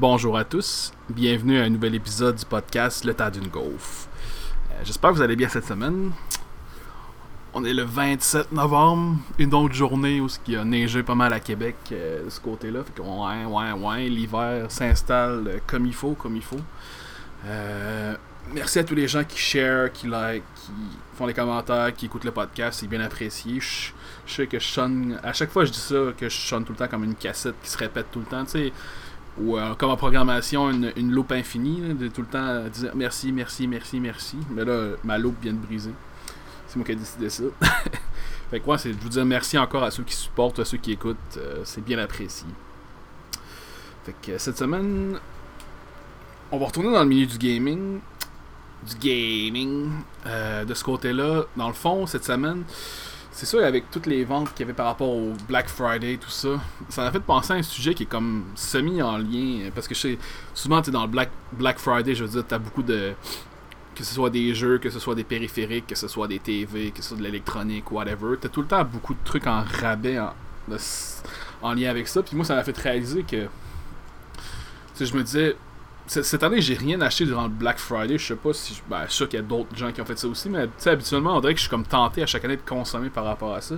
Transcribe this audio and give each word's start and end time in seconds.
Bonjour 0.00 0.38
à 0.38 0.44
tous, 0.44 0.92
bienvenue 1.10 1.58
à 1.58 1.64
un 1.64 1.70
nouvel 1.70 1.96
épisode 1.96 2.36
du 2.36 2.44
podcast 2.44 3.04
Le 3.04 3.14
temps 3.14 3.30
d'une 3.30 3.48
gaufre. 3.48 4.06
Euh, 4.70 4.74
J'espère 4.84 5.10
que 5.10 5.16
vous 5.16 5.22
allez 5.22 5.34
bien 5.34 5.48
cette 5.48 5.64
semaine. 5.64 6.12
On 7.52 7.64
est 7.64 7.74
le 7.74 7.82
27 7.82 8.52
novembre, 8.52 9.16
une 9.40 9.52
autre 9.54 9.74
journée 9.74 10.20
où 10.20 10.28
il 10.46 10.56
a 10.56 10.64
neigé 10.64 11.02
pas 11.02 11.16
mal 11.16 11.32
à 11.32 11.40
Québec 11.40 11.74
euh, 11.90 12.26
de 12.26 12.30
ce 12.30 12.38
côté-là. 12.38 12.84
Fait 12.84 12.92
que 12.92 13.02
ouais, 13.02 13.44
ouais, 13.44 13.72
ouais, 13.72 14.08
l'hiver 14.08 14.70
s'installe 14.70 15.60
comme 15.66 15.84
il 15.84 15.94
faut, 15.94 16.12
comme 16.12 16.36
il 16.36 16.44
faut. 16.44 16.60
Euh, 17.46 18.14
merci 18.52 18.78
à 18.78 18.84
tous 18.84 18.94
les 18.94 19.08
gens 19.08 19.24
qui 19.24 19.36
share, 19.36 19.90
qui 19.90 20.06
like, 20.06 20.44
qui 20.54 20.70
font 21.16 21.26
les 21.26 21.34
commentaires, 21.34 21.92
qui 21.92 22.06
écoutent 22.06 22.24
le 22.24 22.30
podcast, 22.30 22.78
c'est 22.78 22.86
bien 22.86 23.00
apprécié. 23.00 23.58
Je, 23.58 23.90
je 24.26 24.32
sais 24.32 24.46
que 24.46 24.60
je 24.60 24.64
sonne, 24.64 25.18
à 25.24 25.32
chaque 25.32 25.50
fois 25.50 25.64
je 25.64 25.72
dis 25.72 25.80
ça, 25.80 26.12
que 26.16 26.28
je 26.28 26.36
sonne 26.36 26.64
tout 26.64 26.70
le 26.70 26.78
temps 26.78 26.86
comme 26.86 27.02
une 27.02 27.16
cassette 27.16 27.56
qui 27.64 27.68
se 27.68 27.78
répète 27.78 28.12
tout 28.12 28.20
le 28.20 28.26
temps, 28.26 28.44
tu 28.44 28.50
sais 28.52 28.72
ou 29.40 29.56
euh, 29.56 29.74
comme 29.74 29.90
en 29.90 29.96
programmation, 29.96 30.70
une, 30.70 31.10
loupe 31.10 31.32
infinie, 31.32 31.94
de 31.94 32.08
tout 32.08 32.22
le 32.22 32.26
temps 32.26 32.64
dire 32.68 32.92
merci, 32.94 33.32
merci, 33.32 33.66
merci, 33.66 34.00
merci. 34.00 34.36
Mais 34.50 34.64
là, 34.64 34.90
ma 35.04 35.18
loupe 35.18 35.40
vient 35.40 35.52
de 35.52 35.58
briser. 35.58 35.92
C'est 36.66 36.76
moi 36.76 36.84
qui 36.84 36.92
ai 36.92 36.96
décidé 36.96 37.30
ça. 37.30 37.44
fait 38.50 38.60
que 38.60 38.66
ouais, 38.66 38.78
c'est 38.78 38.90
de 38.90 39.00
vous 39.00 39.08
dire 39.08 39.24
merci 39.24 39.56
encore 39.56 39.82
à 39.82 39.90
ceux 39.90 40.02
qui 40.02 40.14
supportent, 40.14 40.58
à 40.58 40.64
ceux 40.64 40.78
qui 40.78 40.92
écoutent. 40.92 41.16
euh, 41.38 41.62
c'est 41.64 41.82
bien 41.82 41.98
apprécié. 41.98 42.46
Fait 44.04 44.14
que 44.22 44.32
euh, 44.32 44.38
cette 44.38 44.58
semaine, 44.58 45.18
on 46.52 46.58
va 46.58 46.66
retourner 46.66 46.92
dans 46.92 47.02
le 47.02 47.08
milieu 47.08 47.26
du 47.26 47.38
gaming. 47.38 48.00
Du 48.86 48.96
gaming. 48.96 49.90
Euh, 50.26 50.64
de 50.64 50.74
ce 50.74 50.84
côté-là, 50.84 51.44
dans 51.56 51.68
le 51.68 51.74
fond, 51.74 52.06
cette 52.06 52.24
semaine, 52.24 52.64
c'est 53.38 53.46
sûr, 53.46 53.64
avec 53.64 53.88
toutes 53.92 54.06
les 54.06 54.24
ventes 54.24 54.52
qu'il 54.52 54.62
y 54.62 54.62
avait 54.64 54.72
par 54.72 54.86
rapport 54.86 55.10
au 55.10 55.32
Black 55.46 55.68
Friday, 55.68 56.16
tout 56.16 56.28
ça, 56.28 56.60
ça 56.88 57.04
m'a 57.04 57.12
fait 57.12 57.20
penser 57.20 57.52
à 57.52 57.56
un 57.56 57.62
sujet 57.62 57.94
qui 57.94 58.02
est 58.02 58.06
comme 58.06 58.46
semi 58.56 59.00
en 59.00 59.16
lien. 59.16 59.70
Parce 59.72 59.86
que 59.86 59.94
je 59.94 60.00
sais, 60.00 60.18
souvent, 60.54 60.82
tu 60.82 60.90
dans 60.90 61.02
le 61.02 61.08
Black, 61.08 61.30
Black 61.52 61.78
Friday, 61.78 62.16
je 62.16 62.24
veux 62.24 62.30
dire, 62.30 62.44
tu 62.44 62.52
as 62.52 62.58
beaucoup 62.58 62.82
de. 62.82 63.12
Que 63.94 64.02
ce 64.02 64.12
soit 64.12 64.30
des 64.30 64.56
jeux, 64.56 64.78
que 64.78 64.90
ce 64.90 64.98
soit 64.98 65.14
des 65.14 65.22
périphériques, 65.22 65.86
que 65.86 65.94
ce 65.94 66.08
soit 66.08 66.26
des 66.26 66.40
TV, 66.40 66.90
que 66.90 67.00
ce 67.00 67.10
soit 67.10 67.16
de 67.16 67.22
l'électronique, 67.22 67.92
whatever. 67.92 68.36
Tu 68.40 68.48
as 68.48 68.50
tout 68.50 68.62
le 68.62 68.66
temps 68.66 68.84
beaucoup 68.84 69.14
de 69.14 69.20
trucs 69.24 69.46
en 69.46 69.62
rabais 69.62 70.18
en, 70.18 70.32
en 71.62 71.74
lien 71.74 71.90
avec 71.90 72.08
ça. 72.08 72.24
Puis 72.24 72.34
moi, 72.34 72.44
ça 72.44 72.56
m'a 72.56 72.64
fait 72.64 72.76
réaliser 72.76 73.22
que. 73.22 73.44
Tu 73.44 73.48
sais, 74.94 75.06
je 75.06 75.16
me 75.16 75.22
disais. 75.22 75.54
Cette 76.08 76.42
année, 76.42 76.62
j'ai 76.62 76.72
rien 76.72 76.98
acheté 77.02 77.26
durant 77.26 77.42
le 77.42 77.50
Black 77.50 77.78
Friday. 77.78 78.16
Je 78.16 78.28
sais 78.28 78.34
pas 78.34 78.54
si. 78.54 78.80
Ben, 78.88 79.02
je 79.04 79.08
suis 79.08 79.16
sûr 79.16 79.28
qu'il 79.28 79.38
y 79.38 79.42
a 79.42 79.44
d'autres 79.44 79.76
gens 79.76 79.92
qui 79.92 80.00
ont 80.00 80.06
fait 80.06 80.18
ça 80.18 80.26
aussi, 80.26 80.48
mais 80.48 80.64
tu 80.64 80.72
sais, 80.78 80.90
habituellement, 80.90 81.36
on 81.36 81.40
dirait 81.40 81.52
que 81.52 81.58
je 81.58 81.64
suis 81.64 81.70
comme 81.70 81.84
tenté 81.84 82.22
à 82.22 82.26
chaque 82.26 82.46
année 82.46 82.56
de 82.56 82.62
consommer 82.62 83.10
par 83.10 83.24
rapport 83.24 83.54
à 83.54 83.60
ça. 83.60 83.74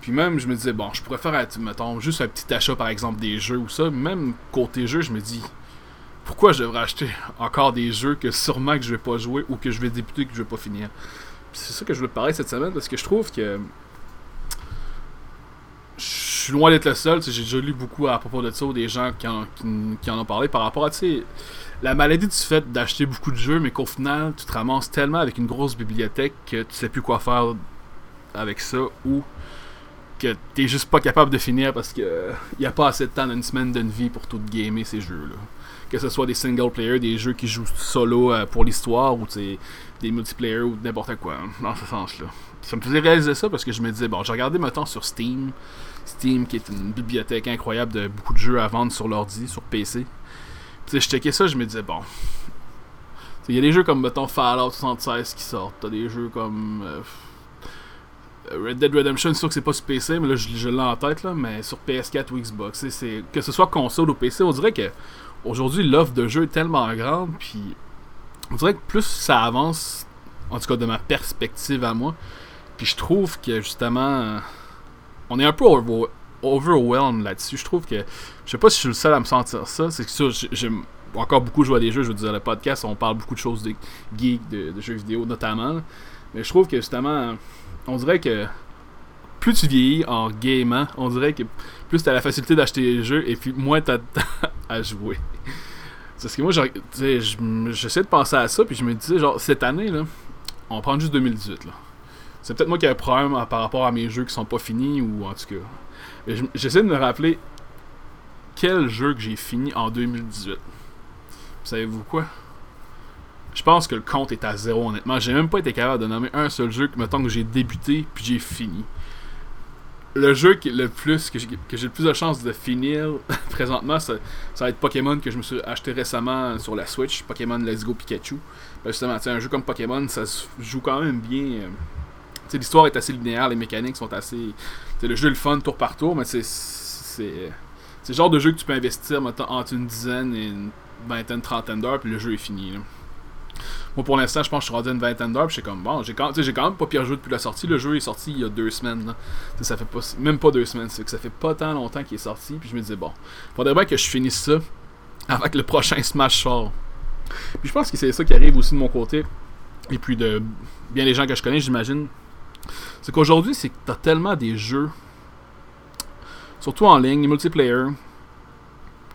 Puis 0.00 0.12
même, 0.12 0.38
je 0.38 0.46
me 0.46 0.54
disais, 0.54 0.72
bon, 0.72 0.90
je 0.92 1.02
pourrais 1.02 1.18
faire, 1.18 1.32
mettons, 1.58 1.98
juste 1.98 2.20
un 2.20 2.28
petit 2.28 2.54
achat, 2.54 2.76
par 2.76 2.86
exemple, 2.86 3.18
des 3.18 3.40
jeux 3.40 3.56
ou 3.56 3.68
ça. 3.68 3.90
Même 3.90 4.34
côté 4.52 4.86
jeu, 4.86 5.00
je 5.00 5.10
me 5.10 5.20
dis, 5.20 5.42
pourquoi 6.24 6.52
je 6.52 6.62
devrais 6.62 6.80
acheter 6.80 7.10
encore 7.40 7.72
des 7.72 7.90
jeux 7.90 8.14
que 8.14 8.30
sûrement 8.30 8.76
que 8.76 8.84
je 8.84 8.92
vais 8.92 8.98
pas 8.98 9.18
jouer 9.18 9.44
ou 9.48 9.56
que 9.56 9.72
je 9.72 9.80
vais 9.80 9.90
débuter 9.90 10.26
que 10.26 10.32
je 10.34 10.42
vais 10.42 10.48
pas 10.48 10.56
finir? 10.56 10.90
C'est 11.52 11.72
ça 11.72 11.84
que 11.84 11.92
je 11.92 12.00
veux 12.00 12.08
te 12.08 12.14
parler 12.14 12.32
cette 12.34 12.48
semaine 12.48 12.72
parce 12.72 12.86
que 12.86 12.96
je 12.96 13.02
trouve 13.02 13.32
que 13.32 13.58
suis 16.48 16.58
loin 16.58 16.70
d'être 16.70 16.86
le 16.86 16.94
seul. 16.94 17.22
J'ai 17.22 17.42
déjà 17.42 17.60
lu 17.60 17.72
beaucoup 17.72 18.08
à 18.08 18.18
propos 18.18 18.42
de 18.42 18.50
ça 18.50 18.64
ou 18.64 18.72
des 18.72 18.88
gens 18.88 19.12
qui 19.18 19.28
en, 19.28 19.46
qui, 20.00 20.10
en 20.10 20.18
ont 20.18 20.24
parlé 20.24 20.48
par 20.48 20.62
rapport 20.62 20.86
à, 20.86 20.90
la 21.82 21.94
maladie 21.94 22.26
du 22.26 22.34
fait 22.34 22.72
d'acheter 22.72 23.06
beaucoup 23.06 23.30
de 23.30 23.36
jeux, 23.36 23.60
mais 23.60 23.70
qu'au 23.70 23.86
final, 23.86 24.32
tu 24.36 24.44
te 24.44 24.52
ramasses 24.52 24.90
tellement 24.90 25.18
avec 25.18 25.38
une 25.38 25.46
grosse 25.46 25.76
bibliothèque 25.76 26.32
que 26.46 26.62
tu 26.62 26.74
sais 26.74 26.88
plus 26.88 27.02
quoi 27.02 27.18
faire 27.18 27.54
avec 28.34 28.60
ça 28.60 28.78
ou 29.06 29.22
que 30.18 30.34
t'es 30.54 30.66
juste 30.66 30.90
pas 30.90 31.00
capable 31.00 31.30
de 31.30 31.38
finir 31.38 31.72
parce 31.72 31.92
que 31.92 32.32
y 32.58 32.66
a 32.66 32.72
pas 32.72 32.88
assez 32.88 33.06
de 33.06 33.12
temps 33.12 33.26
dans 33.26 33.34
une 33.34 33.42
semaine 33.42 33.70
d'une 33.70 33.90
vie 33.90 34.10
pour 34.10 34.26
tout 34.26 34.40
gamer 34.50 34.84
ces 34.84 35.00
jeux-là. 35.00 35.36
Que 35.90 35.98
ce 35.98 36.08
soit 36.08 36.26
des 36.26 36.34
single 36.34 36.70
player, 36.70 36.98
des 36.98 37.16
jeux 37.16 37.32
qui 37.34 37.46
jouent 37.46 37.64
solo 37.76 38.32
euh, 38.32 38.44
pour 38.44 38.64
l'histoire 38.64 39.14
ou 39.14 39.26
des 40.00 40.10
multiplayer 40.10 40.60
ou 40.60 40.76
n'importe 40.82 41.14
quoi, 41.16 41.34
hein, 41.34 41.48
dans 41.62 41.76
ce 41.76 41.86
sens-là. 41.86 42.26
Ça 42.62 42.76
me 42.76 42.80
faisait 42.80 42.98
réaliser 42.98 43.34
ça 43.34 43.48
parce 43.48 43.64
que 43.64 43.72
je 43.72 43.80
me 43.80 43.90
disais, 43.90 44.08
bon, 44.08 44.22
j'ai 44.22 44.32
regardé 44.32 44.58
maintenant 44.58 44.84
sur 44.84 45.04
Steam, 45.04 45.52
Steam 46.08 46.46
qui 46.46 46.56
est 46.56 46.68
une 46.68 46.92
bibliothèque 46.92 47.46
incroyable 47.48 47.92
de 47.92 48.08
beaucoup 48.08 48.32
de 48.32 48.38
jeux 48.38 48.60
à 48.60 48.66
vendre 48.68 48.92
sur 48.92 49.08
l'ordi, 49.08 49.46
sur 49.48 49.62
PC. 49.62 50.06
Tu 50.86 50.92
sais, 50.92 51.00
je 51.00 51.08
checkais 51.08 51.32
ça, 51.32 51.46
je 51.46 51.56
me 51.56 51.64
disais, 51.66 51.82
bon. 51.82 52.00
Il 53.48 53.54
y 53.54 53.58
a 53.58 53.62
des 53.62 53.72
jeux 53.72 53.82
comme, 53.82 54.02
mettons, 54.02 54.26
Fallout 54.26 54.70
76 54.70 55.34
qui 55.34 55.42
sortent. 55.42 55.74
T'as 55.80 55.88
des 55.88 56.08
jeux 56.08 56.28
comme. 56.28 56.82
euh, 56.84 57.00
Red 58.50 58.78
Dead 58.78 58.94
Redemption, 58.94 59.32
c'est 59.32 59.38
sûr 59.38 59.48
que 59.48 59.54
c'est 59.54 59.60
pas 59.60 59.72
sur 59.72 59.84
PC, 59.84 60.18
mais 60.18 60.28
là, 60.28 60.36
je, 60.36 60.48
je 60.48 60.68
l'ai 60.68 60.80
en 60.80 60.96
tête, 60.96 61.22
là, 61.22 61.34
mais 61.34 61.62
sur 61.62 61.78
PS4 61.86 62.32
ou 62.32 62.38
Xbox. 62.38 62.84
que 63.32 63.40
ce 63.40 63.52
soit 63.52 63.66
console 63.66 64.10
ou 64.10 64.14
PC, 64.14 64.42
on 64.42 64.50
dirait 64.52 64.72
que 64.72 64.90
aujourd'hui 65.44 65.86
l'offre 65.86 66.12
de 66.12 66.26
jeux 66.28 66.44
est 66.44 66.52
tellement 66.52 66.92
grande, 66.94 67.30
puis 67.38 67.76
on 68.50 68.54
dirait 68.56 68.74
que 68.74 68.80
plus 68.86 69.04
ça 69.04 69.42
avance, 69.42 70.06
en 70.50 70.58
tout 70.58 70.66
cas 70.66 70.76
de 70.76 70.86
ma 70.86 70.98
perspective 70.98 71.84
à 71.84 71.92
moi, 71.92 72.14
puis 72.78 72.86
je 72.86 72.96
trouve 72.96 73.38
que 73.40 73.60
justement, 73.60 74.40
on 75.30 75.38
est 75.38 75.44
un 75.44 75.52
peu 75.52 75.64
over- 75.64 76.06
overwhelmed 76.42 77.22
là-dessus. 77.24 77.56
Je 77.56 77.64
trouve 77.64 77.84
que, 77.86 77.96
je 78.44 78.50
sais 78.50 78.58
pas 78.58 78.70
si 78.70 78.76
je 78.76 78.80
suis 78.80 78.88
le 78.88 78.94
seul 78.94 79.12
à 79.14 79.20
me 79.20 79.24
sentir 79.24 79.66
ça, 79.66 79.90
c'est 79.90 80.04
que 80.04 80.10
ça, 80.10 80.28
j'ai- 80.30 80.48
j'aime 80.52 80.82
encore 81.14 81.40
beaucoup 81.40 81.64
jouer 81.64 81.76
à 81.78 81.80
des 81.80 81.90
jeux, 81.90 82.02
je 82.02 82.08
veux 82.08 82.14
dire, 82.14 82.32
le 82.32 82.40
podcast, 82.40 82.84
on 82.84 82.94
parle 82.94 83.16
beaucoup 83.16 83.34
de 83.34 83.40
choses 83.40 83.62
de 83.62 83.72
geek, 84.16 84.46
de, 84.48 84.72
jeux 84.80 84.94
vidéo 84.94 85.24
notamment, 85.24 85.80
mais 86.34 86.44
je 86.44 86.48
trouve 86.48 86.68
que 86.68 86.76
justement, 86.76 87.34
on 87.86 87.96
dirait 87.96 88.20
que 88.20 88.46
plus 89.40 89.54
tu 89.54 89.66
vieillis 89.66 90.04
en 90.06 90.30
gamant, 90.30 90.86
on 90.96 91.08
dirait 91.08 91.32
que 91.32 91.44
plus 91.88 92.02
t'as 92.02 92.12
la 92.12 92.20
facilité 92.20 92.54
d'acheter 92.54 92.80
les 92.82 93.02
jeux 93.04 93.28
et 93.28 93.36
puis 93.36 93.52
moins 93.56 93.80
t'as 93.80 93.98
à 94.68 94.82
jouer. 94.82 95.18
Parce 96.20 96.34
que 96.34 96.42
moi, 96.42 96.50
j'essaie 96.52 98.02
de 98.02 98.06
penser 98.08 98.36
à 98.36 98.48
ça, 98.48 98.64
puis 98.64 98.74
je 98.74 98.84
me 98.84 98.92
disais, 98.94 99.18
genre, 99.18 99.40
cette 99.40 99.62
année, 99.62 99.88
là, 99.88 100.02
on 100.68 100.76
va 100.76 100.82
prendre 100.82 101.00
juste 101.00 101.12
2018, 101.12 101.64
là. 101.64 101.72
C'est 102.42 102.56
peut-être 102.56 102.68
moi 102.68 102.78
qui 102.78 102.86
ai 102.86 102.90
un 102.90 102.94
problème 102.94 103.34
euh, 103.34 103.44
par 103.44 103.60
rapport 103.60 103.86
à 103.86 103.92
mes 103.92 104.08
jeux 104.08 104.24
qui 104.24 104.32
sont 104.32 104.44
pas 104.44 104.58
finis, 104.58 105.00
ou 105.00 105.24
en 105.24 105.34
tout 105.34 105.54
cas. 105.54 106.34
J'essaie 106.54 106.82
de 106.82 106.88
me 106.88 106.96
rappeler 106.96 107.38
quel 108.56 108.88
jeu 108.88 109.14
que 109.14 109.20
j'ai 109.20 109.36
fini 109.36 109.72
en 109.74 109.90
2018. 109.90 110.58
Savez-vous 111.64 112.02
quoi? 112.04 112.24
Je 113.54 113.62
pense 113.62 113.86
que 113.86 113.94
le 113.94 114.00
compte 114.00 114.32
est 114.32 114.44
à 114.44 114.56
zéro, 114.56 114.88
honnêtement. 114.88 115.18
J'ai 115.18 115.32
même 115.32 115.48
pas 115.48 115.58
été 115.58 115.72
capable 115.72 116.02
de 116.02 116.08
nommer 116.08 116.30
un 116.32 116.48
seul 116.48 116.70
jeu 116.70 116.88
que, 116.88 116.98
mettons, 116.98 117.22
que 117.22 117.28
j'ai 117.28 117.44
débuté 117.44 118.06
puis 118.14 118.24
j'ai 118.24 118.38
fini. 118.38 118.84
Le 120.14 120.34
jeu 120.34 120.58
le 120.64 120.86
plus 120.88 121.30
que 121.30 121.38
j'ai 121.38 121.48
le 121.48 121.88
plus 121.88 122.04
de 122.04 122.12
chances 122.12 122.42
de 122.42 122.52
finir 122.52 123.10
présentement, 123.50 123.98
ça, 123.98 124.14
va 124.58 124.68
être 124.68 124.78
Pokémon 124.78 125.18
que 125.18 125.30
je 125.30 125.36
me 125.36 125.42
suis 125.42 125.60
acheté 125.62 125.92
récemment 125.92 126.58
sur 126.58 126.74
la 126.74 126.86
Switch, 126.86 127.22
Pokémon 127.22 127.58
Let's 127.58 127.84
Go 127.84 127.94
Pikachu. 127.94 128.36
Ben 128.84 128.90
justement, 128.90 129.16
un 129.24 129.40
jeu 129.40 129.48
comme 129.48 129.62
Pokémon, 129.62 130.06
ça 130.08 130.22
joue 130.58 130.80
quand 130.80 131.00
même 131.00 131.20
bien. 131.20 131.68
L'histoire 132.56 132.86
est 132.86 132.96
assez 132.96 133.12
linéaire, 133.12 133.48
les 133.48 133.56
mécaniques 133.56 133.96
sont 133.96 134.12
assez. 134.12 134.54
le 135.02 135.16
jeu 135.16 135.26
est 135.26 135.30
le 135.30 135.36
fun 135.36 135.58
tour 135.60 135.76
par 135.76 135.96
tour, 135.96 136.16
mais 136.16 136.24
c'est 136.24 136.42
c'est 136.42 138.12
le 138.12 138.16
genre 138.16 138.30
de 138.30 138.38
jeu 138.38 138.52
que 138.52 138.56
tu 138.56 138.64
peux 138.64 138.72
investir 138.72 139.20
entre 139.22 139.72
une 139.74 139.86
dizaine 139.86 140.34
et 140.34 140.46
une 140.46 140.70
vingtaine, 141.06 141.42
trentaine 141.42 141.80
d'heures, 141.80 142.00
puis 142.00 142.10
le 142.10 142.18
jeu 142.18 142.32
est 142.32 142.38
fini. 142.38 142.72
Moi, 143.96 144.04
pour 144.04 144.16
l'instant, 144.16 144.42
je 144.42 144.48
pense 144.48 144.60
que 144.60 144.62
je 144.62 144.66
suis 144.66 144.74
rendu 144.74 144.90
une 144.90 144.98
vingtaine 144.98 145.32
d'heures, 145.32 145.46
puis 145.46 145.56
j'ai 145.56 145.62
comme, 145.62 145.82
bon, 145.82 146.02
j'ai 146.02 146.14
quand, 146.14 146.32
quand 146.32 146.64
même 146.64 146.74
pas 146.74 146.86
pire 146.86 147.04
joué 147.04 147.16
depuis 147.16 147.30
la 147.30 147.38
sortie. 147.38 147.66
Le 147.66 147.78
jeu 147.78 147.96
est 147.96 148.00
sorti 148.00 148.32
il 148.32 148.40
y 148.40 148.44
a 148.44 148.48
deux 148.48 148.70
semaines. 148.70 149.14
Ça 149.60 149.76
fait 149.76 149.84
pas, 149.84 150.00
même 150.18 150.38
pas 150.38 150.50
deux 150.50 150.64
semaines, 150.64 150.88
c'est 150.88 151.04
que 151.04 151.10
ça 151.10 151.18
fait 151.18 151.30
pas 151.30 151.54
tant 151.54 151.72
longtemps 151.72 152.02
qu'il 152.02 152.14
est 152.14 152.18
sorti, 152.18 152.54
puis 152.54 152.68
je 152.68 152.74
me 152.74 152.80
disais, 152.80 152.96
bon, 152.96 153.12
faudrait 153.56 153.74
bien 153.74 153.84
que 153.84 153.96
je 153.96 154.08
finisse 154.08 154.40
ça 154.40 154.58
que 155.48 155.58
le 155.58 155.64
prochain 155.64 156.02
Smash 156.02 156.42
sort. 156.42 156.72
Puis 157.60 157.68
je 157.68 157.72
pense 157.72 157.90
que 157.90 157.96
c'est 157.96 158.12
ça 158.12 158.24
qui 158.24 158.32
arrive 158.32 158.56
aussi 158.56 158.74
de 158.74 158.78
mon 158.78 158.88
côté, 158.88 159.24
et 159.90 159.98
puis 159.98 160.16
de 160.16 160.42
bien 160.90 161.04
les 161.04 161.14
gens 161.14 161.26
que 161.26 161.34
je 161.34 161.42
connais, 161.42 161.60
j'imagine. 161.60 162.06
C'est 163.02 163.12
qu'aujourd'hui, 163.12 163.54
c'est 163.54 163.68
que 163.68 163.76
t'as 163.86 163.94
tellement 163.94 164.36
des 164.36 164.56
jeux, 164.56 164.90
surtout 166.60 166.86
en 166.86 166.98
ligne, 166.98 167.22
les 167.22 167.28
multiplayer, 167.28 167.86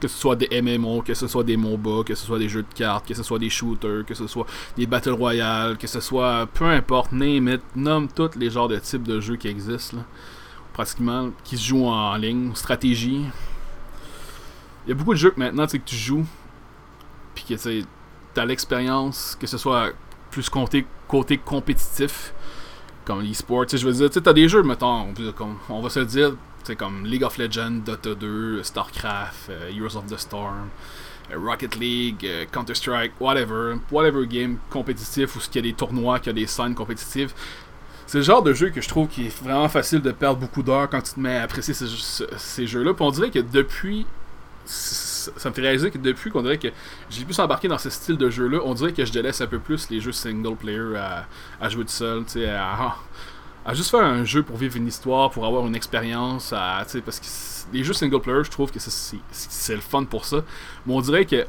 que 0.04 0.10
ce 0.10 0.18
soit 0.18 0.36
des 0.36 0.62
MMO, 0.62 1.02
que 1.02 1.14
ce 1.14 1.28
soit 1.28 1.46
des 1.46 1.56
MOBA, 1.56 2.04
que 2.04 2.14
ce 2.14 2.26
soit 2.26 2.38
des 2.38 2.50
jeux 2.50 2.64
de 2.64 2.74
cartes, 2.74 3.08
que 3.08 3.14
ce 3.14 3.24
soit 3.24 3.40
des 3.40 3.50
shooters, 3.50 4.06
que 4.06 4.14
ce 4.14 4.28
soit 4.28 4.46
des 4.76 4.86
Battle 4.86 5.12
Royale, 5.12 5.78
que 5.78 5.88
ce 5.88 6.02
soit 6.02 6.46
peu 6.54 6.66
importe, 6.66 7.14
name 7.14 7.48
it, 7.48 7.62
nomme 7.76 8.10
tous 8.10 8.32
les 8.36 8.50
genres 8.50 8.68
de 8.68 8.78
types 8.80 9.04
de 9.04 9.22
jeux 9.22 9.38
qui 9.38 9.48
existent, 9.48 10.04
pratiquement, 10.74 11.32
qui 11.46 11.58
se 11.58 11.64
jouent 11.64 11.88
en 11.88 12.16
ligne, 12.16 12.54
stratégie. 12.54 13.26
Il 14.86 14.90
y 14.90 14.92
a 14.92 14.96
beaucoup 14.96 15.14
de 15.14 15.20
jeux 15.20 15.32
que 15.32 15.40
maintenant, 15.40 15.68
que 15.68 15.78
tu 15.78 15.96
joues, 15.96 16.26
puis 17.34 17.46
que 17.48 17.54
tu 17.54 17.86
as 18.36 18.46
l'expérience, 18.46 19.38
que 19.40 19.48
ce 19.48 19.58
soit 19.58 19.92
plus 20.32 20.50
côté, 20.50 20.86
côté 21.08 21.38
compétitif, 21.38 22.34
comme 23.06 23.22
l'e-sport, 23.22 23.66
je 23.68 23.86
veux 23.86 23.94
dire, 23.94 24.10
tu 24.10 24.22
t'as 24.22 24.34
des 24.34 24.48
jeux, 24.48 24.64
mettons, 24.64 25.08
on, 25.70 25.82
va 25.82 25.90
se 25.90 26.00
le 26.00 26.06
dire, 26.06 26.36
c'est 26.64 26.76
comme 26.76 27.06
League 27.06 27.24
of 27.24 27.38
Legends, 27.38 27.82
Dota 27.86 28.16
2, 28.16 28.64
StarCraft, 28.64 29.50
euh, 29.50 29.70
Heroes 29.76 29.98
of 29.98 30.06
the 30.08 30.18
Storm, 30.18 30.70
euh, 31.32 31.38
Rocket 31.38 31.76
League, 31.76 32.26
euh, 32.26 32.46
Counter-Strike, 32.52 33.14
whatever, 33.20 33.76
whatever 33.92 34.26
game 34.26 34.58
compétitif 34.70 35.36
ou 35.36 35.40
ce 35.40 35.50
qu'il 35.50 35.66
y 35.66 35.68
a 35.68 35.72
des 35.72 35.76
tournois, 35.78 36.20
qu'il 36.20 36.28
y 36.28 36.30
a 36.30 36.34
des 36.34 36.48
scènes 36.48 36.76
compétitives. 36.76 37.34
C'est 38.06 38.20
le 38.20 38.24
genre 38.24 38.44
de 38.44 38.54
jeu 38.54 38.70
que 38.70 38.82
je 38.82 38.88
trouve 38.88 39.08
qui 39.08 39.28
est 39.28 39.44
vraiment 39.44 39.70
facile 39.70 40.02
de 40.02 40.12
perdre 40.12 40.40
beaucoup 40.40 40.62
d'heures 40.62 40.90
quand 40.90 41.02
tu 41.02 41.14
te 41.14 41.20
mets 41.20 41.38
à 41.38 41.44
apprécier 41.44 41.74
ces, 41.74 41.88
ce- 41.88 42.26
ces 42.38 42.68
jeux-là. 42.68 42.94
Puis 42.94 43.04
on 43.04 43.12
dirait 43.12 43.32
que 43.32 43.40
depuis 43.40 44.06
ça 44.66 45.50
me 45.50 45.54
fait 45.54 45.62
réaliser 45.62 45.92
que 45.92 45.98
depuis 45.98 46.32
qu'on 46.32 46.42
dirait 46.42 46.58
que 46.58 46.70
j'ai 47.10 47.26
pu 47.26 47.34
s'embarquer 47.34 47.68
dans 47.68 47.78
ce 47.78 47.90
style 47.90 48.18
de 48.18 48.30
jeu-là, 48.30 48.60
on 48.64 48.74
dirait 48.74 48.94
que 48.94 49.06
je 49.06 49.12
délaisse 49.12 49.42
un 49.42 49.48
peu 49.48 49.60
plus 49.60 49.90
les 49.90 50.00
jeux 50.00 50.12
single 50.12 50.56
player 50.56 50.98
à, 51.60 51.70
jouer 51.70 51.84
tout 51.86 51.92
seul, 51.92 52.24
tu 52.26 52.32
sais, 52.34 52.50
à, 52.50 52.96
juste 53.74 53.92
faire 53.92 54.04
un 54.04 54.24
jeu 54.24 54.44
pour 54.44 54.58
vivre 54.58 54.78
une 54.78 54.88
histoire, 54.88 55.32
pour 55.32 55.46
avoir 55.46 55.66
une 55.68 55.76
expérience, 55.76 56.50
parce 56.52 56.94
que 56.94 57.76
les 57.76 57.84
jeux 57.84 57.94
single 57.94 58.20
player, 58.20 58.44
je 58.44 58.52
trouve 58.52 58.72
que 58.72 58.80
c'est 58.80 59.76
le 59.76 59.82
fun 59.82 60.04
pour 60.04 60.26
ça. 60.26 60.44
Mais 60.86 60.94
on 60.94 61.02
dirait 61.02 61.26
que 61.26 61.46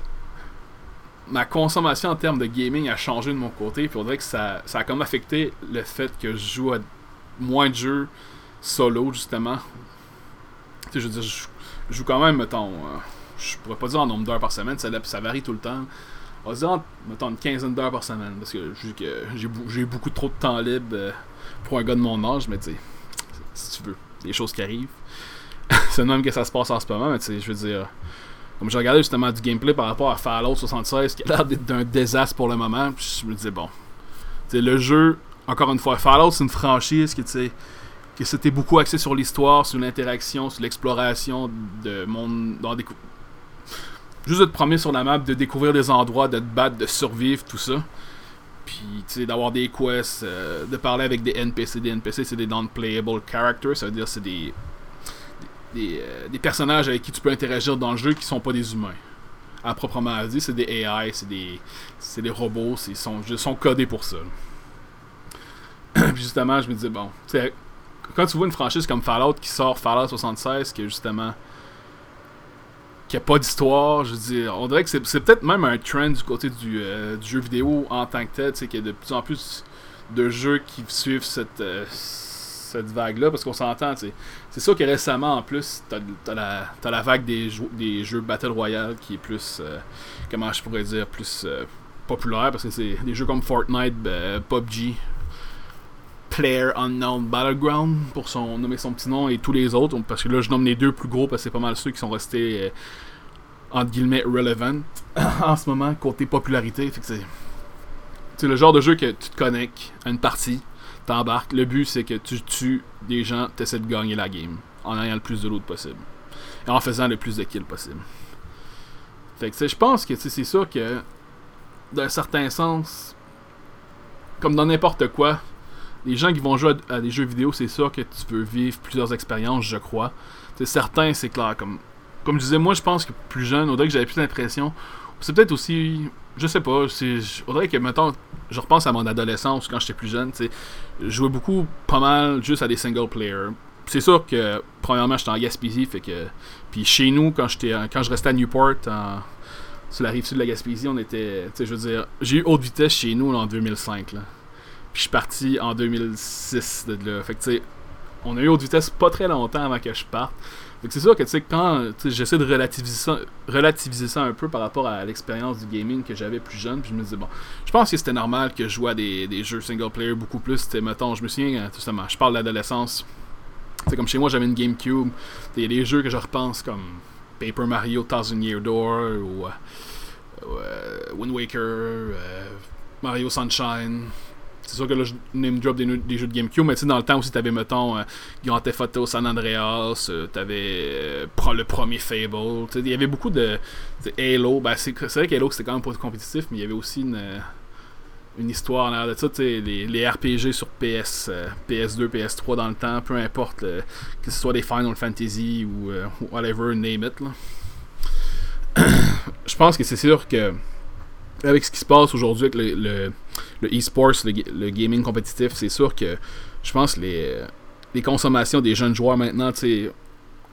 ma 1.29 1.45
consommation 1.45 2.11
en 2.11 2.17
termes 2.17 2.39
de 2.39 2.47
gaming 2.47 2.89
a 2.89 2.97
changé 2.97 3.33
de 3.33 3.39
mon 3.39 3.49
côté, 3.49 3.89
puis 3.89 3.99
on 3.99 4.05
dirait 4.05 4.19
que 4.19 4.23
ça, 4.23 4.63
ça 4.67 4.81
a 4.81 4.85
comme 4.85 5.03
affecté 5.03 5.53
le 5.73 5.83
fait 5.83 6.13
que 6.19 6.33
je 6.33 6.55
joue 6.55 6.73
à 6.73 6.79
moins 7.41 7.71
de 7.71 7.75
jeux 7.75 8.09
solo, 8.61 9.13
justement. 9.13 9.59
Tu 10.87 10.93
sais, 10.93 11.01
je 11.01 11.09
veux 11.09 11.21
dire, 11.21 11.23
je, 11.23 11.47
joue 11.91 12.05
quand 12.05 12.23
même, 12.25 12.37
mettons, 12.37 12.69
euh, 12.69 12.99
je 13.39 13.57
pourrais 13.59 13.77
pas 13.77 13.89
dire 13.89 14.01
en 14.01 14.07
nombre 14.07 14.25
d'heures 14.25 14.41
par 14.41 14.53
semaine, 14.53 14.79
ça, 14.79 14.89
ça 15.03 15.21
varie 15.21 15.43
tout 15.43 15.53
le 15.53 15.59
temps. 15.59 15.85
On 16.45 16.51
va 16.51 16.57
dire, 16.57 16.81
mettons, 17.09 17.31
une 17.31 17.37
quinzaine 17.37 17.75
d'heures 17.75 17.91
par 17.91 18.05
semaine, 18.05 18.35
parce 18.39 18.53
que 18.53 18.73
j'ai 19.67 19.85
beaucoup 19.85 20.11
trop 20.11 20.29
de 20.29 20.35
temps 20.39 20.59
libre 20.61 20.87
euh, 20.93 21.11
pour 21.65 21.79
un 21.79 21.83
gars 21.83 21.95
de 21.95 22.01
mon 22.01 22.23
âge, 22.35 22.49
mais 22.49 22.59
tu 22.59 22.73
sais, 22.73 22.77
si 23.55 23.79
tu 23.79 23.89
veux, 23.89 23.97
des 24.23 24.33
choses 24.33 24.53
qui 24.53 24.63
arrivent. 24.63 24.89
c'est 25.91 26.05
même 26.05 26.23
que 26.23 26.31
ça 26.31 26.45
se 26.45 26.53
passe 26.53 26.71
en 26.71 26.79
ce 26.79 26.87
moment, 26.93 27.11
mais 27.11 27.19
tu 27.19 27.27
sais, 27.27 27.41
je 27.41 27.53
veux 27.53 27.69
dire, 27.69 27.89
comme 28.59 28.71
j'ai 28.71 28.79
regardé 28.79 29.01
justement 29.01 29.33
du 29.33 29.41
gameplay 29.41 29.73
par 29.73 29.87
rapport 29.87 30.11
à 30.11 30.17
Fallout 30.17 30.55
76, 30.55 31.15
qui 31.15 31.23
a 31.25 31.27
l'air 31.29 31.45
d'être 31.45 31.65
d'un 31.65 31.85
désastre 31.85 32.37
pour 32.37 32.49
le 32.49 32.57
moment, 32.57 32.93
puis 32.93 33.21
je 33.23 33.27
me 33.27 33.35
disais, 33.35 33.51
bon, 33.51 33.69
tu 34.49 34.57
sais, 34.57 34.61
le 34.61 34.77
jeu, 34.77 35.19
encore 35.47 35.73
une 35.73 35.79
fois, 35.79 35.97
Fallout, 35.97 36.31
c'est 36.31 36.45
une 36.45 36.51
franchise 36.51 37.15
qui, 37.15 37.25
tu 37.25 37.31
sais, 37.31 37.53
que 38.17 38.25
c'était 38.25 38.51
beaucoup 38.51 38.79
axé 38.79 38.99
sur 38.99 39.15
l'histoire, 39.15 39.67
sur 39.67 39.79
l'interaction, 39.79 40.51
sur 40.51 40.63
l'exploration 40.63 41.51
de 41.83 42.05
monde 42.05 42.59
dans 42.61 42.75
des 42.75 42.85
juste 44.27 44.41
de 44.41 44.47
te 44.47 44.53
promener 44.53 44.79
sur 44.79 44.93
la 44.93 45.05
map, 45.05 45.19
de 45.19 45.35
découvrir 45.35 45.73
des 45.73 45.91
endroits, 45.91 46.29
de 46.29 46.39
te 46.39 46.45
battre, 46.45 46.77
de 46.77 46.87
survivre, 46.87 47.45
tout 47.45 47.59
ça. 47.59 47.83
Puis, 48.65 49.05
tu 49.07 49.15
sais, 49.15 49.27
d'avoir 49.27 49.53
des 49.53 49.69
quests, 49.69 50.23
euh, 50.23 50.65
de 50.65 50.77
parler 50.79 51.05
avec 51.05 51.23
des 51.23 51.33
NPC. 51.33 51.81
Des 51.81 51.91
NPC, 51.91 52.25
c'est 52.25 52.37
des 52.37 52.47
non-playable 52.47 53.21
characters, 53.31 53.77
ça 53.77 53.87
veut 53.87 53.93
dire 53.93 54.09
c'est 54.09 54.23
des 54.23 54.55
euh, 55.77 56.29
des, 56.29 56.39
personnages 56.39 56.89
avec 56.89 57.03
qui 57.03 57.11
tu 57.11 57.21
peux 57.21 57.31
interagir 57.31 57.77
dans 57.77 57.91
le 57.91 57.97
jeu 57.97 58.13
qui 58.13 58.25
sont 58.25 58.41
pas 58.41 58.53
des 58.53 58.73
humains. 58.73 58.95
À 59.63 59.75
proprement 59.75 60.25
dit, 60.27 60.41
c'est 60.41 60.53
des 60.53 60.65
AI, 60.65 61.11
c'est 61.13 61.29
des, 61.29 61.59
c'est 61.99 62.23
des 62.23 62.31
robots, 62.31 62.77
ils 62.89 62.97
sont, 62.97 63.23
sont 63.37 63.55
codés 63.55 63.87
pour 63.87 64.05
ça. 64.05 64.19
Puis 65.95 66.23
justement, 66.23 66.61
je 66.61 66.69
me 66.69 66.75
disais, 66.75 66.89
bon, 66.89 67.11
quand 68.15 68.27
tu 68.27 68.37
vois 68.37 68.47
une 68.47 68.53
franchise 68.53 68.87
comme 68.87 69.03
Fallout 69.03 69.35
qui 69.35 69.49
sort 69.49 69.79
Fallout 69.79 70.09
76, 70.09 70.73
qui 70.73 70.83
justement 70.85 71.35
qui 73.09 73.17
a 73.17 73.21
pas 73.21 73.39
d'histoire, 73.39 74.05
je 74.05 74.15
dire, 74.15 74.59
on 74.59 74.67
dirait 74.67 74.83
que 74.83 74.91
c'est, 74.91 75.21
peut-être 75.21 75.43
même 75.43 75.65
un 75.65 75.77
trend 75.79 76.11
du 76.11 76.23
côté 76.23 76.49
du, 76.49 76.81
euh, 76.81 77.17
du 77.17 77.29
jeu 77.29 77.41
vidéo 77.41 77.87
en 77.91 78.07
tant 78.07 78.25
que 78.25 78.35
tel, 78.35 78.57
sais, 78.57 78.67
qu'il 78.67 78.81
y 78.81 78.83
a 78.83 78.87
de 78.87 78.93
plus 78.93 79.13
en 79.13 79.23
plus 79.23 79.63
de 80.15 80.29
jeux 80.29 80.59
qui 80.67 80.85
suivent 80.89 81.25
cette, 81.25 81.61
euh, 81.61 81.85
cette 81.91 82.87
vague-là, 82.87 83.31
parce 83.31 83.45
qu'on 83.45 83.53
s'entend, 83.53 83.95
c'est 83.97 84.61
sûr 84.61 84.77
que 84.77 84.85
récemment, 84.85 85.37
en 85.37 85.43
plus, 85.43 85.83
t'as 85.89 85.99
as 86.29 86.35
la, 86.35 86.91
la 86.91 87.03
vague 87.03 87.25
des, 87.25 87.51
des 87.73 88.05
jeux 88.05 88.21
Battle 88.21 88.49
Royale 88.49 88.97
qui 89.01 89.15
est 89.15 89.19
plus, 89.19 89.59
euh, 89.61 89.79
comment 90.31 90.53
je 90.53 90.63
pourrais 90.63 90.83
dire, 90.83 91.07
plus 91.07 91.45
euh, 91.47 91.65
populaire, 92.07 92.51
parce 92.51 92.65
que 92.65 92.71
c'est 92.71 92.97
des 93.05 93.15
jeux 93.15 93.27
comme 93.27 93.43
Fortnite, 93.43 93.95
PUBG, 94.49 94.95
Player 96.37 96.71
Unknown 96.75 97.25
Battleground, 97.27 97.97
pour 98.13 98.29
son, 98.29 98.59
nommer 98.59 98.77
son 98.77 98.93
petit 98.93 99.09
nom, 99.09 99.29
et 99.29 99.39
tous 99.39 99.53
les 99.53 99.73
autres, 99.73 99.97
parce 100.09 100.25
que 100.25 100.29
là, 100.29 100.41
je 100.41 100.51
nomme 100.51 100.65
les 100.65 100.75
deux 100.75 100.91
plus 100.91 101.09
gros, 101.09 101.29
parce 101.29 101.43
que 101.43 101.45
c'est 101.45 101.51
pas 101.51 101.61
mal 101.61 101.77
ceux 101.77 101.93
qui 101.93 101.99
sont 101.99 102.11
restés, 102.11 102.65
euh, 102.65 102.71
entre 103.71 103.93
guillemets, 103.93 104.25
relevant 104.27 104.81
en 105.45 105.55
ce 105.55 105.71
moment, 105.71 105.95
côté 105.95 106.27
popularité. 106.27 106.91
c'est 108.37 108.49
le 108.49 108.57
genre 108.57 108.73
de 108.73 108.81
jeu 108.81 108.97
que 108.97 109.13
tu 109.13 109.31
te 109.31 109.37
connectes 109.37 109.93
à 110.05 110.11
une 110.11 110.19
partie, 110.19 110.61
t'embarques. 111.07 111.53
Le 111.53 111.65
but, 111.67 111.85
c'est 111.85 112.03
que 112.03 112.15
tu 112.15 112.43
tues 112.43 112.83
des 113.09 113.23
gens, 113.23 113.47
t'essaies 113.55 113.79
de 113.79 113.87
gagner 113.87 114.17
la 114.17 114.29
game 114.29 114.59
en 114.83 115.01
ayant 115.01 115.15
le 115.15 115.21
plus 115.21 115.41
de 115.41 115.49
loot 115.49 115.63
possible. 115.63 116.01
Et 116.67 116.71
en 116.71 116.81
faisant 116.81 117.07
le 117.07 117.17
plus 117.17 117.37
de 117.37 117.45
kills 117.45 117.63
possible. 117.63 118.01
Fait 119.37 119.53
que, 119.53 119.69
je 119.69 119.77
pense 119.77 120.05
que 120.05 120.17
c'est 120.17 120.43
sûr 120.43 120.69
que, 120.69 121.01
d'un 121.93 122.09
certain 122.09 122.51
sens, 122.51 123.15
comme 124.41 124.57
dans 124.57 124.67
n'importe 124.67 125.07
quoi, 125.09 125.39
les 126.07 126.17
gens 126.17 126.33
qui 126.33 126.41
vont 126.41 126.57
jouer 126.57 126.75
à, 126.89 127.01
des 127.01 127.11
jeux 127.11 127.25
vidéo, 127.25 127.53
c'est 127.53 127.69
sûr 127.69 127.91
que 127.91 128.03
tu 128.03 128.35
veux 128.35 128.43
vivre 128.43 128.79
plusieurs 128.79 129.13
expériences, 129.13 129.65
je 129.65 129.77
crois. 129.77 130.13
c'est 130.57 130.67
certains, 130.67 131.15
c'est 131.15 131.29
clair. 131.29 131.57
Comme, 131.57 131.79
comme 132.25 132.37
je 132.37 132.45
disais, 132.45 132.59
moi, 132.59 132.75
je 132.75 132.83
pense 132.83 133.05
que 133.05 133.13
plus 133.29 133.45
jeune, 133.45 133.71
au 133.71 133.77
que 133.77 133.89
j'avais 133.89 134.07
plus 134.07 134.17
l'impression. 134.17 134.73
C'est 135.21 135.33
peut-être 135.33 135.53
aussi 135.53 136.11
je 136.37 136.47
sais 136.47 136.61
pas, 136.61 136.89
c'est 136.89 137.19
que 137.71 137.77
mettons 137.77 138.13
je 138.51 138.61
repense 138.61 138.87
à 138.87 138.93
mon 138.93 139.07
adolescence 139.07 139.69
quand 139.69 139.79
j'étais 139.79 139.95
plus 139.95 140.09
jeune, 140.09 140.33
tu 140.33 140.51
je 141.01 141.09
jouais 141.09 141.29
beaucoup 141.29 141.67
pas 141.87 142.01
mal 142.01 142.43
juste 142.43 142.63
à 142.63 142.69
des 142.69 142.77
single 142.77 143.09
player. 143.09 143.49
C'est 143.87 144.01
sûr 144.01 144.25
que 144.27 144.63
premièrement, 144.83 145.17
j'étais 145.17 145.31
en 145.31 145.39
Gaspésie 145.39 145.87
fait 145.87 146.01
que 146.01 146.27
puis 146.71 146.85
chez 146.85 147.11
nous 147.11 147.31
quand 147.31 147.49
j'étais 147.49 147.73
quand 147.93 148.03
je 148.03 148.11
restais 148.11 148.31
à 148.31 148.33
Newport 148.33 148.75
sur 149.91 150.05
la 150.05 150.11
rive 150.11 150.25
sud 150.25 150.39
de 150.39 150.43
la 150.43 150.47
Gaspésie, 150.47 150.89
on 150.89 150.99
était 150.99 151.45
tu 151.47 151.51
sais 151.55 151.67
je 151.67 151.75
veux 151.75 151.89
dire, 151.89 152.07
j'ai 152.21 152.39
eu 152.39 152.43
haute 152.45 152.63
vitesse 152.63 152.93
chez 152.93 153.15
nous 153.15 153.33
en 153.35 153.47
2005 153.47 154.13
là. 154.13 154.21
Puis 154.95 155.01
je 155.01 155.01
suis 155.03 155.11
parti 155.11 155.59
en 155.61 155.75
2006 155.75 156.87
de 156.89 157.11
là. 157.11 157.23
Fait 157.23 157.35
que 157.35 157.43
tu 157.43 157.53
sais 157.57 157.63
on 158.27 158.39
a 158.39 158.41
eu 158.41 158.49
haute 158.49 158.63
vitesse 158.63 158.89
pas 158.89 159.11
très 159.11 159.29
longtemps 159.29 159.65
avant 159.65 159.79
que 159.79 159.93
je 159.93 160.03
parte 160.07 160.33
c'est 160.91 161.01
sûr 161.01 161.17
que 161.17 161.23
tu 161.23 161.29
sais, 161.31 161.41
quand 161.41 161.93
j'essaie 162.05 162.39
de 162.39 162.45
relativiser 162.45 164.09
ça, 164.09 164.23
un 164.23 164.33
peu 164.33 164.49
par 164.49 164.61
rapport 164.61 164.87
à 164.87 165.05
l'expérience 165.05 165.59
du 165.59 165.67
gaming 165.67 166.03
que 166.03 166.15
j'avais 166.15 166.41
plus 166.41 166.59
jeune, 166.59 166.81
puis 166.81 166.91
je 166.91 166.95
me 166.95 167.03
disais, 167.03 167.17
bon, 167.17 167.29
je 167.65 167.73
pense 167.73 167.91
que 167.91 167.97
c'était 167.97 168.13
normal 168.13 168.53
que 168.55 168.65
je 168.65 168.69
joue 168.69 168.89
à 168.89 168.95
des, 168.95 169.27
des 169.27 169.45
jeux 169.45 169.61
single 169.61 169.91
player 169.91 170.15
beaucoup 170.15 170.39
plus. 170.39 170.73
Mettons, 170.75 171.15
je 171.15 171.23
me 171.23 171.29
souviens, 171.29 171.71
justement, 171.75 172.05
je 172.09 172.19
parle 172.19 172.35
d'adolescence. 172.35 173.05
C'est 173.89 173.97
comme 173.97 174.09
chez 174.09 174.19
moi, 174.19 174.29
j'avais 174.29 174.45
une 174.47 174.55
GameCube. 174.55 175.09
Il 175.57 175.63
y 175.63 175.67
a 175.67 175.69
des 175.69 175.85
jeux 175.85 176.03
que 176.03 176.11
je 176.11 176.17
repense 176.17 176.63
comme 176.63 176.83
Paper 177.39 177.67
Mario 177.67 178.03
Thousand 178.03 178.41
Year 178.41 178.61
Door 178.61 179.23
ou 179.23 179.47
euh, 179.47 181.13
Wind 181.17 181.33
Waker, 181.33 181.61
euh, 181.61 182.49
Mario 183.03 183.31
Sunshine. 183.31 184.09
C'est 184.67 184.77
sûr 184.77 184.87
que 184.87 184.95
là, 184.95 185.05
je 185.05 185.15
name 185.35 185.59
drop 185.59 185.77
des, 185.77 185.85
des 185.85 186.19
jeux 186.19 186.27
de 186.27 186.33
GameCube, 186.33 186.65
mais 186.65 186.75
tu 186.75 186.81
sais, 186.81 186.87
dans 186.87 186.97
le 186.97 187.03
temps 187.03 187.19
aussi, 187.19 187.31
t'avais, 187.31 187.51
mettons, 187.51 187.99
euh, 187.99 188.03
Grand 188.45 188.61
Theft 188.61 188.81
Auto, 188.81 189.07
San 189.07 189.27
Andreas, 189.27 190.09
euh, 190.11 190.27
t'avais 190.27 190.91
euh, 190.93 191.27
le 191.53 191.65
premier 191.65 191.99
Fable. 191.99 192.67
Il 192.77 192.89
y 192.89 192.95
avait 192.95 193.07
beaucoup 193.07 193.31
de. 193.31 193.59
Halo, 194.19 194.61
ben, 194.61 194.75
c'est 194.77 194.93
vrai 194.99 195.27
qu'Halo, 195.27 195.51
c'était 195.51 195.65
quand 195.65 195.73
même 195.75 195.83
pas 195.83 195.93
compétitif, 195.95 196.47
mais 196.51 196.59
il 196.59 196.61
y 196.61 196.65
avait 196.65 196.73
aussi 196.73 197.03
une, 197.03 197.21
une 198.39 198.51
histoire 198.51 198.93
en 198.93 199.07
de 199.07 199.15
ça. 199.15 199.29
Les, 199.39 199.87
les 199.87 200.09
RPG 200.09 200.53
sur 200.53 200.67
PS, 200.69 201.31
PS2, 201.69 202.09
PS3 202.09 202.57
dans 202.57 202.69
le 202.69 202.75
temps, 202.75 203.01
peu 203.01 203.17
importe, 203.17 203.61
que 203.61 204.31
ce 204.31 204.39
soit 204.39 204.53
des 204.53 204.63
Final 204.63 204.97
Fantasy 204.97 205.67
ou 205.67 205.91
whatever, 206.31 206.75
name 206.75 207.05
it. 207.05 207.15
Je 209.47 209.57
pense 209.57 209.77
que 209.77 209.85
c'est 209.85 209.97
sûr 209.97 210.27
que 210.27 210.53
avec 211.45 211.65
ce 211.65 211.71
qui 211.71 211.79
se 211.79 211.85
passe 211.85 212.15
aujourd'hui 212.15 212.47
avec 212.47 212.55
le, 212.55 213.13
e-sports, 213.63 214.25
le, 214.25 214.71
gaming 214.71 215.03
compétitif, 215.03 215.53
c'est 215.55 215.69
sûr 215.69 215.95
que 215.95 216.17
je 216.63 216.73
pense 216.73 216.97
les, 216.97 217.43
les 217.95 218.03
consommations 218.03 218.61
des 218.61 218.75
jeunes 218.75 218.95
joueurs 218.95 219.17
maintenant, 219.17 219.51
il 219.63 219.93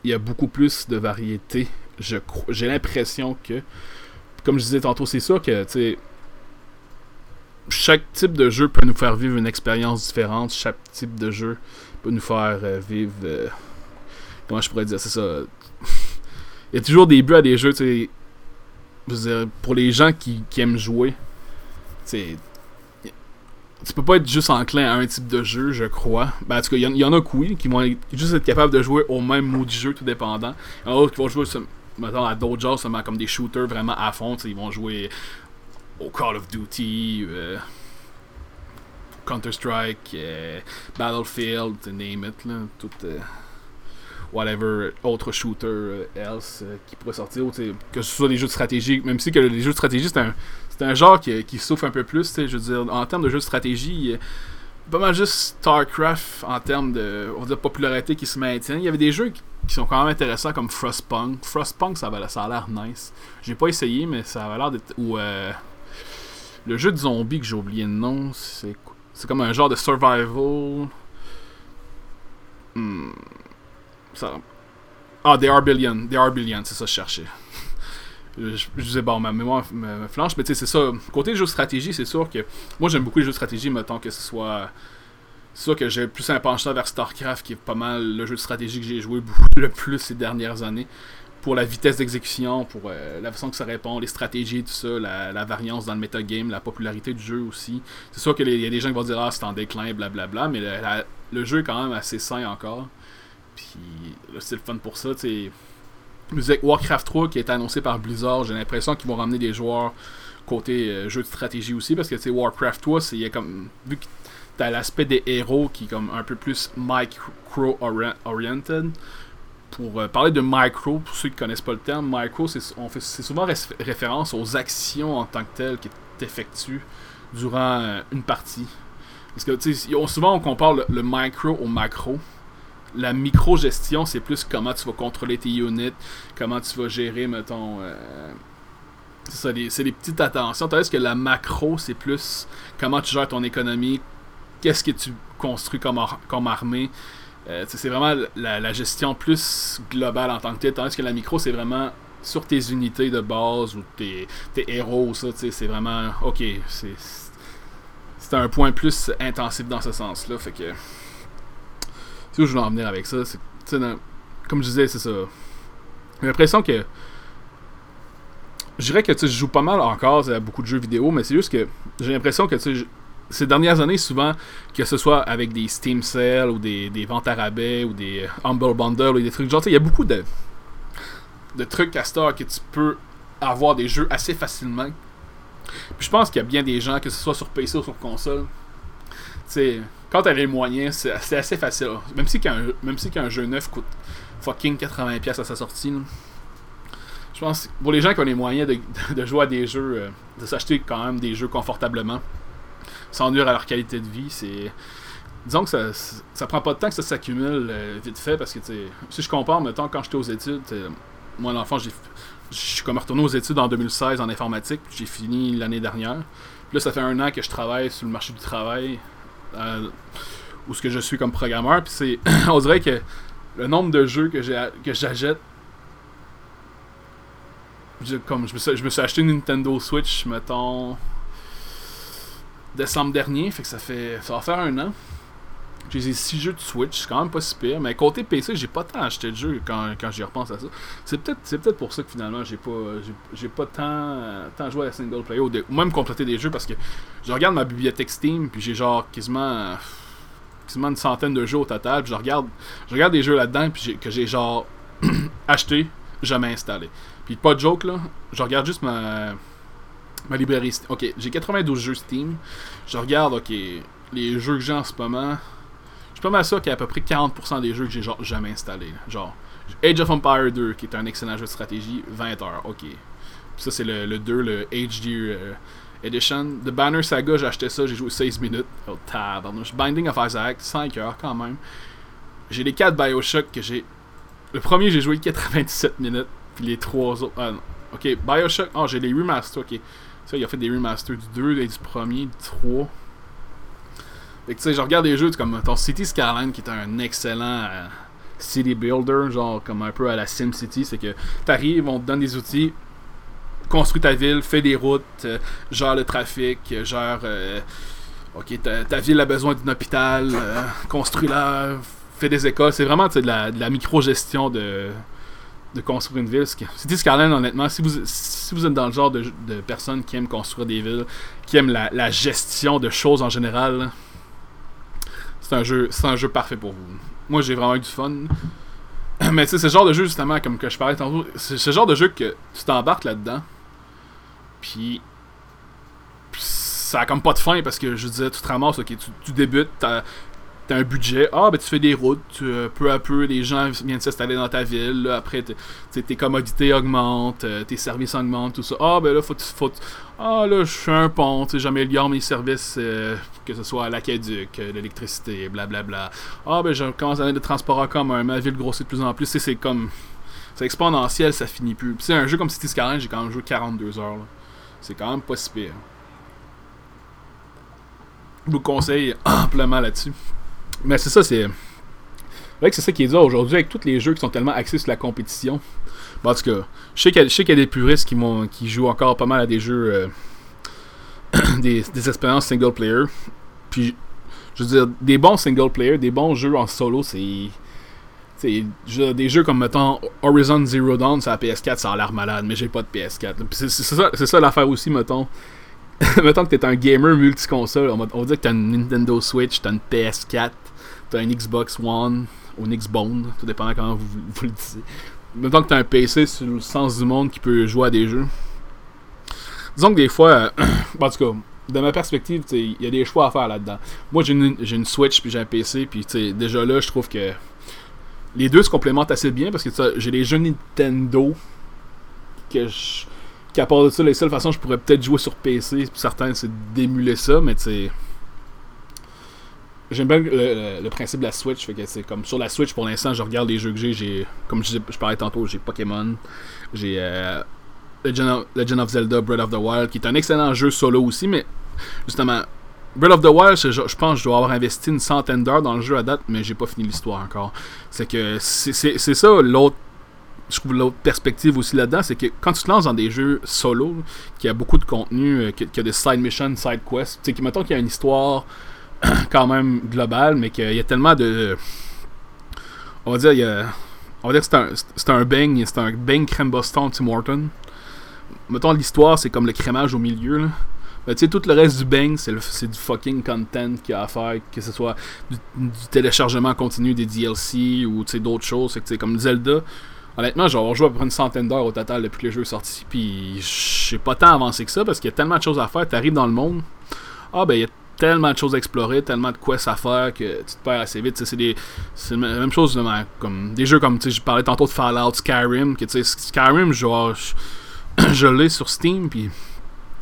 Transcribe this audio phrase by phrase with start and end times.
[0.03, 1.67] y a beaucoup plus de variété.
[1.99, 3.61] J'ai l'impression que,
[4.43, 5.65] comme je disais tantôt, c'est sûr que
[7.69, 10.51] chaque type de jeu peut nous faire vivre une expérience différente.
[10.51, 11.57] Chaque type de jeu
[12.03, 13.13] peut nous faire euh, vivre.
[13.23, 13.47] Euh,
[14.47, 15.21] comment je pourrais dire C'est ça.
[16.73, 17.73] Il y a toujours des buts à des jeux.
[19.61, 21.13] pour les gens qui, aiment jouer,
[22.05, 22.37] c'est
[23.85, 26.33] tu peux pas être juste enclin à un type de jeu, je crois.
[26.45, 27.83] Ben, en tout cas, il y, en a qui, qui vont
[28.13, 30.53] juste être capables de jouer au même mot du jeu, tout dépendant.
[30.85, 31.45] Il y en a qui vont jouer
[32.15, 34.35] à d'autres genres, seulement comme des shooters vraiment à fond.
[34.45, 35.09] Ils vont jouer
[35.99, 37.57] au Call of Duty, euh,
[39.25, 40.59] Counter-Strike, euh,
[40.97, 42.45] Battlefield, name it.
[42.45, 43.17] Là, tout, euh,
[44.33, 47.43] whatever autre shooter euh, else qui pourrait sortir,
[47.91, 50.19] que ce soit des jeux de stratégie, même si que les jeux de stratégie c'est
[50.19, 50.33] un,
[50.85, 53.39] un genre qui, qui, souffre un peu plus, je veux dire, en termes de jeux
[53.39, 54.17] de stratégie,
[54.89, 58.75] pas mal juste StarCraft en termes de, popularité qui se maintient.
[58.75, 59.41] Il y avait des jeux qui,
[59.73, 61.45] sont quand même intéressants comme Frostpunk.
[61.45, 63.13] Frostpunk, ça, a l'air nice.
[63.41, 64.93] J'ai pas essayé, mais ça a l'air d'être.
[64.97, 65.51] Ou euh,
[66.67, 68.75] le jeu de zombies que j'ai oublié le nom, c'est
[69.13, 70.87] c'est comme un genre de survival.
[72.75, 73.11] Hmm.
[75.23, 76.07] Ah, They Are Billion.
[76.07, 77.25] They Are Billion, c'est ça que je cherchais.
[78.41, 80.91] Je, disais, bon, ma mémoire me, flanche, mais tu sais, c'est ça.
[81.11, 82.45] Côté jeu de stratégie, c'est sûr que.
[82.79, 84.69] Moi, j'aime beaucoup les jeux de stratégie, mettons que ce soit.
[85.53, 88.35] C'est sûr que j'ai plus un penchant vers StarCraft, qui est pas mal le jeu
[88.35, 89.21] de stratégie que j'ai joué
[89.57, 90.87] le plus ces dernières années.
[91.41, 94.99] Pour la vitesse d'exécution, pour euh, la façon que ça répond, les stratégies, tout ça,
[94.99, 97.81] la, variance dans le metagame, la popularité du jeu aussi.
[98.11, 100.47] C'est sûr qu'il y a des gens qui vont dire Ah, c'est en déclin, blablabla,
[100.47, 100.61] mais
[101.31, 102.87] le, jeu est quand même assez sain encore.
[103.55, 103.67] Puis
[104.39, 105.51] c'est le fun pour ça, tu sais
[106.31, 109.93] Musique Warcraft 3 qui est annoncé par Blizzard, j'ai l'impression qu'ils vont ramener des joueurs
[110.45, 114.05] côté euh, jeu de stratégie aussi parce que tu Warcraft 3 c'est comme vu que
[114.57, 117.77] t'as l'aspect des héros qui est comme un peu plus micro
[118.25, 118.91] oriented
[119.71, 122.61] pour euh, parler de micro pour ceux qui connaissent pas le terme micro c'est
[122.99, 123.45] c'est souvent
[123.79, 126.83] référence aux actions en tant que telles qui t'effectuent
[127.33, 128.67] durant euh, une partie.
[129.33, 132.19] Parce que tu sais souvent on compare le micro au macro
[132.95, 135.93] la micro-gestion, c'est plus comment tu vas contrôler tes units,
[136.35, 137.79] comment tu vas gérer, mettons.
[137.81, 138.31] Euh,
[139.25, 140.67] c'est ça, c'est les petites attentions.
[140.67, 142.47] Tandis que la macro, c'est plus
[142.79, 144.01] comment tu gères ton économie,
[144.61, 145.99] qu'est-ce que tu construis comme,
[146.47, 146.89] armée.
[147.49, 150.73] Euh, c'est vraiment la, gestion plus globale en tant que tel.
[150.73, 155.13] Tandis que la micro, c'est vraiment sur tes unités de base ou tes, tes héros,
[155.13, 156.11] ça, c'est vraiment.
[156.23, 156.95] Ok, c'est.
[158.33, 160.37] Un point plus intensif dans ce sens-là.
[160.37, 160.71] Fait que
[162.45, 163.17] je veux en venir avec ça.
[164.47, 165.09] Comme je disais, c'est ça.
[166.21, 166.83] J'ai l'impression que.
[168.79, 171.35] Je dirais que je joue pas mal encore à beaucoup de jeux vidéo, mais c'est
[171.35, 171.67] juste que
[171.99, 172.55] j'ai l'impression que
[173.29, 174.33] ces dernières années, souvent,
[174.73, 178.73] que ce soit avec des Steam Sales ou des, ventes à rabais ou des Humble
[178.73, 180.23] Bundle ou des trucs genre, il y a beaucoup de,
[181.55, 182.97] de trucs à Star que tu peux
[183.39, 184.89] avoir des jeux assez facilement.
[185.97, 187.83] Puis je pense qu'il y a bien des gens, que ce soit sur PC ou
[187.83, 188.45] sur console,
[189.09, 189.17] tu
[189.47, 189.81] sais
[190.11, 191.97] quand t'as les moyens, c'est assez facile.
[192.15, 192.65] Même si qu'un
[192.97, 193.85] si jeu neuf coûte
[194.41, 195.93] fucking 80$ à sa sortie,
[197.33, 198.69] je pense pour les gens qui ont les moyens
[199.15, 202.19] de, jouer à des jeux, euh, de s'acheter quand même des jeux confortablement,
[203.11, 204.71] sans nuire à leur qualité de vie, c'est.
[205.43, 205.91] Disons que ça,
[206.35, 208.59] ça prend pas de temps que ça s'accumule euh, vite fait parce que
[209.09, 210.61] si je compare, mettons, quand j'étais aux études,
[211.39, 211.89] moi l'enfant, je
[212.51, 216.17] suis comme retourné aux études en 2016 en informatique, j'ai fini l'année dernière.
[216.69, 218.99] Puis là, ça fait un an que je travaille sur le marché du travail
[220.67, 221.83] où ce que je suis comme programmeur.
[221.83, 223.01] Puis c'est, on dirait que
[223.57, 225.39] le nombre de jeux que j'ai que j'achète,
[228.25, 230.97] comme je me, suis, je me suis acheté une Nintendo Switch, mettons
[232.75, 234.93] décembre dernier, fait que ça fait ça va faire un an.
[235.99, 237.81] J'ai 6 jeux de Switch, c'est quand même pas si pire.
[237.81, 240.67] Mais côté PC, j'ai pas tant acheté de jeux quand, quand j'y repense à ça.
[241.03, 242.71] C'est peut-être peut-être pour ça que finalement j'ai pas
[243.55, 246.73] pas tant, tant joué à single player ou, même compléter des jeux parce que
[247.23, 249.75] je regarde ma bibliothèque Steam puis j'ai genre quasiment
[250.65, 252.03] quasiment une centaine de jeux au total.
[252.03, 252.47] Puis je regarde
[252.87, 254.65] je regarde des jeux là-dedans que j'ai genre
[255.47, 255.87] acheté,
[256.23, 256.89] jamais installé.
[257.25, 257.99] Puis pas de joke là,
[258.31, 259.33] je regarde juste ma
[260.29, 260.79] ma librairie.
[260.87, 262.37] OK, j'ai 92 jeux Steam.
[262.87, 263.51] Je regarde OK,
[264.13, 265.37] les jeux que j'ai en ce moment
[266.21, 268.03] suis pas mal sûr qu'il y a à peu près 40% des jeux que j'ai
[268.03, 268.93] genre jamais installés.
[269.07, 269.35] Genre,
[269.83, 272.77] Age of Empire 2, qui est un excellent jeu de stratégie, 20 heures, ok.
[272.81, 272.91] Puis
[273.57, 275.53] ça, c'est le, 2, le HD euh,
[276.03, 276.45] Edition.
[276.63, 278.67] The Banner Saga, j'ai acheté ça, j'ai joué 16 minutes.
[278.87, 279.73] Oh, tabarnouche.
[279.73, 281.55] Binding of Isaac, 5 heures quand même.
[282.51, 283.83] J'ai les 4 Bioshock que j'ai.
[284.53, 286.27] Le premier, j'ai joué 97 minutes.
[286.55, 287.33] Puis les 3 autres.
[287.35, 287.61] Ah, non.
[287.93, 288.69] Ok, Bioshock.
[288.75, 289.79] Oh, j'ai les remasters, ok.
[290.27, 292.87] Ça, il a fait des remasters du 2 et du premier, du 3.
[294.47, 297.63] Fait tu sais, je regarde des jeux comme ton City Skyline qui est un excellent
[297.71, 297.87] euh,
[298.39, 301.13] city builder, genre comme un peu à la Sim City, c'est que
[301.45, 302.73] t'arrives, on te donne des outils,
[303.69, 305.37] construis ta ville, fais des routes, euh,
[305.71, 307.19] gère le trafic, gère.
[307.23, 307.59] Euh,
[308.35, 310.31] ok, ta, ville a besoin d'un hôpital,
[310.89, 311.77] construis-la,
[312.17, 312.73] fais des écoles.
[312.73, 314.89] C'est vraiment de la, de la micro-gestion de,
[315.75, 316.47] de construire une ville.
[316.47, 320.15] City Skyline, honnêtement, si vous, si vous êtes dans le genre de, de personnes qui
[320.15, 321.05] aiment construire des villes,
[321.45, 323.91] qui aiment la, la gestion de choses en général,
[325.51, 326.97] c'est un jeu parfait pour vous.
[327.29, 328.11] Moi j'ai vraiment eu du fun.
[329.31, 331.57] Mais tu sais, c'est ce genre de jeu justement comme que je parlais tantôt, c'est
[331.57, 333.41] ce genre de jeu que tu t'embarques là-dedans.
[334.61, 335.01] Puis
[336.37, 338.93] ça a comme pas de fin parce que je disais tu te ramasses, ok,
[339.23, 340.03] tu, débutes, ta,
[340.73, 341.29] un budget.
[341.31, 344.49] Ah, ben tu fais des routes, euh, peu à peu, les gens viennent s'installer dans
[344.49, 345.09] ta ville.
[345.13, 348.75] après, tes commodités augmentent, euh, tes services augmentent, tout ça.
[348.79, 349.71] Ah, ben là, faut, faut
[350.19, 354.57] ah, là, je fais un pont, j'améliore mes services, euh, que ce soit à l'aqueduc,
[354.57, 356.11] l'électricité, blablabla.
[356.45, 359.01] Ah, ben je commence à avoir des transports en commun, ma ville grossit de plus
[359.01, 359.25] en plus.
[359.25, 359.89] C'est comme.
[360.55, 361.95] C'est exponentiel, ça finit plus.
[361.99, 364.17] c'est un jeu comme City Skyline, j'ai quand même joué 42 heures.
[364.81, 365.73] C'est quand même pas si pire.
[368.45, 370.11] Je vous conseille amplement là-dessus.
[370.83, 371.47] Mais c'est ça, c'est.
[372.59, 374.53] vrai que c'est ça qui est dur aujourd'hui avec tous les jeux qui sont tellement
[374.53, 375.59] axés sur la compétition.
[376.23, 378.15] Bon, en tout cas, je sais qu'il y, a des puristes qui,
[378.51, 379.93] qui jouent encore pas mal à des jeux.
[379.93, 380.07] Euh,
[381.61, 383.03] des, des, expériences single player.
[383.69, 383.95] Puis,
[384.55, 387.49] je veux dire, des bons single player, des bons jeux en solo, c'est.
[388.43, 392.55] Des jeux comme, mettons, Horizon Zero Dawn sur la PS4, ça a l'air malade, mais
[392.55, 393.35] j'ai pas de PS4.
[393.51, 395.27] C'est ça, ça l'affaire aussi, mettons.
[396.23, 399.71] mettons que t'es un gamer multi-console, on va, dire que t'as une Nintendo Switch, t'as
[399.71, 400.51] une PS4,
[401.09, 402.25] t'as une Xbox One
[402.57, 404.77] ou une Xbone, tout dépendant comment vous, le dites.
[405.35, 408.07] Mettons que t'as un PC sur le sens du monde qui peut jouer à des
[408.07, 408.25] jeux.
[409.75, 410.49] Disons que des fois, euh,
[410.99, 411.37] en tout cas,
[411.69, 413.79] de ma perspective, il y a des choix à faire là-dedans.
[414.11, 417.31] Moi, j'ai une, une, Switch puis j'ai un PC, puis déjà là, je trouve que
[418.35, 421.33] les deux se complémentent assez bien parce que j'ai les jeux Nintendo
[422.49, 422.67] que
[423.53, 426.49] qu'à part de ça, les seules façons je pourrais peut-être jouer sur PC, certains, c'est
[426.73, 427.91] d'émuler ça, mais tu sais.
[429.91, 432.85] J'aime bien le, principe de la Switch, fait que c'est comme sur la Switch pour
[432.85, 436.15] l'instant, je regarde les jeux que j'ai, j'ai comme je, parlais tantôt, j'ai Pokémon,
[436.73, 437.43] j'ai euh,
[438.05, 441.45] Legend, of, Zelda Breath of the Wild, qui est un excellent jeu solo aussi, mais
[442.07, 442.41] justement,
[442.95, 445.61] Breath of the Wild, je, je, pense que je dois avoir investi une centaine d'heures
[445.61, 447.51] dans le jeu à date, mais j'ai pas fini l'histoire encore.
[447.89, 449.75] C'est que c'est ça l'autre
[450.51, 453.39] je trouve l'autre perspective aussi là-dedans, c'est que quand tu te lances dans des jeux
[453.43, 453.95] solo,
[454.37, 457.41] qui a beaucoup de contenu, euh, qui, a des side missions, side quests, tu sais,
[457.41, 458.45] mettons qu'il y a une histoire
[459.31, 461.57] quand même globale, mais qu'il y a tellement de.
[463.05, 463.65] On va dire, il y
[464.23, 467.47] on va dire que c'est un, un bang, c'est un bang crème Boston Tim Horton.
[468.49, 470.47] Mettons l'histoire, c'est comme le crémage au milieu, là.
[471.07, 474.03] Mais tu sais, tout le reste du bang, c'est, du fucking content qu'il y a
[474.03, 474.95] à faire, que ce soit
[475.31, 475.37] du,
[475.89, 478.73] téléchargement continu des DLC ou d'autres choses.
[478.73, 479.61] C'est que, comme Zelda,
[480.17, 482.41] Honnêtement, j'ai joué à peu près une centaine d'heures au total depuis que le jeu
[482.41, 482.85] est sorti.
[482.89, 485.67] Puis, j'ai pas tant avancé que ça parce qu'il y a tellement de choses à
[485.67, 485.87] faire.
[485.87, 486.61] T'arrives dans le monde.
[487.33, 487.67] Ah, ben, il y a
[488.01, 490.99] tellement de choses à explorer, tellement de quests à faire que tu te perds assez
[491.01, 491.23] vite.
[491.23, 492.79] C'est la même chose
[493.19, 496.19] comme des jeux comme tu sais je parlais tantôt de Fallout, Skyrim, que tu sais
[496.19, 499.29] Skyrim genre je, je l'ai sur Steam puis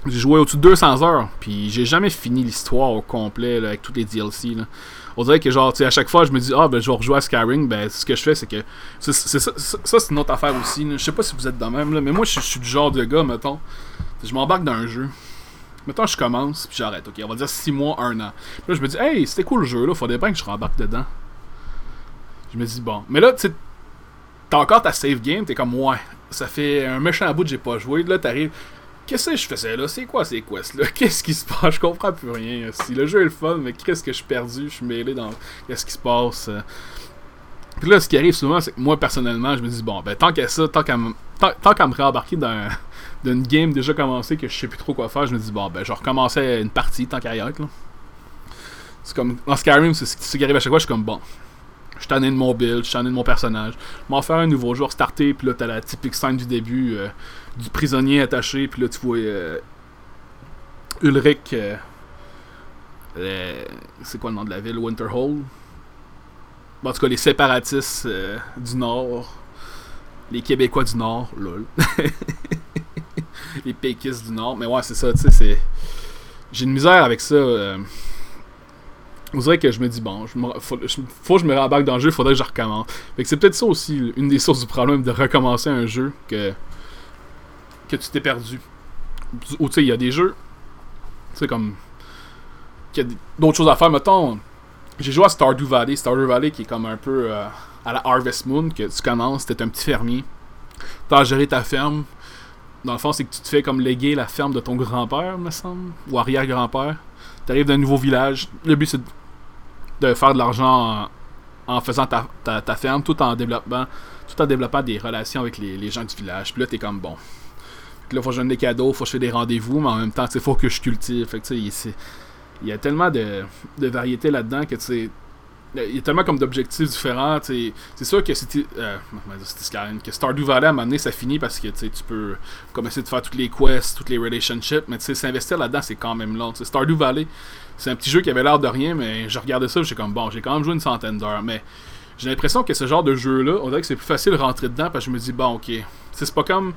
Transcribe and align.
j'ai 0.06 0.18
joué 0.18 0.40
au-dessus 0.40 0.56
de 0.56 0.62
200 0.62 1.04
heures 1.04 1.28
puis 1.42 1.70
j'ai 1.70 1.84
jamais 1.84 2.10
fini 2.10 2.42
l'histoire 2.42 2.92
au 2.92 3.02
complet 3.02 3.58
avec 3.58 3.82
tous 3.82 3.92
les 3.92 4.06
DLC 4.06 4.56
là 4.56 4.64
on 5.18 5.24
dirait 5.26 5.42
que 5.42 5.52
genre, 5.52 5.74
tu 5.74 5.80
sais, 5.80 5.86
à 5.86 5.90
chaque 5.90 6.08
fois, 6.08 6.24
je 6.24 6.32
me 6.32 6.40
dis, 6.40 6.54
ah, 6.56 6.70
ben, 6.70 6.80
je 6.80 6.90
vais 6.90 6.96
rejouer 6.96 7.18
à 7.18 7.22
Skyrim, 7.22 7.68
ben, 7.68 7.90
ce 7.90 8.06
que 8.06 8.16
je 8.16 8.24
fais, 8.24 8.36
c'est 8.36 8.48
que. 8.48 8.64
C'est, 9.02 9.12
ça, 9.12 9.52
c'est 9.84 10.12
une 10.12 10.18
autre 10.18 10.32
affaire 10.32 10.54
aussi. 10.56 10.88
Je 10.90 10.98
sais 10.98 11.12
pas 11.12 11.24
si 11.24 11.36
vous 11.36 11.46
êtes 11.46 11.58
dans 11.58 11.70
même, 11.70 11.94
là, 11.94 12.00
mais 12.00 12.14
moi, 12.14 12.24
je, 12.24 12.40
suis 12.40 12.60
du 12.62 12.70
genre 12.70 12.90
de 12.90 13.04
gars, 13.04 13.24
mettons. 13.24 13.60
Je 14.24 14.34
m'embarque 14.34 14.64
dans 14.64 14.72
un 14.72 14.88
jeu. 14.88 15.10
Mettons, 15.90 16.06
je 16.06 16.16
commence, 16.16 16.68
puis 16.68 16.78
j'arrête, 16.78 17.08
ok? 17.08 17.20
On 17.24 17.28
va 17.28 17.36
dire 17.36 17.50
6 17.50 17.72
mois, 17.72 17.96
1 18.00 18.20
an. 18.20 18.32
Puis 18.54 18.64
là, 18.68 18.76
je 18.76 18.82
me 18.82 18.88
dis, 18.88 18.98
hey, 18.98 19.26
c'était 19.26 19.44
cool 19.44 19.62
le 19.62 19.66
jeu, 19.66 19.88
là, 19.88 19.96
faudrait 19.96 20.20
bien 20.20 20.32
que 20.32 20.38
je 20.38 20.44
rembarque 20.44 20.78
dedans. 20.78 21.06
Je 22.54 22.60
me 22.60 22.66
dis, 22.66 22.80
bon. 22.80 23.04
Mais 23.10 23.20
là, 23.20 23.34
tu 23.34 23.48
sais, 23.48 23.54
t'as 24.52 24.58
encore 24.58 24.84
ta 24.84 24.92
save 24.92 25.20
game, 25.20 25.46
t'es 25.46 25.56
comme, 25.56 25.74
ouais, 25.74 25.98
ça 26.30 26.46
fait 26.46 26.86
un 26.86 27.00
méchant 27.00 27.34
bout 27.34 27.42
que 27.42 27.50
j'ai 27.50 27.58
pas 27.58 27.80
joué. 27.80 28.04
Là, 28.04 28.20
t'arrives 28.20 28.52
Qu'est-ce 29.10 29.32
que 29.32 29.36
je 29.36 29.48
faisais 29.48 29.76
là? 29.76 29.88
C'est 29.88 30.06
quoi 30.06 30.24
ces 30.24 30.44
quests 30.44 30.76
là? 30.76 30.86
Qu'est-ce 30.94 31.24
qui 31.24 31.34
se 31.34 31.44
passe? 31.44 31.74
Je 31.74 31.80
comprends 31.80 32.14
plus 32.14 32.30
rien. 32.30 32.70
Si 32.72 32.94
le 32.94 33.08
jeu 33.08 33.22
est 33.22 33.24
le 33.24 33.32
fun, 33.32 33.58
mais 33.58 33.74
qu'est-ce 33.74 34.04
que 34.04 34.12
je 34.12 34.18
suis 34.18 34.26
perdu? 34.26 34.70
Je 34.70 34.76
suis 34.76 34.86
mêlé 34.86 35.16
dans 35.16 35.32
qu'est-ce 35.68 35.84
qui 35.84 35.94
se 35.94 35.98
passe. 35.98 36.48
Puis 37.82 37.90
là, 37.90 38.00
ce 38.00 38.08
qui 38.08 38.20
arrive 38.20 38.36
souvent, 38.36 38.60
c'est 38.60 38.72
que 38.72 38.80
moi 38.80 39.00
personnellement, 39.00 39.58
je 39.58 39.64
me 39.64 39.68
dis 39.68 39.82
bon, 39.82 40.02
ben 40.02 40.16
tant 40.16 40.32
qu'à 40.32 40.48
ça, 40.48 40.68
tant 40.68 40.84
qu'à 40.84 40.96
tant, 41.40 41.74
qu'à 41.74 41.88
me 41.88 41.94
réembarquer 41.96 42.36
dans 42.36 42.70
d'une 43.24 43.44
game 43.44 43.74
déjà 43.74 43.94
commencée 43.94 44.38
que 44.38 44.48
je 44.48 44.58
sais 44.58 44.68
plus 44.68 44.78
trop 44.78 44.94
quoi 44.94 45.10
faire, 45.10 45.26
je 45.26 45.34
me 45.34 45.40
dis 45.40 45.52
bon, 45.52 45.70
ben 45.70 45.84
je 45.84 45.92
recommençais 45.92 46.62
une 46.62 46.70
partie 46.70 47.08
tant 47.08 47.20
qu'à 47.20 47.36
y 47.36 47.40
être 47.40 47.60
là. 47.60 47.68
C'est 49.04 49.16
comme 49.16 49.38
dans 49.46 49.56
Skyrim, 49.56 49.94
c'est 49.94 50.06
ce 50.06 50.38
qui 50.38 50.44
arrive 50.44 50.56
à 50.56 50.60
chaque 50.60 50.72
fois, 50.72 50.80
je 50.80 50.86
suis 50.86 50.94
comme 50.94 51.04
bon. 51.04 51.20
Je 51.96 52.04
suis 52.04 52.08
tanné 52.08 52.30
de 52.32 52.36
mon 52.36 52.54
build, 52.54 52.80
je 52.80 52.84
suis 52.84 52.94
tanné 52.94 53.10
de 53.10 53.16
mon 53.16 53.24
personnage. 53.24 53.74
Je 53.74 54.12
m'en 54.12 54.22
faire 54.22 54.38
un 54.38 54.48
nouveau 54.48 54.74
joueur 54.74 54.92
starter, 54.92 55.34
puis 55.34 55.48
là 55.48 55.54
t'as 55.54 55.68
la 55.68 55.82
typique 55.82 56.16
scène 56.16 56.38
du 56.38 56.46
début. 56.46 56.96
Euh, 56.96 57.10
du 57.58 57.70
prisonnier 57.70 58.22
attaché, 58.22 58.68
puis 58.68 58.82
là 58.82 58.88
tu 58.88 59.00
vois 59.00 59.18
euh, 59.18 59.60
Ulrich. 61.02 61.56
Euh, 63.18 63.64
c'est 64.04 64.20
quoi 64.20 64.30
le 64.30 64.36
nom 64.36 64.44
de 64.44 64.50
la 64.50 64.60
ville? 64.60 64.78
Winterhold. 64.78 65.44
en 66.84 66.94
tout 66.94 67.00
cas, 67.00 67.08
les 67.08 67.18
séparatistes 67.18 68.06
euh, 68.06 68.38
du 68.58 68.76
Nord. 68.76 69.34
Les 70.32 70.42
Québécois 70.42 70.84
du 70.84 70.96
Nord, 70.96 71.30
lol. 71.36 71.66
les 73.66 73.74
péquistes 73.74 74.26
du 74.26 74.32
Nord. 74.32 74.58
Mais 74.58 74.66
ouais, 74.66 74.82
c'est 74.84 74.96
ça, 74.96 75.12
tu 75.14 75.20
sais, 75.20 75.32
c'est. 75.32 75.60
J'ai 76.52 76.66
une 76.66 76.72
misère 76.72 77.04
avec 77.04 77.22
ça. 77.22 77.36
Vous 79.32 79.42
savez 79.42 79.60
que 79.60 79.72
je 79.72 79.80
me 79.80 79.88
dis, 79.88 80.02
bon, 80.02 80.26
je 80.26 80.34
faut, 80.60 80.80
faut, 81.22 81.36
que 81.36 81.42
je 81.42 81.46
me 81.46 81.56
rembarque 81.56 81.84
dans 81.84 81.96
le 81.96 82.00
jeu, 82.00 82.10
faudrait 82.10 82.34
que 82.34 82.40
je 82.40 82.44
recommence. 82.44 82.88
Fait 83.16 83.22
que 83.22 83.30
c'est 83.30 83.38
peut-être 83.38 83.54
ça 83.54 83.68
aussi, 83.68 84.12
une 84.18 84.28
des 84.28 84.40
sources 84.40 84.62
du 84.62 84.66
problème 84.66 85.04
de 85.04 85.12
recommencer 85.12 85.70
un 85.70 85.86
jeu 85.86 86.12
que 86.28 86.52
que 87.90 87.96
tu 87.96 88.10
t'es 88.10 88.22
perdu. 88.22 88.60
Ou 89.60 89.68
tu 89.68 89.74
sais, 89.74 89.84
il 89.84 89.88
y 89.88 89.92
a 89.92 89.98
des 89.98 90.12
jeux, 90.12 90.36
tu 91.34 91.40
sais, 91.40 91.48
comme. 91.48 91.76
qu'il 92.94 93.08
y 93.08 93.14
a 93.14 93.16
d'autres 93.38 93.58
choses 93.58 93.70
à 93.70 93.76
faire. 93.76 93.90
Mettons, 93.90 94.40
j'ai 95.00 95.12
joué 95.12 95.26
à 95.26 95.30
Stardew 95.30 95.66
Valley. 95.66 95.96
Stardew 95.96 96.26
Valley 96.26 96.52
qui 96.52 96.64
est 96.64 96.66
comme 96.66 96.86
un 96.86 96.98
peu 96.98 97.32
euh, 97.32 97.46
à 97.86 97.94
la 97.94 98.02
Harvest 98.06 98.46
Moon, 98.46 98.70
que 98.70 98.84
tu 98.84 99.02
commences, 99.02 99.46
t'es 99.46 99.62
un 99.62 99.68
petit 99.68 99.84
fermier. 99.84 100.24
T'as 101.08 101.24
géré 101.24 101.48
ta 101.48 101.64
ferme. 101.64 102.06
Dans 102.86 102.94
le 102.94 103.00
fond, 103.00 103.12
c'est 103.12 103.26
que 103.26 103.34
tu 103.34 103.42
te 103.42 103.48
fais 103.48 103.62
comme 103.62 103.82
léguer 103.82 104.16
la 104.16 104.28
ferme 104.28 104.54
de 104.54 104.60
ton 104.60 104.76
grand-père, 104.76 105.38
me 105.38 105.52
semble, 105.52 105.92
ou 106.10 106.18
arrière-grand-père. 106.18 106.96
T'arrives 107.46 107.66
d'un 107.66 107.78
nouveau 107.78 107.98
village. 107.98 108.48
Le 108.66 108.76
but, 108.76 108.86
c'est 108.86 109.02
de 110.02 110.14
faire 110.14 110.34
de 110.34 110.38
l'argent 110.38 111.10
en, 111.68 111.82
faisant 111.82 112.06
ta, 112.06 112.28
ta, 112.44 112.76
ferme, 112.76 113.04
tout 113.04 113.22
en 113.22 113.36
développant, 113.36 113.86
tout 114.28 114.42
en 114.42 114.46
développant 114.46 114.82
des 114.82 114.98
relations 114.98 115.42
avec 115.42 115.58
les, 115.58 115.78
les 115.78 115.92
gens 115.92 116.04
du 116.04 116.16
village. 116.16 116.54
Puis 116.54 116.62
là, 116.62 116.68
t'es 116.68 116.78
comme 116.78 117.00
bon 117.00 117.16
là, 118.16 118.22
faut 118.22 118.30
que 118.30 118.36
je 118.36 118.42
donne 118.42 118.48
des 118.48 118.58
cadeaux, 118.58 118.94
faut 118.94 119.04
que 119.04 119.08
je 119.08 119.12
fais 119.14 119.20
des 119.20 119.32
rendez-vous, 119.32 119.80
mais 119.80 119.90
en 119.90 119.98
même 119.98 120.12
temps, 120.12 120.26
il 120.34 120.42
faut 120.42 120.56
que 120.56 120.70
je 120.70 120.82
cultive. 120.82 121.28
Fait 121.28 121.40
que, 121.40 121.54
il 121.54 122.68
y 122.68 122.72
a 122.72 122.78
tellement 122.78 123.10
de, 123.10 123.44
de 123.78 123.88
variété 123.88 124.32
là-dedans 124.32 124.66
que 124.66 124.76
tu 124.76 125.10
il 125.76 125.96
y 125.96 125.98
a 126.00 126.02
tellement 126.02 126.24
comme 126.24 126.40
d'objectifs 126.40 126.90
différents. 126.90 127.40
C'est 127.42 128.06
sûr 128.06 128.24
que 128.24 128.34
c'était. 128.34 128.66
Euh, 128.78 128.98
que 130.04 130.12
Stardew 130.12 130.44
Valley 130.44 130.68
à 130.68 130.70
un 130.70 130.74
moment 130.74 130.86
donné, 130.86 130.98
ça 130.98 131.12
finit 131.12 131.40
parce 131.40 131.60
que 131.60 131.68
tu 131.68 132.04
peux 132.08 132.36
comme 132.74 132.88
essayer 132.88 133.04
de 133.04 133.08
faire 133.08 133.22
toutes 133.22 133.36
les 133.36 133.50
quests, 133.50 133.98
toutes 133.98 134.10
les 134.10 134.18
relationships, 134.18 134.84
mais 134.88 135.00
s'investir 135.00 135.58
là-dedans, 135.58 135.82
c'est 135.82 135.96
quand 135.96 136.16
même 136.16 136.36
long. 136.38 136.54
Stardew 136.54 136.96
Valley, 136.96 137.28
c'est 137.78 137.92
un 137.92 137.96
petit 137.96 138.10
jeu 138.10 138.22
qui 138.22 138.30
avait 138.30 138.44
l'air 138.44 138.60
de 138.60 138.68
rien, 138.68 138.96
mais 138.96 139.30
je 139.30 139.40
regardais 139.40 139.68
ça, 139.68 139.84
j'ai 139.84 139.96
comme 139.96 140.14
bon, 140.14 140.30
j'ai 140.30 140.42
quand 140.42 140.54
même 140.54 140.64
joué 140.64 140.74
une 140.74 140.80
centaine 140.80 141.18
d'heures, 141.18 141.44
mais 141.44 141.64
j'ai 142.18 142.30
l'impression 142.30 142.64
que 142.64 142.74
ce 142.74 142.88
genre 142.88 143.04
de 143.04 143.16
jeu-là, 143.16 143.60
on 143.62 143.70
dirait 143.70 143.82
que 143.82 143.88
c'est 143.88 143.96
plus 143.96 144.06
facile 144.06 144.34
de 144.34 144.38
rentrer 144.38 144.70
dedans 144.70 144.90
parce 144.92 145.06
que 145.06 145.12
je 145.12 145.14
me 145.16 145.20
dis 145.20 145.32
bon, 145.32 145.56
ok, 145.56 145.72
c'est 146.12 146.34
pas 146.34 146.44
comme 146.44 146.74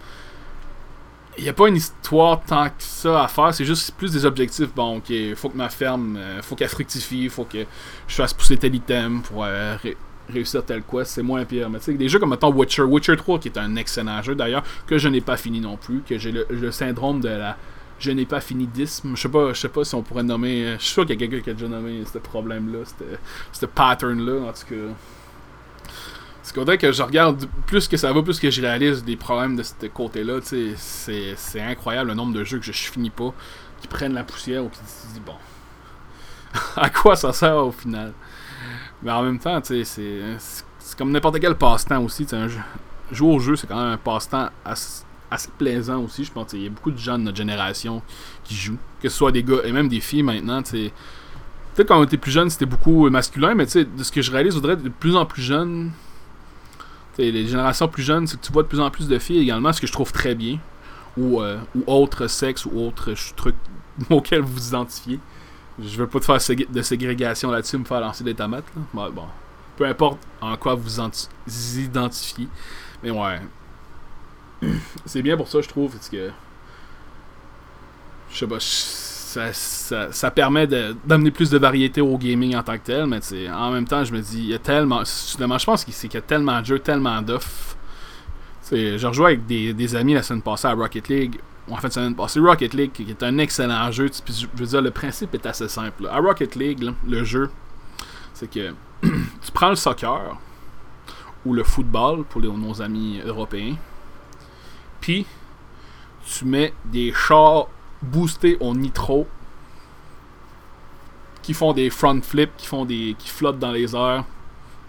il 1.39 1.45
n'y 1.45 1.49
a 1.49 1.53
pas 1.53 1.69
une 1.69 1.77
histoire 1.77 2.43
tant 2.43 2.69
que 2.69 2.75
ça 2.79 3.25
à 3.25 3.29
faire, 3.29 3.55
c'est 3.55 3.65
juste 3.65 3.95
plus 3.97 4.13
des 4.13 4.25
objectifs. 4.25 4.73
Bon, 4.75 4.99
ok, 4.99 5.13
faut 5.35 5.49
que 5.49 5.57
ma 5.57 5.69
ferme, 5.69 6.17
euh, 6.19 6.43
faut 6.43 6.55
qu'elle 6.55 6.69
fructifie, 6.69 7.29
faut 7.29 7.45
que 7.45 7.65
je 8.07 8.15
fasse 8.15 8.35
pousser 8.35 8.57
tel 8.57 8.75
item 8.75 9.23
pour 9.23 9.45
euh, 9.45 9.77
réussir 10.29 10.65
tel 10.65 10.83
quest, 10.83 11.11
c'est 11.11 11.23
moins 11.23 11.45
pire. 11.45 11.71
Mais 11.71 11.79
tu 11.79 11.87
sais, 11.87 11.95
des 11.95 12.09
jeux 12.09 12.19
comme 12.19 12.31
mettons 12.31 12.53
Witcher, 12.53 12.83
Witcher 12.83 13.17
3 13.17 13.39
qui 13.39 13.49
est 13.49 13.59
un 13.59 13.77
excellent 13.77 14.23
jeu 14.23 14.35
d'ailleurs, 14.35 14.63
que 14.87 14.99
je 14.99 15.09
n'ai 15.09 15.23
pas 15.23 15.37
fini 15.37 15.61
non 15.61 15.77
plus, 15.77 16.03
que 16.07 16.19
j'ai 16.19 16.33
le, 16.33 16.71
syndrome 16.71 17.21
de 17.21 17.29
la 17.29 17.57
je 17.99 18.11
n'ai 18.11 18.27
pas 18.27 18.41
fini 18.41 18.67
d'isme. 18.67 19.13
Je 19.15 19.23
sais 19.23 19.29
pas, 19.29 19.53
je 19.53 19.61
sais 19.61 19.69
pas 19.69 19.85
si 19.85 19.95
on 19.95 20.03
pourrait 20.03 20.25
nommer. 20.25 20.65
Euh, 20.65 20.77
je 20.79 20.83
suis 20.83 20.93
sûr 20.93 21.07
qu'il 21.07 21.15
y 21.21 21.25
a 21.25 21.29
quelqu'un 21.29 21.43
qui 21.43 21.51
a 21.51 21.53
déjà 21.55 21.69
nommé 21.69 22.03
ce 22.13 22.19
problème-là, 22.19 22.81
ce 23.53 23.67
pattern-là, 23.67 24.49
en 24.49 24.53
tout 24.53 24.67
cas. 24.69 24.93
C'est 26.43 26.55
qu'on 26.55 26.65
que 26.65 26.91
je 26.91 27.03
regarde, 27.03 27.47
plus 27.67 27.87
que 27.87 27.97
ça 27.97 28.13
va, 28.13 28.21
plus 28.21 28.41
que 28.41 28.51
je 28.51 28.61
réalise 28.61 29.05
des 29.05 29.17
problèmes 29.17 29.55
de 29.55 29.63
ce 29.63 29.87
côté-là. 29.87 30.41
C'est 30.43 31.61
incroyable 31.61 32.11
le 32.11 32.15
nombre 32.15 32.33
de 32.35 32.43
jeux 32.43 32.59
que 32.59 32.65
je 32.65 32.73
finis 32.73 33.11
pas, 33.11 33.33
qui 33.81 33.87
prennent 33.87 34.15
la 34.15 34.25
poussière 34.25 34.65
ou 34.65 34.69
qui 34.69 34.81
disent 34.81 35.23
bon, 35.25 35.37
à 36.77 36.91
quoi 36.91 37.15
ça 37.15 37.33
sert 37.33 37.57
au 37.57 37.71
final? 37.71 38.13
Mais 39.03 39.13
en 39.13 39.23
même 39.23 39.39
temps, 39.39 39.61
c'est 39.63 39.85
comme 40.99 41.13
n'importe 41.13 41.39
quel 41.39 41.55
passe-temps 41.55 42.03
aussi. 42.03 42.27
Un 42.33 42.49
jeu, 42.49 42.61
jouer 43.13 43.35
au 43.35 43.39
jeu, 43.39 43.55
c'est 43.55 43.69
quand 43.69 43.77
même 43.77 43.93
un 43.93 43.97
passe-temps 43.97 44.51
assez, 44.65 45.05
plaisant 45.59 46.03
aussi. 46.03 46.25
Je 46.25 46.33
pense 46.33 46.53
il 46.55 46.65
y 46.65 46.67
a 46.67 46.71
beaucoup 46.71 46.91
de 46.91 46.99
gens 46.99 47.19
de 47.19 47.25
notre 47.25 47.37
génération 47.37 48.03
qui 48.43 48.57
jouent, 48.57 48.79
que 49.01 49.09
ce 49.09 49.17
soit 49.17 49.31
des 49.31 49.45
gars 49.45 49.63
et 49.65 49.71
même 49.71 49.89
des 49.89 50.01
filles 50.01 50.25
maintenant. 50.25 50.61
Peut-être 50.63 51.89
quand 51.89 52.01
on 52.01 52.05
était 52.05 52.19
plus 52.19 52.33
jeune, 52.33 52.51
c'était 52.51 52.67
beaucoup 52.67 53.09
masculin, 53.11 53.55
mais 53.55 53.65
de 53.67 54.03
ce 54.03 54.11
que 54.13 54.23
je 54.23 54.31
réalise, 54.33 54.55
voudrais 54.55 54.77
de 54.77 54.89
plus 54.89 55.15
en 55.15 55.25
plus 55.25 55.43
jeune 55.43 55.93
les 57.19 57.47
générations 57.47 57.89
plus 57.89 58.03
jeunes, 58.03 58.27
c'est 58.27 58.41
que 58.41 58.45
tu 58.45 58.53
vois 58.53 58.63
de 58.63 58.69
plus 58.69 58.81
en 58.81 58.91
plus 58.91 59.09
de 59.09 59.19
filles 59.19 59.41
également, 59.41 59.73
ce 59.73 59.81
que 59.81 59.87
je 59.87 59.93
trouve 59.93 60.13
très 60.13 60.35
bien. 60.35 60.59
Ou, 61.17 61.43
euh, 61.43 61.59
ou 61.75 61.85
autre 61.87 62.27
sexe 62.27 62.65
ou 62.65 62.79
autre 62.81 63.13
truc 63.37 63.55
auquel 64.11 64.41
vous 64.41 64.53
vous 64.53 64.69
identifiez. 64.69 65.21
Je 65.79 65.97
veux 65.99 66.07
pas 66.07 66.21
te 66.21 66.25
faire 66.25 66.57
de 66.71 66.83
ségrégation 66.83 67.51
là-dessus, 67.51 67.79
me 67.79 67.85
faire 67.85 68.01
lancer 68.01 68.25
des 68.25 68.35
tomates. 68.35 68.65
Bon, 68.93 69.11
peu 69.77 69.85
importe 69.85 70.19
en 70.41 70.57
quoi 70.57 70.75
vous 70.75 70.89
vous 70.89 71.79
identifiez. 71.79 72.49
Mais 73.03 73.11
ouais. 73.11 73.41
C'est 75.07 75.23
bien 75.23 75.37
pour 75.37 75.49
ça, 75.49 75.61
je 75.61 75.69
trouve. 75.69 75.93
Parce 75.93 76.09
que. 76.09 76.31
Je 78.31 78.39
sais 78.39 78.47
pas 78.47 78.61
ça, 79.53 80.31
permet 80.31 80.67
d'amener 80.67 81.31
plus 81.31 81.51
de 81.51 81.59
variété 81.59 82.01
au 82.01 82.17
gaming 82.19 82.57
en 82.57 82.63
tant 82.63 82.75
que 82.75 82.85
tel, 82.85 83.07
mais 83.07 83.21
en 83.51 83.71
même 83.71 83.87
temps, 83.87 84.05
je 84.05 84.13
me 84.13 84.21
dis, 84.21 84.39
il 84.39 84.47
y 84.47 84.55
a 84.55 84.59
tellement. 84.59 85.03
Je 85.05 85.65
pense 85.65 85.85
qu'il 85.85 86.13
y 86.13 86.17
a 86.17 86.21
tellement 86.21 86.61
de 86.61 86.67
jeux, 86.67 86.79
tellement 86.79 87.23
d'offres. 87.23 87.77
Je 88.71 89.07
rejouais 89.07 89.33
avec 89.33 89.47
des, 89.47 89.97
amis 89.97 90.15
la 90.15 90.23
semaine 90.23 90.43
passée 90.43 90.69
à 90.69 90.73
Rocket 90.73 91.09
League. 91.09 91.39
En 91.71 91.77
fait, 91.77 91.89
la 91.89 91.91
semaine 91.91 92.15
passée, 92.15 92.41
Rocket 92.41 92.75
League, 92.75 92.93
qui 92.93 93.03
est 93.09 93.23
un 93.23 93.39
excellent 93.39 93.91
jeu. 93.93 94.11
je 94.27 94.47
veux 94.55 94.67
dire, 94.67 94.83
le 94.83 94.91
principe 94.91 95.35
est 95.35 95.47
assez 95.47 95.69
simple. 95.69 96.09
À 96.11 96.19
Rocket 96.19 96.57
League, 96.57 96.91
le 97.07 97.25
jeu, 97.25 97.51
c'est 98.35 98.51
que 98.51 98.73
tu 99.03 99.53
prends 99.53 99.71
le 99.71 99.77
soccer 99.77 100.39
ou 101.45 101.55
le 101.55 101.65
football 101.65 102.25
pour 102.25 102.41
nos 102.41 102.81
amis 102.81 103.21
européens, 103.25 103.75
puis 105.01 105.27
tu 106.25 106.45
mets 106.45 106.73
des 106.85 107.13
chars 107.13 107.67
boostés 108.03 108.57
au 108.61 108.75
nitro 108.75 109.27
qui 111.43 111.55
font 111.55 111.73
des 111.73 111.91
front 111.91 112.21
flips, 112.23 112.57
qui 112.57 112.67
font 112.67 112.85
des 112.85 113.17
qui 113.19 113.29
flottent 113.29 113.59
dans 113.59 113.73
les 113.73 113.95
airs. 113.95 114.25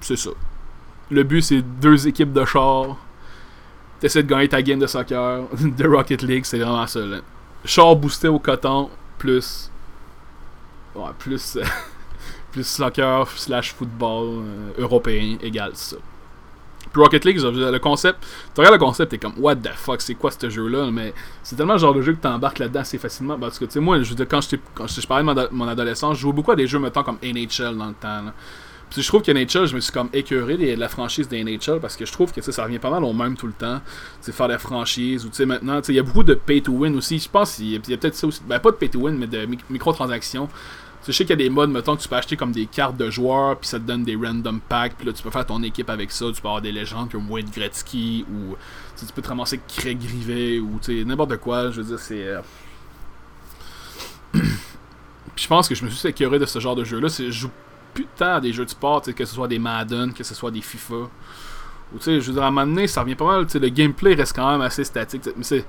C'est 0.01 0.15
ça. 0.15 0.29
Le 1.09 1.23
but 1.23 1.41
c'est 1.41 1.61
deux 1.61 2.07
équipes 2.07 2.33
de 2.33 2.45
chars. 2.45 2.97
T'essaies 3.99 4.23
de 4.23 4.27
gagner 4.27 4.49
ta 4.49 4.61
game 4.61 4.79
de 4.79 4.87
soccer 4.87 5.43
de 5.61 5.87
Rocket 5.87 6.21
League, 6.21 6.45
c'est 6.45 6.59
vraiment 6.59 6.85
ça. 6.87 6.99
Là. 6.99 7.19
Char 7.65 7.95
boosté 7.95 8.27
au 8.27 8.39
coton 8.39 8.89
plus 9.17 9.71
ouais, 10.95 11.11
plus 11.17 11.57
plus 12.51 12.67
soccer 12.67 13.27
slash 13.29 13.73
football 13.73 14.43
euh, 14.43 14.71
européen 14.77 15.37
égale 15.41 15.71
ça. 15.75 15.97
Rocket 16.95 17.25
League, 17.25 17.39
le 17.41 17.77
concept, 17.79 18.19
tu 18.53 18.61
regardes 18.61 18.75
le 18.75 18.85
concept, 18.85 19.11
t'es 19.11 19.17
comme, 19.17 19.33
what 19.37 19.55
the 19.57 19.69
fuck, 19.75 20.01
c'est 20.01 20.15
quoi 20.15 20.31
ce 20.31 20.49
jeu-là? 20.49 20.89
Mais 20.91 21.13
c'est 21.41 21.55
tellement 21.55 21.73
le 21.73 21.79
genre 21.79 21.93
de 21.93 22.01
jeu 22.01 22.13
que 22.13 22.21
t'embarques 22.21 22.59
là-dedans 22.59 22.81
assez 22.81 22.97
facilement. 22.97 23.37
Parce 23.37 23.59
que, 23.59 23.65
tu 23.65 23.71
sais, 23.71 23.79
moi, 23.79 24.01
je 24.01 24.13
quand, 24.23 24.39
quand 24.75 24.87
je 24.87 25.07
parlais 25.07 25.33
de 25.33 25.47
mon, 25.51 25.67
adolescence, 25.67 26.17
je 26.17 26.21
jouais 26.21 26.33
beaucoup 26.33 26.51
à 26.51 26.55
des 26.55 26.67
jeux, 26.67 26.79
mettons, 26.79 27.03
comme 27.03 27.17
NHL 27.23 27.77
dans 27.77 27.87
le 27.87 27.93
temps. 27.93 28.23
Puis 28.89 29.01
je 29.01 29.07
trouve 29.07 29.23
que 29.23 29.31
NHL, 29.31 29.65
je 29.65 29.73
me 29.73 29.79
suis 29.79 29.91
comme 29.91 30.09
écœuré 30.13 30.55
de 30.55 30.79
la 30.79 30.87
franchise 30.87 31.27
des 31.27 31.43
NHL 31.43 31.79
parce 31.81 31.95
que 31.95 32.05
je 32.05 32.11
trouve 32.11 32.31
que 32.31 32.41
ça 32.41 32.63
revient 32.63 32.77
pas 32.77 32.91
mal 32.91 33.03
au 33.03 33.11
même 33.11 33.35
tout 33.35 33.47
le 33.47 33.53
temps. 33.53 33.81
C'est 34.21 34.31
faire 34.31 34.47
des 34.47 34.59
franchises 34.59 35.25
ou 35.25 35.29
tu 35.29 35.37
sais 35.37 35.47
maintenant, 35.47 35.81
il 35.87 35.95
y 35.95 35.99
a 35.99 36.03
beaucoup 36.03 36.21
de 36.21 36.35
pay 36.35 36.61
to 36.61 36.71
win 36.71 36.95
aussi. 36.95 37.17
Je 37.17 37.27
pense 37.27 37.55
qu'il 37.55 37.71
y 37.71 37.75
a, 37.75 37.79
peut-être 37.79 38.13
ça 38.13 38.27
aussi. 38.27 38.41
Ben 38.47 38.59
pas 38.59 38.69
de 38.69 38.75
pay 38.75 38.89
to 38.89 38.99
win, 38.99 39.17
mais 39.17 39.25
de 39.25 39.47
microtransactions 39.71 40.47
je 41.05 41.11
sais 41.11 41.25
qu'il 41.25 41.31
y 41.31 41.33
a 41.33 41.43
des 41.43 41.49
modes, 41.49 41.69
mettons, 41.69 41.95
que 41.97 42.01
tu 42.01 42.07
peux 42.07 42.15
acheter 42.15 42.37
comme 42.37 42.51
des 42.51 42.65
cartes 42.65 42.95
de 42.95 43.09
joueurs, 43.09 43.57
puis 43.57 43.67
ça 43.67 43.79
te 43.79 43.83
donne 43.83 44.03
des 44.03 44.15
random 44.15 44.61
packs, 44.61 44.95
puis 44.95 45.05
là, 45.05 45.13
tu 45.13 45.21
peux 45.21 45.29
faire 45.29 45.45
ton 45.45 45.61
équipe 45.63 45.89
avec 45.89 46.11
ça, 46.11 46.25
tu 46.33 46.41
peux 46.41 46.47
avoir 46.47 46.61
des 46.61 46.71
légendes 46.71 47.11
comme 47.11 47.29
Wayne 47.29 47.49
Gretzky, 47.49 48.25
ou 48.31 48.55
tu 48.97 49.05
peux 49.13 49.21
te 49.21 49.27
ramasser 49.27 49.59
Craig 49.67 49.99
Grivet, 49.99 50.59
ou 50.59 50.79
n'importe 51.05 51.37
quoi, 51.37 51.71
je 51.71 51.81
veux 51.81 51.87
dire, 51.87 51.99
c'est... 51.99 52.25
Euh, 52.25 52.41
je 55.35 55.47
pense 55.47 55.67
que 55.67 55.75
je 55.75 55.83
me 55.83 55.89
suis 55.89 56.07
écœuré 56.07 56.39
de 56.39 56.45
ce 56.45 56.59
genre 56.59 56.75
de 56.75 56.85
jeu-là, 56.85 57.09
je 57.09 57.29
joue 57.31 57.51
plus 57.93 58.07
à 58.21 58.39
des 58.39 58.53
jeux 58.53 58.65
de 58.65 58.69
sport, 58.69 59.01
que 59.01 59.25
ce 59.25 59.35
soit 59.35 59.47
des 59.47 59.59
Madden, 59.59 60.13
que 60.13 60.23
ce 60.23 60.33
soit 60.33 60.51
des 60.51 60.61
FIFA, 60.61 60.95
ou 60.95 61.09
tu 61.97 62.03
sais, 62.03 62.21
je 62.21 62.27
veux 62.27 62.33
dire, 62.33 62.43
à 62.43 62.47
un 62.47 62.51
moment 62.51 62.65
donné, 62.65 62.87
ça 62.87 63.01
revient 63.01 63.15
pas 63.15 63.25
mal, 63.25 63.45
tu 63.45 63.51
sais, 63.51 63.59
le 63.59 63.69
gameplay 63.69 64.13
reste 64.13 64.35
quand 64.35 64.49
même 64.49 64.61
assez 64.61 64.83
statique, 64.83 65.23
mais 65.35 65.43
c'est... 65.43 65.65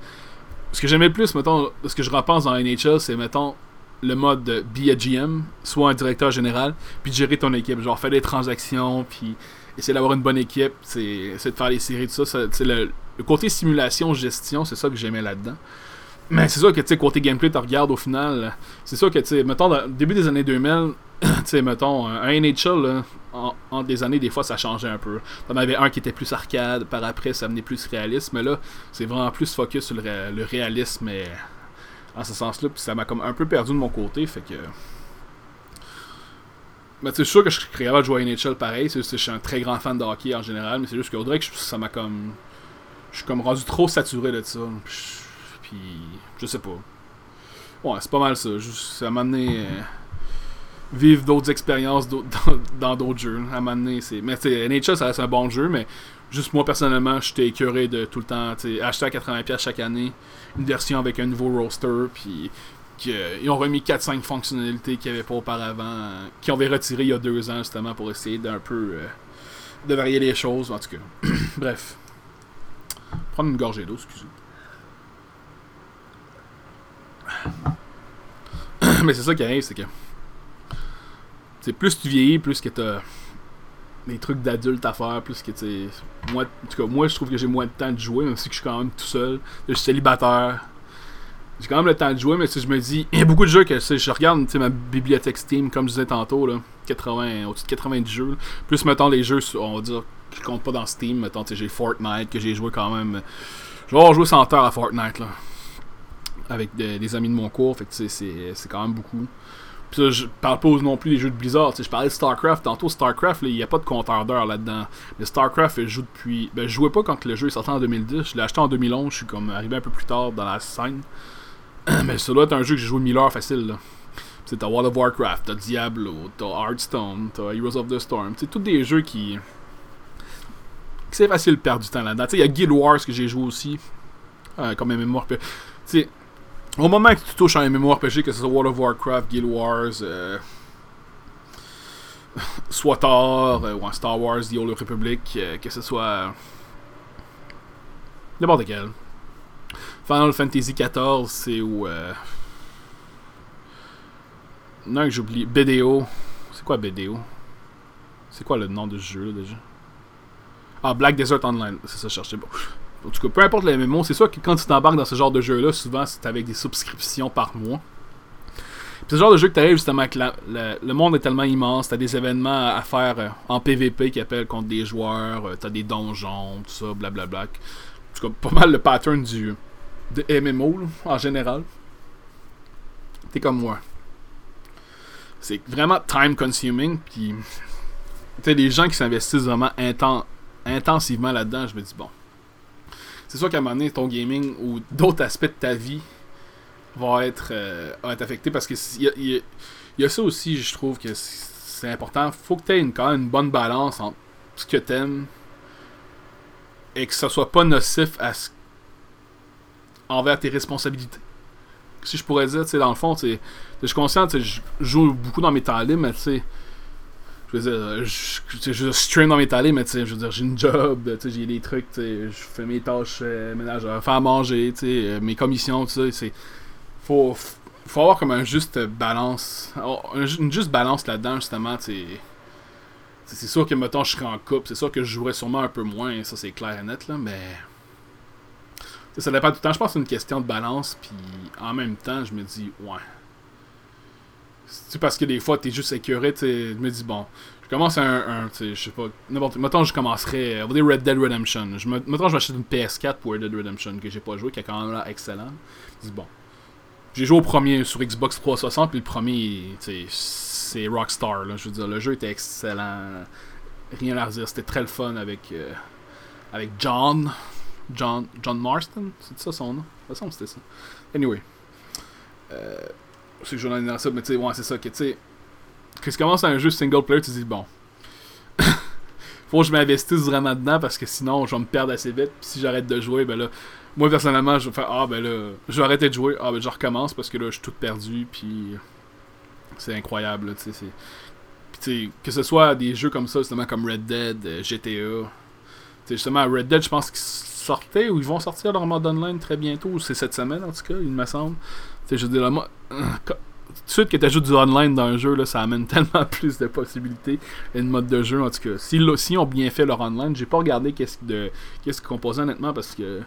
Ce 0.71 0.81
que 0.81 0.87
j'aimais 0.87 1.07
le 1.07 1.13
plus, 1.13 1.33
mettons, 1.35 1.69
ce 1.85 1.95
que 1.95 2.03
je 2.03 2.11
repense 2.11 2.43
dans 2.43 2.53
NHL, 2.53 2.99
c'est, 2.99 3.15
mettons, 3.15 3.55
le 4.01 4.15
mode 4.15 4.43
de 4.43 4.61
be 4.61 4.89
a 4.89 4.95
GM, 4.95 5.43
soit 5.63 5.89
un 5.89 5.93
directeur 5.93 6.31
général, 6.31 6.75
puis 7.03 7.11
gérer 7.11 7.37
ton 7.37 7.53
équipe. 7.53 7.79
Genre 7.81 7.97
faire 7.99 8.11
des 8.11 8.21
transactions, 8.21 9.05
puis 9.09 9.35
essayer 9.77 9.93
d'avoir 9.93 10.13
une 10.13 10.21
bonne 10.21 10.37
équipe, 10.37 10.73
c'est 10.81 11.33
de 11.33 11.51
faire 11.51 11.69
les 11.69 11.79
séries, 11.79 12.07
tout 12.07 12.25
ça. 12.25 12.47
ça 12.51 12.63
le, 12.63 12.91
côté 13.25 13.49
simulation, 13.49 14.13
gestion, 14.13 14.65
c'est 14.65 14.75
ça 14.75 14.89
que 14.89 14.95
j'aimais 14.95 15.21
là-dedans. 15.21 15.55
Mais 16.29 16.47
c'est 16.47 16.59
sûr 16.59 16.73
que, 16.73 16.81
tu 16.81 16.87
sais, 16.87 16.97
côté 16.97 17.21
gameplay, 17.21 17.51
tu 17.51 17.57
regardes 17.57 17.91
au 17.91 17.97
final, 17.97 18.55
c'est 18.83 18.95
sûr 18.95 19.11
que, 19.11 19.19
tu 19.19 19.43
mettons, 19.43 19.71
début 19.87 20.15
des 20.15 20.27
années 20.27 20.43
2000, 20.43 20.93
tu 21.21 21.27
sais, 21.45 21.61
mettons, 21.61 22.07
un 22.07 22.39
NHL, 22.39 23.03
en, 23.71 23.83
des 23.83 24.01
années, 24.01 24.17
des 24.17 24.29
fois, 24.29 24.43
ça 24.43 24.57
changeait 24.57 24.89
un 24.89 24.97
peu. 24.97 25.19
T'en 25.47 25.55
avais 25.55 25.75
un 25.75 25.89
qui 25.89 25.99
était 25.99 26.11
plus 26.11 26.31
arcade, 26.33 26.85
par 26.85 27.03
après, 27.03 27.33
ça 27.33 27.47
venait 27.47 27.61
plus 27.61 27.85
réaliste, 27.87 28.33
mais 28.33 28.41
là, 28.41 28.59
c'est 28.91 29.05
vraiment 29.05 29.29
plus 29.29 29.53
focus 29.53 29.85
sur 29.85 29.95
le, 29.95 30.01
le 30.35 30.43
réalisme 30.45 31.09
et 31.09 31.25
en 32.15 32.23
ce 32.23 32.33
sens-là. 32.33 32.69
Puis 32.69 32.81
ça 32.81 32.95
m'a 32.95 33.05
comme 33.05 33.21
un 33.21 33.33
peu 33.33 33.45
perdu 33.45 33.71
de 33.71 33.77
mon 33.77 33.89
côté. 33.89 34.25
Fait 34.25 34.41
que. 34.41 34.55
Mais 37.01 37.11
sais, 37.11 37.25
sûr 37.25 37.43
que 37.43 37.49
je 37.49 37.59
serais 37.59 37.85
capable 37.85 37.99
de 37.99 38.05
jouer 38.05 38.21
à 38.21 38.25
NHL 38.25 38.55
pareil. 38.55 38.89
C'est 38.89 39.03
je 39.03 39.17
suis 39.17 39.31
un 39.31 39.39
très 39.39 39.61
grand 39.61 39.79
fan 39.79 39.97
de 39.97 40.03
hockey 40.03 40.33
en 40.33 40.41
général. 40.41 40.79
Mais 40.79 40.87
c'est 40.87 40.95
juste 40.95 41.09
que 41.09 41.37
que 41.37 41.45
ça 41.55 41.77
m'a 41.77 41.89
comme. 41.89 42.33
Je 43.11 43.17
suis 43.17 43.25
comme 43.25 43.41
rendu 43.41 43.63
trop 43.63 43.87
saturé 43.87 44.31
de 44.31 44.41
ça. 44.41 44.59
Puis. 45.61 45.77
Je 46.37 46.45
sais 46.45 46.59
pas. 46.59 46.77
Ouais, 47.83 47.97
c'est 47.99 48.11
pas 48.11 48.19
mal 48.19 48.35
ça. 48.35 48.57
Juste, 48.57 48.93
ça 48.93 49.11
m'a 49.11 49.21
amené. 49.21 49.59
Euh, 49.59 49.81
vivre 50.93 51.25
d'autres 51.25 51.49
expériences 51.51 52.07
dans 52.79 52.95
d'autres 52.95 53.19
jeux. 53.19 53.41
À 53.51 53.57
un 53.57 54.01
c'est. 54.01 54.21
Mais 54.21 54.37
tu 54.37 54.49
NHL, 54.49 54.97
ça 54.97 55.05
reste 55.07 55.19
un 55.19 55.27
bon 55.27 55.49
jeu, 55.49 55.67
mais 55.67 55.85
juste 56.35 56.53
moi 56.53 56.65
personnellement, 56.65 57.21
j'étais 57.21 57.47
écœuré 57.47 57.87
de 57.87 58.05
tout 58.05 58.19
le 58.19 58.25
temps 58.25 58.49
acheter 58.51 59.05
à 59.05 59.09
80$ 59.09 59.57
chaque 59.59 59.79
année 59.79 60.11
une 60.57 60.65
version 60.65 60.99
avec 60.99 61.19
un 61.19 61.25
nouveau 61.25 61.49
roster, 61.49 62.07
puis 62.13 62.51
ils 63.05 63.49
ont 63.49 63.57
remis 63.57 63.79
4-5 63.81 64.21
fonctionnalités 64.21 64.97
qu'il 64.97 65.11
n'y 65.11 65.17
avait 65.17 65.27
pas 65.27 65.35
auparavant, 65.35 65.83
euh, 65.83 66.27
qui 66.41 66.51
ont 66.51 66.55
retiré 66.55 67.03
il 67.03 67.09
y 67.09 67.13
a 67.13 67.17
deux 67.17 67.49
ans 67.49 67.59
justement 67.59 67.93
pour 67.93 68.11
essayer 68.11 68.37
d'un 68.37 68.59
peu 68.59 68.91
euh, 68.93 69.07
de 69.87 69.95
varier 69.95 70.19
les 70.19 70.35
choses. 70.35 70.71
En 70.71 70.79
tout 70.79 70.89
cas, 70.89 70.97
bref. 71.57 71.95
Prendre 73.33 73.49
une 73.49 73.57
gorgée 73.57 73.85
d'eau, 73.85 73.95
excusez. 73.95 74.25
Mais 79.03 79.13
c'est 79.13 79.23
ça 79.23 79.35
qui 79.35 79.43
arrive, 79.43 79.61
c'est 79.61 79.73
que. 79.73 79.83
Plus 81.71 81.99
tu 81.99 82.09
vieillis, 82.09 82.39
plus 82.39 82.61
que 82.61 82.69
t'as 82.69 83.01
des 84.07 84.17
trucs 84.17 84.41
d'adultes 84.41 84.85
à 84.85 84.93
faire, 84.93 85.21
plus 85.21 85.41
que 85.41 85.51
tu 85.51 85.89
moi, 86.31 86.45
moi 86.87 87.07
je 87.07 87.15
trouve 87.15 87.29
que 87.29 87.37
j'ai 87.37 87.47
moins 87.47 87.65
de 87.65 87.71
temps 87.71 87.91
de 87.91 87.99
jouer, 87.99 88.25
même 88.25 88.37
si 88.37 88.49
je 88.49 88.55
suis 88.55 88.63
quand 88.63 88.77
même 88.77 88.89
tout 88.89 89.05
seul. 89.05 89.39
Je 89.67 89.73
suis 89.73 89.83
célibataire. 89.83 90.65
j'ai 91.59 91.67
quand 91.67 91.77
même 91.77 91.85
le 91.85 91.95
temps 91.95 92.13
de 92.13 92.19
jouer, 92.19 92.37
mais 92.37 92.47
si 92.47 92.59
je 92.59 92.67
me 92.67 92.79
dis, 92.79 93.07
il 93.11 93.19
y 93.19 93.21
a 93.21 93.25
beaucoup 93.25 93.45
de 93.45 93.49
jeux 93.49 93.63
que 93.63 93.79
je 93.79 94.11
regarde 94.11 94.47
ma 94.55 94.69
bibliothèque 94.69 95.37
Steam, 95.37 95.69
comme 95.69 95.87
je 95.87 95.93
disais 95.93 96.05
tantôt, 96.05 96.45
là, 96.45 96.59
80, 96.87 97.47
au-dessus 97.47 97.65
de 97.65 97.69
90 97.69 98.11
jeux. 98.11 98.37
Plus, 98.67 98.85
mettons, 98.85 99.09
les 99.09 99.23
jeux, 99.23 99.39
on 99.59 99.75
va 99.75 99.81
dire, 99.81 100.03
qui 100.31 100.41
comptent 100.41 100.63
pas 100.63 100.71
dans 100.71 100.85
Steam. 100.85 101.19
Mettons, 101.19 101.45
j'ai 101.49 101.67
Fortnite, 101.67 102.29
que 102.29 102.39
j'ai 102.39 102.55
joué 102.55 102.71
quand 102.71 102.89
même. 102.91 103.21
Je 103.87 103.95
vais 103.95 103.99
avoir 103.99 104.13
joué 104.13 104.25
100 104.25 104.53
heures 104.53 104.65
à 104.65 104.71
Fortnite, 104.71 105.19
là. 105.19 105.27
Avec 106.47 106.75
des, 106.75 107.15
amis 107.15 107.29
de 107.29 107.33
mon 107.33 107.49
cours, 107.49 107.75
fait 107.75 107.85
que 107.85 108.07
c'est 108.07 108.69
quand 108.69 108.81
même 108.81 108.93
beaucoup. 108.93 109.25
Je 109.97 110.25
parle 110.41 110.59
pas 110.59 110.69
non 110.69 110.97
plus 110.97 111.11
des 111.11 111.17
jeux 111.17 111.29
de 111.29 111.35
Blizzard. 111.35 111.73
je 111.77 111.89
parlais 111.89 112.07
de 112.07 112.13
StarCraft. 112.13 112.63
Tantôt, 112.63 112.89
StarCraft, 112.89 113.43
il 113.43 113.53
n'y 113.53 113.63
a 113.63 113.67
pas 113.67 113.77
de 113.77 113.85
compteur 113.85 114.25
d'heures 114.25 114.45
là-dedans. 114.45 114.87
Mais 115.19 115.25
StarCraft, 115.25 115.81
je 115.81 115.87
joue 115.87 116.01
depuis. 116.01 116.51
Ben, 116.53 116.67
je 116.67 116.73
jouais 116.73 116.89
pas 116.89 117.03
quand 117.03 117.23
le 117.25 117.35
jeu 117.35 117.47
est 117.47 117.51
sorti 117.51 117.69
en 117.69 117.79
2010. 117.79 118.23
Je 118.23 118.35
l'ai 118.35 118.41
acheté 118.41 118.59
en 118.59 118.67
2011. 118.67 119.11
Je 119.11 119.17
suis 119.17 119.25
comme 119.25 119.49
arrivé 119.49 119.77
un 119.77 119.81
peu 119.81 119.89
plus 119.89 120.05
tard 120.05 120.31
dans 120.31 120.45
la 120.45 120.59
scène. 120.59 121.01
Mais 122.05 122.17
ça 122.17 122.33
doit 122.33 122.43
être 122.43 122.53
un 122.53 122.63
jeu 122.63 122.75
que 122.75 122.81
j'ai 122.81 122.87
joué 122.87 122.99
1000 122.99 123.17
heures 123.17 123.31
facile. 123.31 123.67
Là. 123.67 123.77
C'est 124.45 124.57
t'as 124.57 124.67
World 124.67 124.91
of 124.91 124.97
Warcraft, 124.97 125.45
t'as 125.47 125.55
Diablo, 125.55 126.13
t'as 126.37 126.45
Hearthstone, 126.45 127.29
t'as 127.33 127.51
Heroes 127.51 127.77
of 127.77 127.87
the 127.87 127.97
Storm. 127.97 128.33
C'est 128.37 128.49
tous 128.49 128.59
des 128.59 128.83
jeux 128.83 129.01
qui. 129.01 129.39
c'est 131.09 131.27
facile 131.27 131.55
de 131.55 131.59
perdre 131.59 131.83
du 131.83 131.89
temps 131.89 132.03
là-dedans. 132.03 132.25
Il 132.33 132.39
y 132.39 132.43
a 132.43 132.47
Guild 132.47 132.71
Wars 132.71 133.03
que 133.03 133.11
j'ai 133.11 133.27
joué 133.27 133.43
aussi. 133.43 133.79
Euh, 134.59 134.75
comme 134.75 134.95
MMORPG. 134.95 135.39
sais 135.85 136.07
au 136.77 136.87
moment 136.87 137.15
que 137.15 137.21
tu 137.21 137.35
touches 137.35 137.55
un 137.55 137.69
MMORPG, 137.69 138.23
que 138.23 138.31
ce 138.31 138.39
soit 138.39 138.49
World 138.49 138.71
of 138.71 138.79
Warcraft, 138.79 139.29
Guild 139.29 139.45
Wars, 139.45 140.01
euh, 140.01 140.37
SWATAR, 142.69 143.63
euh, 143.63 143.75
ou 143.75 143.91
Star 143.91 144.19
Wars, 144.19 144.41
The 144.41 144.57
Old 144.57 144.77
Republic, 144.77 145.21
euh, 145.37 145.57
que 145.57 145.69
ce 145.69 145.81
soit. 145.81 146.33
N'importe 148.39 148.65
quel. 148.65 148.89
Final 150.05 150.33
Fantasy 150.33 150.73
XIV, 150.73 151.27
c'est 151.27 151.61
où. 151.61 151.87
Euh... 151.87 152.13
Non, 154.85 155.03
que 155.03 155.09
j'oublie. 155.09 155.45
BDO. 155.45 156.05
C'est 156.51 156.63
quoi 156.63 156.77
BDO 156.77 157.17
C'est 158.29 158.43
quoi 158.43 158.57
le 158.57 158.67
nom 158.67 158.87
de 158.87 158.97
ce 158.97 159.13
jeu 159.13 159.31
déjà? 159.31 159.55
Ah, 160.83 160.93
Black 160.93 161.15
Desert 161.15 161.43
Online. 161.43 161.79
C'est 161.85 161.97
ça, 161.97 162.07
je 162.07 162.13
cherchais. 162.13 162.37
En 163.05 163.09
tout 163.09 163.21
cas, 163.21 163.29
peu 163.29 163.43
importe 163.43 163.65
les 163.65 163.77
MMO, 163.77 164.03
c'est 164.03 164.13
sûr 164.13 164.29
que 164.31 164.39
quand 164.39 164.55
tu 164.55 164.65
t'embarques 164.65 164.95
dans 164.95 165.05
ce 165.05 165.15
genre 165.15 165.31
de 165.31 165.41
jeu-là, 165.41 165.71
souvent 165.71 166.05
c'est 166.05 166.25
avec 166.25 166.45
des 166.45 166.53
subscriptions 166.53 167.29
par 167.29 167.55
mois. 167.55 167.79
C'est 169.07 169.15
ce 169.15 169.19
genre 169.19 169.31
de 169.31 169.37
jeu 169.37 169.49
que 169.49 169.53
tu 169.53 169.59
arrives 169.59 169.73
justement 169.73 170.07
que 170.07 170.17
le 170.17 170.93
monde 170.93 171.15
est 171.15 171.19
tellement 171.19 171.43
immense, 171.43 171.89
t'as 171.89 171.97
des 171.97 172.17
événements 172.17 172.75
à 172.75 172.81
faire 172.81 173.19
euh, 173.19 173.29
en 173.47 173.59
PVP 173.59 174.09
qui 174.09 174.19
appellent 174.19 174.47
contre 174.47 174.67
des 174.67 174.83
joueurs, 174.83 175.45
euh, 175.45 175.55
t'as 175.55 175.69
des 175.69 175.83
donjons, 175.83 176.63
tout 176.63 176.71
ça, 176.71 176.93
blablabla. 176.95 177.43
En 177.43 178.19
tout 178.19 178.29
cas, 178.29 178.49
pas 178.49 178.55
mal 178.55 178.71
le 178.71 178.79
pattern 178.79 179.21
du, 179.21 179.53
MMO 180.27 180.87
en 181.03 181.17
général. 181.19 181.63
T'es 183.31 183.39
comme 183.39 183.59
moi. 183.59 183.77
C'est 185.39 185.61
vraiment 185.67 185.99
time 185.99 186.35
consuming. 186.35 186.97
Puis, 186.97 187.35
tu 188.41 188.55
des 188.55 188.71
gens 188.71 188.87
qui 188.87 188.95
s'investissent 188.95 189.43
vraiment 189.43 189.71
intensivement 190.65 191.31
là-dedans, 191.31 191.67
je 191.67 191.75
me 191.75 191.81
dis, 191.81 191.93
bon. 191.95 192.09
C'est 193.35 193.39
sûr 193.39 193.49
qu'à 193.49 193.57
un 193.57 193.61
moment 193.61 193.75
donné, 193.75 193.91
ton 193.91 194.07
gaming 194.07 194.55
ou 194.61 194.79
d'autres 194.91 195.21
aspects 195.21 195.43
de 195.43 195.53
ta 195.59 195.73
vie 195.73 195.99
vont 196.95 197.19
être, 197.19 197.49
euh, 197.51 197.93
parce 198.01 198.65
que 198.65 198.75
il 198.97 199.43
y, 199.97 200.05
a 200.05 200.07
ça 200.07 200.21
aussi, 200.21 200.55
je 200.55 200.73
trouve 200.73 200.97
que 200.97 201.09
c'est 201.13 201.89
important. 201.89 202.31
Faut 202.31 202.55
que 202.55 202.63
tu 202.63 202.71
aies 202.71 202.91
quand 202.91 203.11
même 203.11 203.23
une 203.23 203.29
bonne 203.29 203.51
balance 203.51 203.99
entre 203.99 204.15
ce 204.55 204.65
que 204.65 204.77
t'aimes 204.77 205.25
et 206.95 207.05
que 207.05 207.13
ça 207.13 207.27
soit 207.27 207.51
pas 207.51 207.65
nocif 207.65 208.11
à 208.19 208.33
ce 208.33 208.51
envers 210.07 210.39
tes 210.39 210.47
responsabilités. 210.47 211.19
Si 212.03 212.15
je 212.15 212.23
pourrais 212.23 212.47
dire, 212.47 212.63
tu 212.63 212.69
sais, 212.69 212.77
dans 212.77 212.87
le 212.87 212.95
fond, 212.95 213.15
tu 213.15 213.37
je 213.81 213.85
suis 213.85 213.93
conscient, 213.93 214.29
je 214.29 214.61
joue 214.79 215.11
beaucoup 215.11 215.41
dans 215.41 215.51
mes 215.51 215.61
temps 215.61 215.85
mais 215.85 216.13
tu 216.13 216.19
sais, 216.19 216.43
je 217.51 217.57
veux 217.57 217.71
dire, 217.71 218.05
je, 218.05 218.71
je, 218.71 218.91
stream 218.91 219.29
dans 219.29 219.37
mes 219.37 219.45
libres, 219.45 219.73
mais 219.73 219.83
tu 219.83 219.91
sais, 219.91 220.05
je 220.05 220.13
veux 220.13 220.19
dire, 220.19 220.31
j'ai 220.31 220.43
une 220.43 220.57
job, 220.57 221.03
tu 221.05 221.21
sais, 221.21 221.29
j'ai 221.29 221.45
des 221.45 221.59
trucs, 221.59 221.89
tu 221.91 222.01
sais, 222.01 222.27
je 222.27 222.33
fais 222.33 222.65
mes 222.65 222.79
tâches 222.79 223.19
euh, 223.21 223.55
ménagères, 223.55 224.03
faire 224.03 224.13
à 224.15 224.19
manger, 224.19 224.71
tu 224.73 224.79
sais, 224.79 224.85
euh, 224.87 225.19
mes 225.21 225.35
commissions, 225.35 225.85
tout 225.85 226.11
ça. 226.11 226.25
Faut, 227.03 227.35
faut 227.85 228.01
avoir 228.01 228.17
comme 228.17 228.31
un 228.31 228.43
juste 228.43 228.79
balance, 228.79 229.73
une 230.39 230.51
juste 230.51 230.71
balance 230.71 231.05
là-dedans, 231.07 231.35
justement, 231.35 231.77
tu. 231.77 231.93
C'est 233.27 233.47
sûr 233.47 233.65
que, 233.65 233.73
mettons, 233.73 234.03
je 234.03 234.11
serais 234.11 234.25
en 234.25 234.37
couple, 234.37 234.67
c'est 234.67 234.75
sûr 234.75 234.91
que 234.91 235.03
je 235.03 235.11
jouerais 235.11 235.33
sûrement 235.33 235.61
un 235.61 235.67
peu 235.67 235.81
moins, 235.81 236.23
ça 236.23 236.35
c'est 236.35 236.51
clair 236.51 236.79
et 236.79 236.83
net, 236.83 237.07
là, 237.07 237.17
mais 237.17 237.39
ça 239.21 239.31
dépend 239.31 239.49
tout 239.49 239.55
le 239.55 239.61
temps. 239.61 239.73
Je 239.73 239.79
pense 239.79 239.89
que 239.89 239.93
c'est 239.93 239.99
une 239.99 240.07
question 240.07 240.41
de 240.41 240.45
balance. 240.45 240.97
Puis 241.01 241.11
en 241.59 241.73
même 241.73 241.95
temps, 241.95 242.23
je 242.25 242.33
me 242.33 242.43
dis, 242.43 242.71
ouais. 242.81 242.99
C'est 244.67 244.99
parce 244.99 245.17
que 245.17 245.25
des 245.25 245.39
fois, 245.39 245.57
t'es 245.57 245.71
juste 245.71 245.91
écœuré. 245.91 246.33
Je 246.39 246.73
me 246.73 246.89
dis, 246.89 247.03
bon, 247.03 247.25
je 247.63 247.69
commence 247.69 247.97
un. 247.97 248.03
un 248.03 248.49
je 248.59 248.73
sais 248.75 248.91
pas. 248.91 249.07
N'importe. 249.29 249.57
Mettons, 249.57 249.83
je 249.83 249.93
commencerai. 249.93 250.63
On 250.63 250.67
va 250.67 250.73
dire 250.73 250.85
Red 250.85 251.03
Dead 251.03 251.17
Redemption. 251.17 251.77
Je 251.77 251.87
me, 251.87 252.01
mettons, 252.05 252.29
je 252.29 252.37
acheter 252.37 252.53
une 252.53 252.63
PS4 252.63 253.17
pour 253.17 253.33
Red 253.33 253.41
Dead 253.41 253.55
Redemption 253.55 253.97
que 253.97 254.09
j'ai 254.09 254.19
pas 254.19 254.37
joué, 254.37 254.51
qui 254.51 254.59
est 254.59 254.63
quand 254.63 254.79
même 254.81 254.91
là 254.91 255.07
excellent. 255.09 255.51
Je 256.01 256.07
dis, 256.07 256.13
bon. 256.13 256.25
J'ai 257.13 257.25
joué 257.25 257.37
au 257.37 257.41
premier 257.41 257.83
sur 257.85 258.01
Xbox 258.01 258.41
360, 258.41 258.89
puis 258.89 258.99
le 258.99 259.03
premier, 259.03 259.77
c'est 259.79 260.87
Rockstar. 260.87 261.45
Là. 261.45 261.55
Je 261.55 261.65
veux 261.65 261.71
dire, 261.71 261.87
le 261.87 261.99
jeu 261.99 262.13
était 262.13 262.29
excellent. 262.29 263.23
Rien 263.99 264.17
à 264.17 264.27
dire. 264.29 264.47
C'était 264.47 264.63
très 264.63 264.81
le 264.81 264.87
fun 264.87 265.15
avec. 265.15 265.39
Euh, 265.51 265.71
avec 266.51 266.71
John. 266.77 267.31
John, 267.93 268.27
John 268.41 268.59
Marston, 268.59 269.11
c'est 269.19 269.39
ça 269.39 269.51
son 269.51 269.73
nom? 269.75 269.85
Ça 270.07 270.15
semble 270.15 270.31
que 270.31 270.37
c'était 270.37 270.51
ça. 270.51 270.59
Anyway. 271.13 271.41
Euh, 272.51 272.77
c'est 273.43 273.55
que 273.55 273.61
je 273.61 273.67
dans 273.67 273.97
ça, 273.97 274.09
mais 274.09 274.21
tu 274.21 274.33
sais, 274.33 274.35
ouais, 274.35 274.53
c'est 274.53 274.63
ça, 274.63 274.77
que 274.77 274.89
tu 274.89 274.95
sais, 274.95 275.17
que 276.01 276.09
tu 276.09 276.17
commences 276.17 276.43
un 276.43 276.57
jeu 276.57 276.69
single 276.69 277.03
player, 277.03 277.21
tu 277.21 277.31
te 277.31 277.35
dis, 277.35 277.43
bon, 277.43 277.65
faut 279.49 279.59
que 279.59 279.67
je 279.67 279.71
m'investisse 279.71 280.21
vraiment 280.21 280.55
dedans 280.55 280.79
parce 280.79 280.97
que 280.97 281.05
sinon, 281.05 281.45
je 281.45 281.55
vais 281.55 281.59
me 281.59 281.65
perdre 281.65 281.93
assez 281.93 282.11
vite. 282.11 282.31
Puis 282.39 282.49
si 282.49 282.59
j'arrête 282.59 282.87
de 282.87 282.99
jouer, 282.99 283.25
ben 283.25 283.37
là, 283.37 283.49
moi 283.97 284.09
personnellement, 284.09 284.59
je 284.59 284.69
vais 284.69 284.75
faire, 284.75 284.91
ah 284.91 285.07
ben 285.07 285.23
là, 285.23 285.51
je 285.69 285.77
vais 285.77 285.83
arrêter 285.85 286.09
de 286.09 286.13
jouer, 286.13 286.35
ah 286.41 286.51
ben 286.51 286.61
je 286.61 286.69
recommence 286.69 287.13
parce 287.13 287.29
que 287.29 287.37
là, 287.37 287.45
je 287.45 287.51
suis 287.51 287.61
tout 287.61 287.71
perdu, 287.71 288.27
puis 288.31 288.77
c'est 289.77 289.93
incroyable, 289.93 290.55
tu 290.55 290.71
sais, 290.71 290.85
Puis 291.81 292.11
que 292.23 292.31
ce 292.31 292.43
soit 292.43 292.75
des 292.75 292.95
jeux 292.95 293.09
comme 293.09 293.27
ça, 293.27 293.39
justement, 293.39 293.65
comme 293.65 293.85
Red 293.89 294.05
Dead, 294.05 294.45
euh, 294.45 294.63
GTA, 294.63 295.29
sais, 296.05 296.15
justement, 296.15 296.45
Red 296.45 296.67
Dead, 296.67 296.81
je 296.81 296.89
pense 296.89 297.09
qu'ils 297.09 297.19
sortaient 297.19 298.09
ou 298.09 298.19
ils 298.19 298.25
vont 298.25 298.39
sortir 298.39 298.71
leur 298.71 298.85
mode 298.85 299.05
online 299.05 299.39
très 299.39 299.57
bientôt. 299.57 299.97
C'est 299.99 300.13
cette 300.13 300.33
semaine, 300.33 300.63
en 300.63 300.71
tout 300.71 300.83
cas, 300.83 300.99
il 300.99 301.11
me 301.11 301.25
semble. 301.25 301.55
Sais, 302.07 302.17
je 302.17 302.25
veux 302.25 302.39
dire, 302.39 302.49
moi, 302.51 302.69
tout 302.89 303.83
de 303.85 303.91
suite 303.91 304.09
que 304.09 304.17
tu 304.17 304.25
ajoutes 304.25 304.45
du 304.45 304.53
online 304.53 304.95
dans 304.95 305.03
un 305.03 305.17
jeu, 305.17 305.35
là, 305.35 305.45
ça 305.45 305.61
amène 305.61 305.85
tellement 305.87 306.25
plus 306.29 306.57
de 306.57 306.67
possibilités 306.67 307.39
et 307.73 307.81
de 307.81 307.87
mode 307.87 308.07
de 308.07 308.23
jeu. 308.23 308.41
En 308.41 308.49
tout 308.49 308.61
cas, 308.61 308.77
s'ils 308.77 309.17
si 309.17 309.37
ont 309.37 309.45
bien 309.45 309.69
fait 309.69 309.85
leur 309.85 309.99
online, 310.01 310.35
j'ai 310.35 310.45
pas 310.45 310.57
regardé 310.57 310.93
qu'est-ce 310.93 311.17
qu'ils 311.19 312.07
composaient 312.07 312.41
honnêtement 312.41 312.73
parce 312.73 312.95
que 312.95 313.21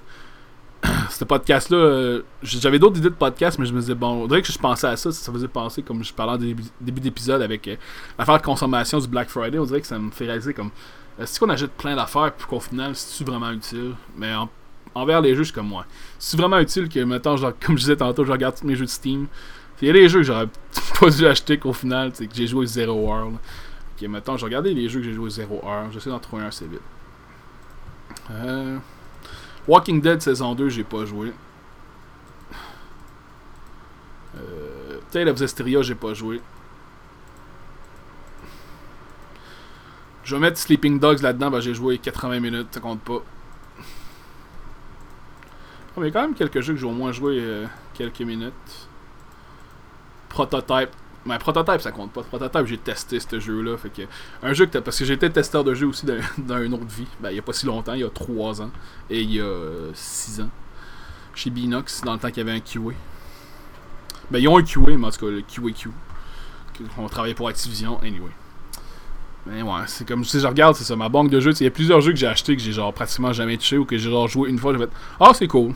ce 1.11 1.25
podcast-là, 1.25 1.77
euh, 1.77 2.23
j'avais 2.43 2.79
d'autres 2.79 2.99
idées 2.99 3.11
de 3.11 3.15
podcast, 3.15 3.59
mais 3.59 3.67
je 3.67 3.75
me 3.75 3.81
disais, 3.81 3.95
bon, 3.95 4.25
on 4.25 4.27
dirait 4.27 4.43
que 4.43 4.53
je 4.53 4.59
pensais 4.59 4.87
à 4.87 4.97
ça, 4.97 5.11
ça 5.11 5.33
faisait 5.33 5.49
penser, 5.49 5.83
comme 5.83 6.05
je 6.05 6.15
parlais 6.15 6.33
en 6.35 6.39
début, 6.81 7.01
d'épisode 7.01 7.43
avec 7.43 7.67
euh, 7.67 7.77
l'affaire 8.19 8.39
de 8.39 8.43
consommation 8.43 8.99
du 8.99 9.09
Black 9.09 9.29
Friday, 9.29 9.59
on 9.59 9.65
dirait 9.65 9.81
que 9.81 9.87
ça 9.87 9.99
me 9.99 10.11
fait 10.11 10.27
réaliser 10.27 10.55
comme 10.55 10.71
est-ce 11.19 11.41
qu'on 11.41 11.49
achète 11.49 11.73
plein 11.73 11.97
d'affaires 11.97 12.33
puis 12.33 12.47
qu'au 12.47 12.61
final, 12.61 12.95
c'est-tu 12.95 13.29
vraiment 13.29 13.51
utile? 13.51 13.95
Mais 14.17 14.33
envers 14.99 15.21
les 15.21 15.35
jeux, 15.35 15.45
je 15.45 15.53
comme 15.53 15.69
moi. 15.69 15.87
C'est 16.19 16.37
vraiment 16.37 16.59
utile 16.59 16.89
que, 16.89 17.01
genre, 17.01 17.53
comme 17.61 17.77
je 17.77 17.83
disais 17.83 17.97
tantôt, 17.97 18.25
je 18.25 18.33
regarde 18.33 18.57
tous 18.59 18.67
mes 18.67 18.75
jeux 18.75 18.85
de 18.85 18.91
Steam. 18.91 19.27
Il 19.81 19.87
y 19.87 19.91
a 19.91 19.93
des 19.93 20.09
jeux 20.09 20.21
que 20.21 20.27
j'aurais 20.27 20.49
pas 21.01 21.11
dû 21.11 21.27
acheter 21.27 21.59
qu'au 21.59 21.73
final, 21.73 22.11
c'est 22.13 22.27
que 22.27 22.35
j'ai 22.35 22.47
joué 22.47 22.67
Zero 22.67 22.93
Hour. 22.93 23.33
Ok, 23.33 24.09
mettons, 24.09 24.37
je 24.37 24.45
regardais 24.45 24.73
les 24.73 24.89
jeux 24.89 25.01
que 25.01 25.07
j'ai 25.07 25.13
joué 25.13 25.31
Zero 25.31 25.61
Hour. 25.63 25.91
J'essaie 25.93 26.11
d'en 26.11 26.19
trouver 26.19 26.43
un 26.43 26.47
assez 26.47 26.67
vite. 26.67 26.81
Euh... 28.31 28.79
Walking 29.69 30.01
Dead 30.01 30.21
saison 30.21 30.55
2, 30.55 30.69
j'ai 30.69 30.85
pas 30.85 31.05
joué. 31.05 31.33
Euh... 34.37 34.99
Tale 35.11 35.29
of 35.29 35.37
Zestiria, 35.37 35.83
j'ai 35.83 35.95
pas 35.95 36.15
joué. 36.15 36.41
Je 40.25 40.35
vais 40.35 40.41
mettre 40.41 40.59
Sleeping 40.59 40.99
Dogs 40.99 41.23
là-dedans, 41.23 41.51
ben 41.51 41.61
j'ai 41.61 41.73
joué 41.73 41.97
80 41.99 42.41
minutes, 42.41 42.69
ça 42.73 42.81
compte 42.81 43.01
pas. 43.01 43.23
Oh, 45.99 46.01
mais 46.01 46.13
quand 46.13 46.23
même 46.23 46.35
quelques 46.35 46.61
jeux 46.61 46.75
que 46.75 46.79
j'ai 46.79 46.87
au 46.87 46.93
moins 46.93 47.11
joué 47.11 47.41
euh, 47.41 47.67
quelques 47.93 48.21
minutes. 48.21 48.53
Prototype. 50.29 50.91
Mais 51.27 51.39
Prototype 51.39 51.81
ça 51.81 51.91
compte 51.91 52.13
pas. 52.13 52.23
Prototype 52.23 52.67
j'ai 52.67 52.79
testé 52.79 53.19
ce 53.19 53.41
jeu-là. 53.41 53.77
Fait 53.77 53.91
que. 53.91 54.03
Un 54.45 54.53
jeu 54.53 54.67
que 54.67 54.79
Parce 54.79 54.97
que 54.97 55.05
j'étais 55.05 55.29
testeur 55.29 55.65
de 55.65 55.75
jeu 55.75 55.89
aussi 55.89 56.07
dans, 56.07 56.63
une 56.63 56.75
autre 56.75 56.87
vie. 56.87 57.09
Ben 57.19 57.31
il 57.31 57.37
y 57.37 57.39
a 57.41 57.43
pas 57.43 57.53
si 57.53 57.67
longtemps, 57.67 57.95
il 57.95 58.03
y 58.03 58.05
a 58.05 58.11
3 58.11 58.63
ans. 58.63 58.71
Et 59.11 59.23
il 59.23 59.33
y 59.33 59.41
a 59.41 59.91
6 59.93 60.43
ans. 60.43 60.51
Chez 61.35 61.51
Binox, 61.51 62.03
dans 62.03 62.13
le 62.13 62.21
temps 62.21 62.29
qu'il 62.29 62.47
y 62.47 62.49
avait 62.49 62.57
un 62.57 62.61
QA. 62.61 62.95
Ben 64.31 64.39
ils 64.39 64.47
ont 64.47 64.57
un 64.57 64.63
QA, 64.63 64.97
mais 64.97 65.07
en 65.07 65.11
tout 65.11 65.27
cas 65.27 65.33
le 65.33 65.43
QAQ. 65.43 65.91
On 66.97 67.09
travaillait 67.09 67.35
pour 67.35 67.49
Activision, 67.49 67.99
anyway. 68.03 68.31
Mais 69.51 69.63
ouais, 69.63 69.81
c'est 69.87 70.07
comme 70.07 70.25
si 70.25 70.41
je 70.41 70.47
regarde, 70.47 70.75
c'est 70.75 70.85
ça, 70.85 70.95
ma 70.95 71.09
banque 71.09 71.31
de 71.31 71.41
jeux. 71.41 71.53
Il 71.61 71.65
y 71.65 71.67
a 71.67 71.71
plusieurs 71.71 72.01
jeux 72.01 72.13
que 72.13 72.19
j'ai 72.19 72.27
achetés 72.27 72.55
que 72.57 72.63
j'ai 72.63 72.73
genre 72.73 72.93
pratiquement 72.93 73.33
jamais 73.33 73.57
touché 73.57 73.79
ou 73.79 73.85
que 73.85 73.97
j'ai 73.97 74.11
genre 74.11 74.29
joué 74.29 74.51
une 74.51 74.59
fois, 74.59 74.73
j'ai 74.73 74.79
fait 74.81 74.91
Ah, 75.21 75.31
c'est 75.35 75.47
cool. 75.49 75.73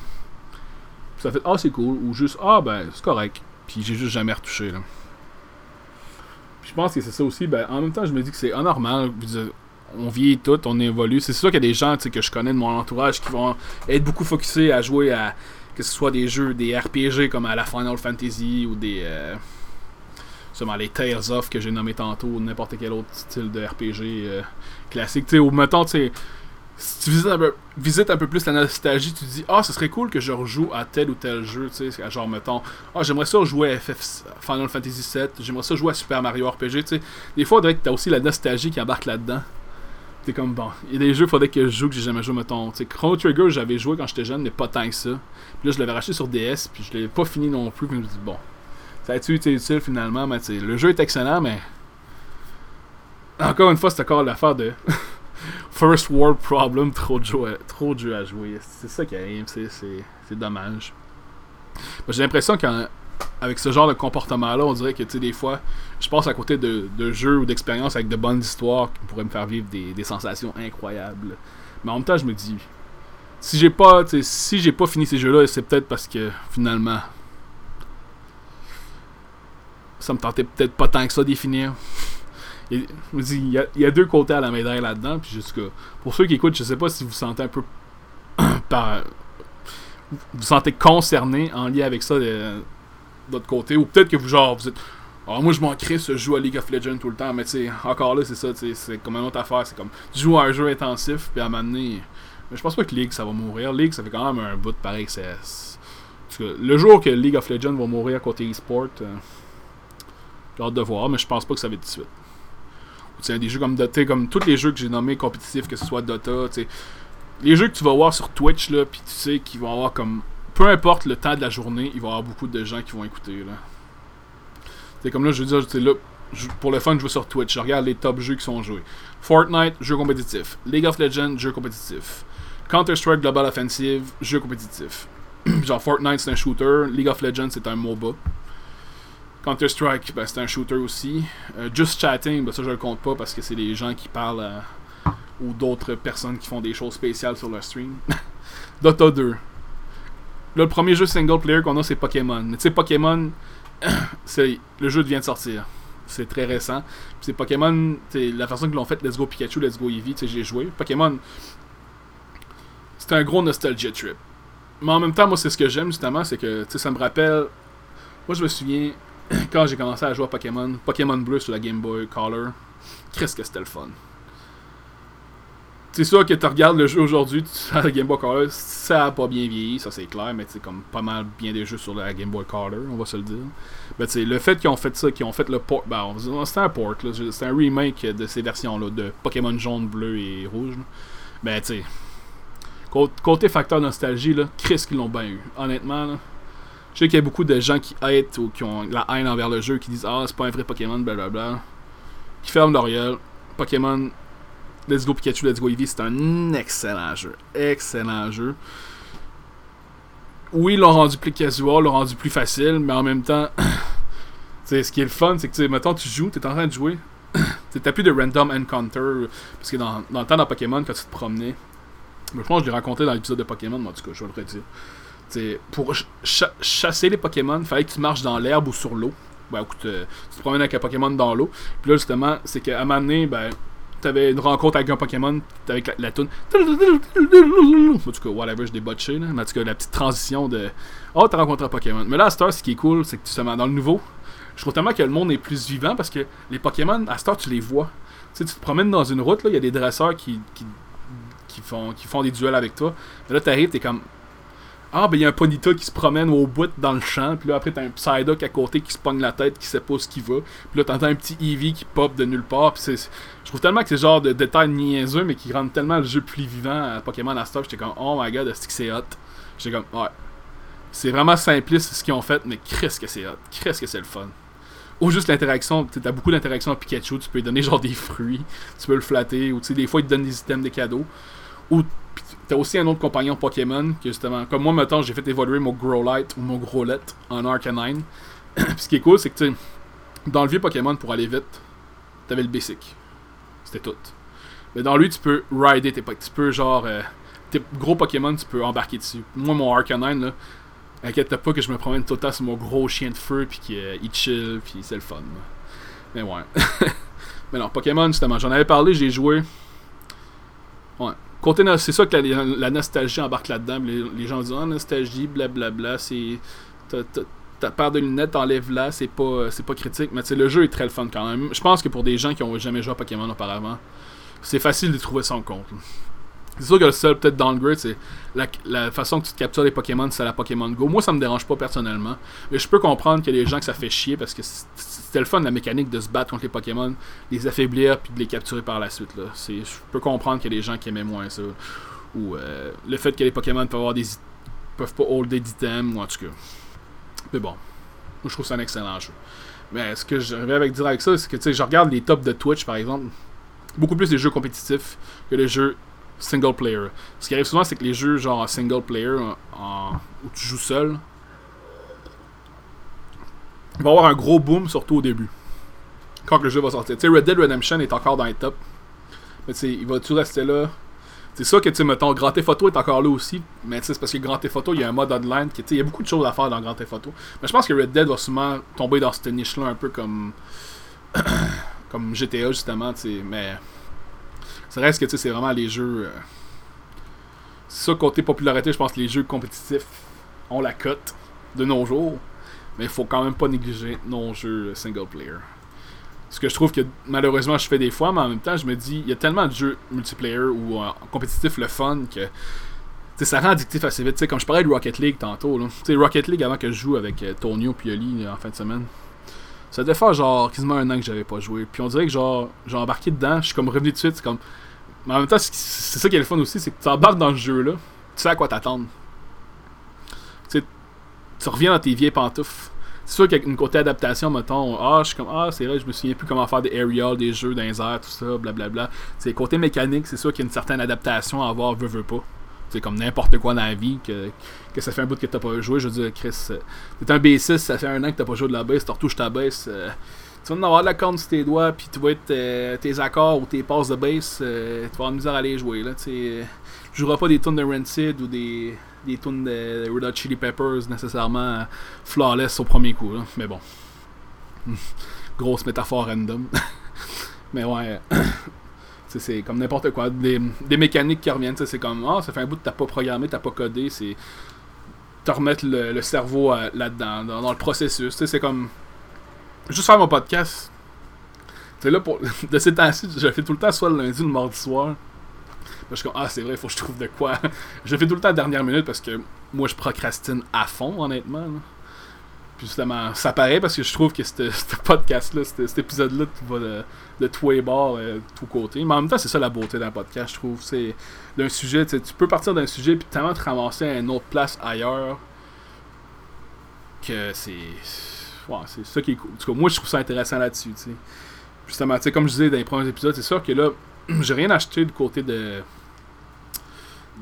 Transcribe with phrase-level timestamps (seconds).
[1.18, 3.40] ça fait ah c'est cool ou juste ah ben c'est correct.
[3.66, 4.80] Puis j'ai juste jamais retouché là.
[6.60, 7.46] Puis je pense que c'est ça aussi.
[7.46, 9.10] Ben en même temps je me dis que c'est anormal.
[9.96, 11.20] On vieillit tout, on évolue.
[11.20, 13.54] C'est sûr qu'il y a des gens que je connais de mon entourage qui vont
[13.88, 15.34] être beaucoup focusés à jouer à
[15.74, 19.00] que ce soit des jeux, des RPG comme à la Final Fantasy ou des.
[19.04, 19.34] Euh,
[20.78, 24.42] les Tales of que j'ai nommé tantôt, n'importe quel autre style de RPG euh,
[24.90, 25.26] classique.
[25.26, 26.12] Tu sais, ou mettons, tu
[26.76, 27.10] si tu
[27.76, 30.32] visites un, peu, plus la nostalgie, tu te dis Ah, ce serait cool que je
[30.32, 31.70] rejoue à tel ou tel jeu.
[31.74, 32.62] Tu sais, genre, mettons,
[32.94, 36.50] Ah, j'aimerais ça jouer à FF Final Fantasy VII, j'aimerais ça jouer à Super Mario
[36.50, 36.70] RPG.
[36.70, 37.00] Tu sais,
[37.36, 39.42] des fois, tu as aussi la nostalgie qui embarque là-dedans.
[40.24, 42.22] T'es comme bon, il y a des jeux, faudrait que je joue que j'ai jamais
[42.22, 42.70] joué, mettons.
[42.70, 45.10] Tu sais, Chrono Trigger, j'avais joué quand j'étais jeune, mais pas tant que ça.
[45.60, 47.86] Puis là, je l'avais racheté sur DS, puis je l'ai pas fini non plus.
[47.86, 48.36] Puis je me dis, bon,
[49.04, 51.58] ça a-tu été utile finalement, mais le jeu est excellent, mais.
[53.40, 54.72] Encore une fois, c'est encore l'affaire de.
[55.72, 58.58] First world problem, trop de jeux, à jouer.
[58.60, 60.92] C'est ça qui arrive, c'est dommage.
[62.08, 65.60] J'ai l'impression qu'avec ce genre de comportement-là, on dirait que, des fois,
[65.98, 69.24] je passe à côté de, de jeux ou d'expériences avec de bonnes histoires qui pourraient
[69.24, 71.36] me faire vivre des, des sensations incroyables.
[71.82, 72.56] Mais en même temps, je me dis,
[73.40, 77.00] si j'ai pas, si j'ai pas fini ces jeux-là, c'est peut-être parce que finalement,
[80.02, 81.74] ça me tentait peut-être pas tant que ça d'y finir.
[82.70, 82.86] Il
[83.76, 85.18] y, a, deux côtés à la médaille là-dedans.
[85.18, 85.62] Puis jusqu'à,
[86.02, 87.62] pour ceux qui écoutent, je sais pas si vous sentez un peu
[88.68, 89.02] par,
[90.32, 92.62] vous sentez concerné en lien avec ça de,
[93.28, 94.80] votre côté, ou peut-être que vous genre vous êtes
[95.28, 97.44] ah, moi je m'en crée ce jeu à League of Legends tout le temps, mais
[97.44, 100.38] tu sais, encore là c'est ça, c'est comme une autre affaire, c'est comme tu joues
[100.38, 102.02] à un jeu intensif, puis à un moment donné,
[102.50, 103.72] je pense pas que League ça va mourir.
[103.72, 105.36] League ça fait quand même un bout de pareil que c'est.
[106.40, 109.14] Le jour que League of Legends va mourir à côté e-sport, euh,
[110.56, 112.08] j'ai hâte de voir, mais je pense pas que ça va être tout de suite
[113.30, 116.02] des jeux comme Dota, comme tous les jeux que j'ai nommés compétitifs, que ce soit
[116.02, 116.32] Dota,
[117.42, 119.92] les jeux que tu vas voir sur Twitch, là, puis tu sais qu'ils vont avoir
[119.92, 120.22] comme.
[120.54, 122.92] Peu importe le temps de la journée, il va y avoir beaucoup de gens qui
[122.92, 123.38] vont écouter.
[123.38, 123.52] Là.
[125.02, 125.92] C'est comme là, je veux dire, là,
[126.60, 128.82] pour le fun, je vais sur Twitch, je regarde les top jeux qui sont joués.
[129.22, 130.58] Fortnite, jeu compétitif.
[130.66, 132.24] League of Legends, jeu compétitif.
[132.68, 135.08] Counter-Strike Global Offensive, jeu compétitif.
[135.64, 136.84] Genre Fortnite, c'est un shooter.
[136.90, 138.14] League of Legends, c'est un MOBA.
[139.44, 141.24] Counter-Strike, ben, c'est un shooter aussi.
[141.58, 144.08] Euh, Just Chatting, ben, ça je le compte pas parce que c'est des gens qui
[144.08, 144.62] parlent
[145.40, 147.96] ou d'autres personnes qui font des choses spéciales sur leur stream.
[148.82, 149.30] Dota 2.
[149.30, 149.36] Là,
[150.54, 152.42] le premier jeu single player qu'on a, c'est Pokémon.
[152.42, 153.30] Mais tu sais, Pokémon,
[154.36, 155.64] le jeu vient de sortir.
[156.06, 156.82] C'est très récent.
[157.20, 160.66] C'est Pokémon, la façon que l'ont fait Let's Go Pikachu, Let's Go Eevee, j'ai joué.
[160.76, 161.18] Pokémon,
[162.98, 164.16] c'est un gros nostalgia trip.
[164.82, 167.46] Mais en même temps, moi, c'est ce que j'aime justement, c'est que ça me rappelle.
[168.28, 168.92] Moi, je me souviens,
[169.52, 172.52] quand j'ai commencé à jouer à Pokémon, Pokémon Bleu sur la Game Boy Color,
[173.12, 173.88] qu'est-ce que c'était le fun.
[175.94, 179.10] C'est sûr que tu regardes le jeu aujourd'hui sur la Game Boy Color, ça a
[179.10, 181.94] pas bien vieilli, ça c'est clair, mais c'est comme pas mal bien des jeux sur
[181.94, 183.44] la Game Boy Color, on va se le dire.
[183.98, 186.14] Mais tu le fait qu'ils ont fait ça, qu'ils ont fait le port, ben
[186.46, 190.74] c'était un port, c'était un remake de ces versions-là, de Pokémon jaune, bleu et rouge.
[191.42, 191.84] Ben tu sais,
[193.22, 195.40] côté facteur nostalgie, là, Chris qu'ils l'ont bien eu.
[195.58, 196.18] Honnêtement, là,
[196.94, 199.26] je sais qu'il y a beaucoup de gens qui hatent ou qui ont la haine
[199.26, 201.60] envers le jeu, qui disent Ah, c'est pas un vrai Pokémon, blablabla.
[202.42, 203.16] Qui ferment l'oriel.
[203.56, 204.10] Pokémon
[204.88, 207.34] Let's Go Pikachu, Let's Go Eevee, c'est un excellent jeu.
[207.54, 208.54] Excellent jeu.
[210.52, 213.48] Oui, ils l'ont rendu plus casual, l'ont rendu plus facile, mais en même temps,
[214.64, 216.98] ce qui est le fun, c'est que, mettons, tu joues, t'es en train de jouer.
[217.82, 219.28] T'as plus de random encounter.
[219.58, 221.54] Parce que dans, le temps dans Pokémon, quand tu te promenais,
[222.34, 224.24] je pense que je l'ai raconté dans l'épisode de Pokémon, mais en tout cas, je
[224.24, 224.62] vais le redire
[225.70, 229.12] pour chasser les Pokémon, il fallait que tu marches dans l'herbe ou sur l'eau.
[229.50, 231.50] Ben, euh, tu te promènes avec un Pokémon dans l'eau.
[231.82, 233.50] Puis là, justement, c'est qu'à un moment donné, ben,
[234.00, 236.28] t'avais une rencontre avec un Pokémon, avec la, la toune.
[236.54, 239.26] En tout cas, whatever, je débotché, là.
[239.32, 240.70] Mais en tout cas, la petite transition de.
[241.14, 242.04] Oh, t'as rencontré un Pokémon.
[242.06, 244.00] Mais là, à Star, ce qui est cool, c'est que justement, dans le nouveau,
[244.56, 247.36] je trouve tellement que le monde est plus vivant parce que les Pokémon, à Star,
[247.36, 247.90] tu les vois.
[248.34, 250.64] Tu sais, tu te promènes dans une route, il y a des dresseurs qui, qui,
[251.48, 252.94] qui, font, qui font des duels avec toi.
[253.28, 254.00] Mais là, t'arrives, t'es comme
[254.94, 257.36] ah, ben il y a un Ponyta qui se promène au bout dans le champ,
[257.36, 259.80] puis là après t'as un Psyduck à côté qui se pogne la tête, qui sait
[259.80, 262.74] pas ce qu'il va, puis là t'entends un petit Eevee qui pop de nulle part,
[262.74, 262.96] puis c'est.
[262.96, 266.20] Je trouve tellement que c'est genre de détails niaiseux, mais qui rendent tellement le jeu
[266.20, 269.02] plus vivant à Pokémon à Stop, j'étais comme, oh my god, est-ce que c'est hot?
[269.58, 270.08] J'étais comme, ouais.
[270.90, 273.98] C'est vraiment simpliste ce qu'ils ont fait, mais qu'est-ce que c'est hot, qu'est-ce que c'est
[273.98, 274.28] le fun.
[275.00, 277.94] Ou juste l'interaction, tu as beaucoup d'interactions avec Pikachu, tu peux lui donner genre des
[277.94, 278.42] fruits,
[278.78, 280.70] tu peux le flatter, ou tu sais, des fois il te donne des items, des
[280.70, 281.04] cadeaux.
[281.70, 281.82] Ou
[282.52, 285.72] t'as aussi un autre compagnon Pokémon, qui justement, comme moi, maintenant, j'ai fait évoluer mon
[285.72, 288.02] Growlite ou mon Growlette en Arcanine.
[288.76, 289.54] Ce qui est cool, c'est que, tu
[290.26, 291.62] dans le vieux Pokémon, pour aller vite,
[292.28, 292.94] t'avais le basic.
[293.64, 293.96] C'était tout.
[294.74, 297.00] Mais dans lui, tu peux rider tes Tu peux, genre, euh,
[297.50, 299.24] tes gros Pokémon, tu peux embarquer dessus.
[299.34, 300.32] Moi, mon Arcanine, là,
[301.02, 303.60] Inquiète pas que je me promène tout le sur mon gros chien de feu, puis
[303.60, 305.16] qu'il euh, chill, puis c'est le fun.
[306.14, 306.42] Mais ouais.
[307.52, 309.42] Mais non, Pokémon, justement, j'en avais parlé, j'ai joué.
[311.00, 311.12] Ouais.
[311.78, 313.80] C'est ça que la, nostalgie embarque là-dedans.
[314.16, 316.38] Les, gens disent Ah, nostalgie, blablabla, c'est.
[317.58, 320.10] Ta paire de lunettes, enlève-la, c'est pas, c'est pas critique.
[320.12, 321.48] Mais le jeu est très le fun quand même.
[321.52, 323.78] Je pense que pour des gens qui ont jamais joué à Pokémon auparavant,
[324.40, 325.66] c'est facile de trouver son compte.
[326.58, 327.96] C'est sûr que le seul peut-être downgrade, c'est
[328.64, 330.86] la, façon que tu te captures les Pokémon, c'est la Pokémon Go.
[330.86, 332.16] Moi, ça me dérange pas personnellement.
[332.50, 334.42] Mais je peux comprendre qu'il y a des gens que ça fait chier parce que
[334.42, 336.94] c'était le fun la mécanique de se battre contre les Pokémon,
[337.30, 339.16] les affaiblir puis de les capturer par la suite.
[339.16, 339.24] Là.
[339.48, 341.42] Je peux comprendre qu'il y a des gens qui aimaient moins ça.
[342.14, 344.04] Ou euh, le fait que les Pokémon peuvent avoir des
[344.76, 346.32] peuvent pas holder d'items, ou en tout cas.
[347.32, 347.58] Mais bon, moi
[348.26, 349.12] je trouve ça un excellent jeu.
[349.72, 352.02] Mais ce que rêve avec dire avec ça, c'est que tu sais, je regarde les
[352.02, 353.06] tops de Twitch par exemple,
[353.78, 354.98] beaucoup plus les jeux compétitifs
[355.30, 355.76] que les jeux
[356.22, 356.88] single player.
[357.20, 359.16] Ce qui arrive souvent, c'est que les jeux genre single player,
[359.58, 359.92] en,
[360.24, 360.98] où tu joues seul,
[363.78, 365.28] va avoir un gros boom, surtout au début.
[366.26, 366.96] Quand le jeu va sortir.
[366.96, 368.56] Tu Red Dead Redemption est encore dans les tops.
[369.46, 370.70] Mais tu il va tout rester là?
[371.34, 373.42] C'est ça que, tu sais, mettons, Grand Theft Photo est encore là aussi.
[373.64, 375.48] Mais c'est parce que Grand Theft Photo, il y a un mode online.
[375.70, 377.12] Il y a beaucoup de choses à faire dans Grand Theft Photo.
[377.40, 380.32] Mais je pense que Red Dead va souvent tomber dans cette niche-là, un peu comme.
[381.90, 382.92] comme GTA, justement.
[383.24, 383.56] Mais.
[384.72, 386.06] Ça reste que, c'est vraiment les jeux.
[386.06, 386.18] Euh,
[387.68, 389.84] ça, côté popularité, je pense que les jeux compétitifs
[390.48, 391.14] ont la cote
[391.56, 392.18] de nos jours.
[392.78, 395.36] Mais il faut quand même pas négliger nos jeux single player.
[396.30, 398.64] Ce que je trouve que malheureusement je fais des fois, mais en même temps, je
[398.64, 403.24] me dis, il y a tellement de jeux multiplayer ou euh, compétitifs le fun que
[403.26, 404.26] ça rend addictif assez vite.
[404.26, 405.58] comme je parlais de Rocket League tantôt.
[405.58, 405.66] Là.
[405.86, 408.86] Rocket League avant que je joue avec euh, Tonio Pioli en fin de semaine.
[409.72, 411.66] Ça devait faire genre quasiment un an que j'avais pas joué.
[411.70, 414.20] Puis on dirait que genre j'ai embarqué dedans, je suis comme revenu de suite.
[414.22, 414.38] Comme.
[415.06, 417.18] Mais en même temps, c'est ça qui est le fun aussi, c'est que tu embarques
[417.18, 417.78] dans le jeu là, tu
[418.14, 418.84] sais à quoi t'attendre.
[420.48, 420.62] Tu
[421.40, 422.70] tu reviens dans tes vieilles pantoufles
[423.04, 425.86] c'est sûr qu'avec une côté adaptation, mettons, ah, je suis comme, ah, c'est vrai, je
[425.86, 428.90] me souviens plus comment faire des aerials, des jeux dans tout ça, blablabla.
[429.18, 432.02] C'est côté mécanique, c'est sûr qu'il y a une certaine adaptation à avoir, veut, veut
[432.04, 432.22] pas.
[432.72, 434.30] C'est comme n'importe quoi dans la vie, que,
[434.72, 435.78] que ça fait un bout que t'as pas joué.
[435.78, 436.58] Je veux dire, Chris, euh,
[437.04, 438.90] t'es un B6, ça fait un an que t'as pas joué de la baisse, tu
[438.90, 439.66] retouches ta baisse.
[439.68, 439.90] Euh,
[440.42, 442.78] tu vas en avoir de la corne sur tes doigts, puis tu vas être euh,
[442.78, 445.82] tes accords ou tes passes de bass, tu vas avoir misère à aller jouer.
[445.82, 446.42] Là, tu
[446.94, 448.74] joueras pas des tunes de Rancid ou des
[449.06, 451.66] des tunes de Red Hot Chili Peppers nécessairement
[452.04, 453.12] flawless au premier coup.
[453.36, 453.58] Mais bon.
[455.38, 456.46] Grosse métaphore random.
[457.52, 458.00] Mais ouais.
[459.18, 460.10] c'est comme n'importe quoi.
[460.10, 460.40] Des,
[460.76, 461.56] mécaniques qui reviennent.
[461.56, 463.90] C'est comme Ah, ça fait un bout que t'as pas programmé, t'as pas codé.
[463.90, 464.16] C'est
[465.24, 468.24] te remettre le, cerveau euh, là-dedans, dans, le processus.
[468.24, 468.68] C'est comme.
[469.68, 470.70] Juste faire mon podcast.
[471.80, 472.18] C'est là pour.
[472.50, 474.56] De ces temps-ci, je le fais tout le temps, soit le lundi ou le mardi
[474.56, 474.94] soir
[475.90, 477.38] je suis comme, ah, c'est vrai, il faut que je trouve de quoi.
[477.84, 479.20] je fais tout le temps à la dernière minute parce que
[479.52, 481.46] moi, je procrastine à fond, honnêtement.
[482.62, 484.32] Justement, ça paraît parce que je trouve que ce
[484.84, 486.84] podcast-là, cet épisode-là, va de,
[487.20, 488.84] de tous les bords, euh, tout côté.
[488.84, 490.62] Mais en même temps, c'est ça la beauté d'un podcast, je trouve.
[490.62, 490.94] C'est
[491.36, 494.58] d'un sujet, tu peux partir d'un sujet puis tellement te ramasser à une autre place
[494.62, 495.18] ailleurs
[497.06, 497.52] que c'est.
[498.66, 499.30] C'est ça qui est cool.
[499.32, 500.74] En tout cas, moi, je trouve ça intéressant là-dessus,
[501.66, 503.70] Justement, tu sais, comme je disais dans les premiers épisodes, c'est sûr que là,
[504.20, 505.62] j'ai rien acheté du côté de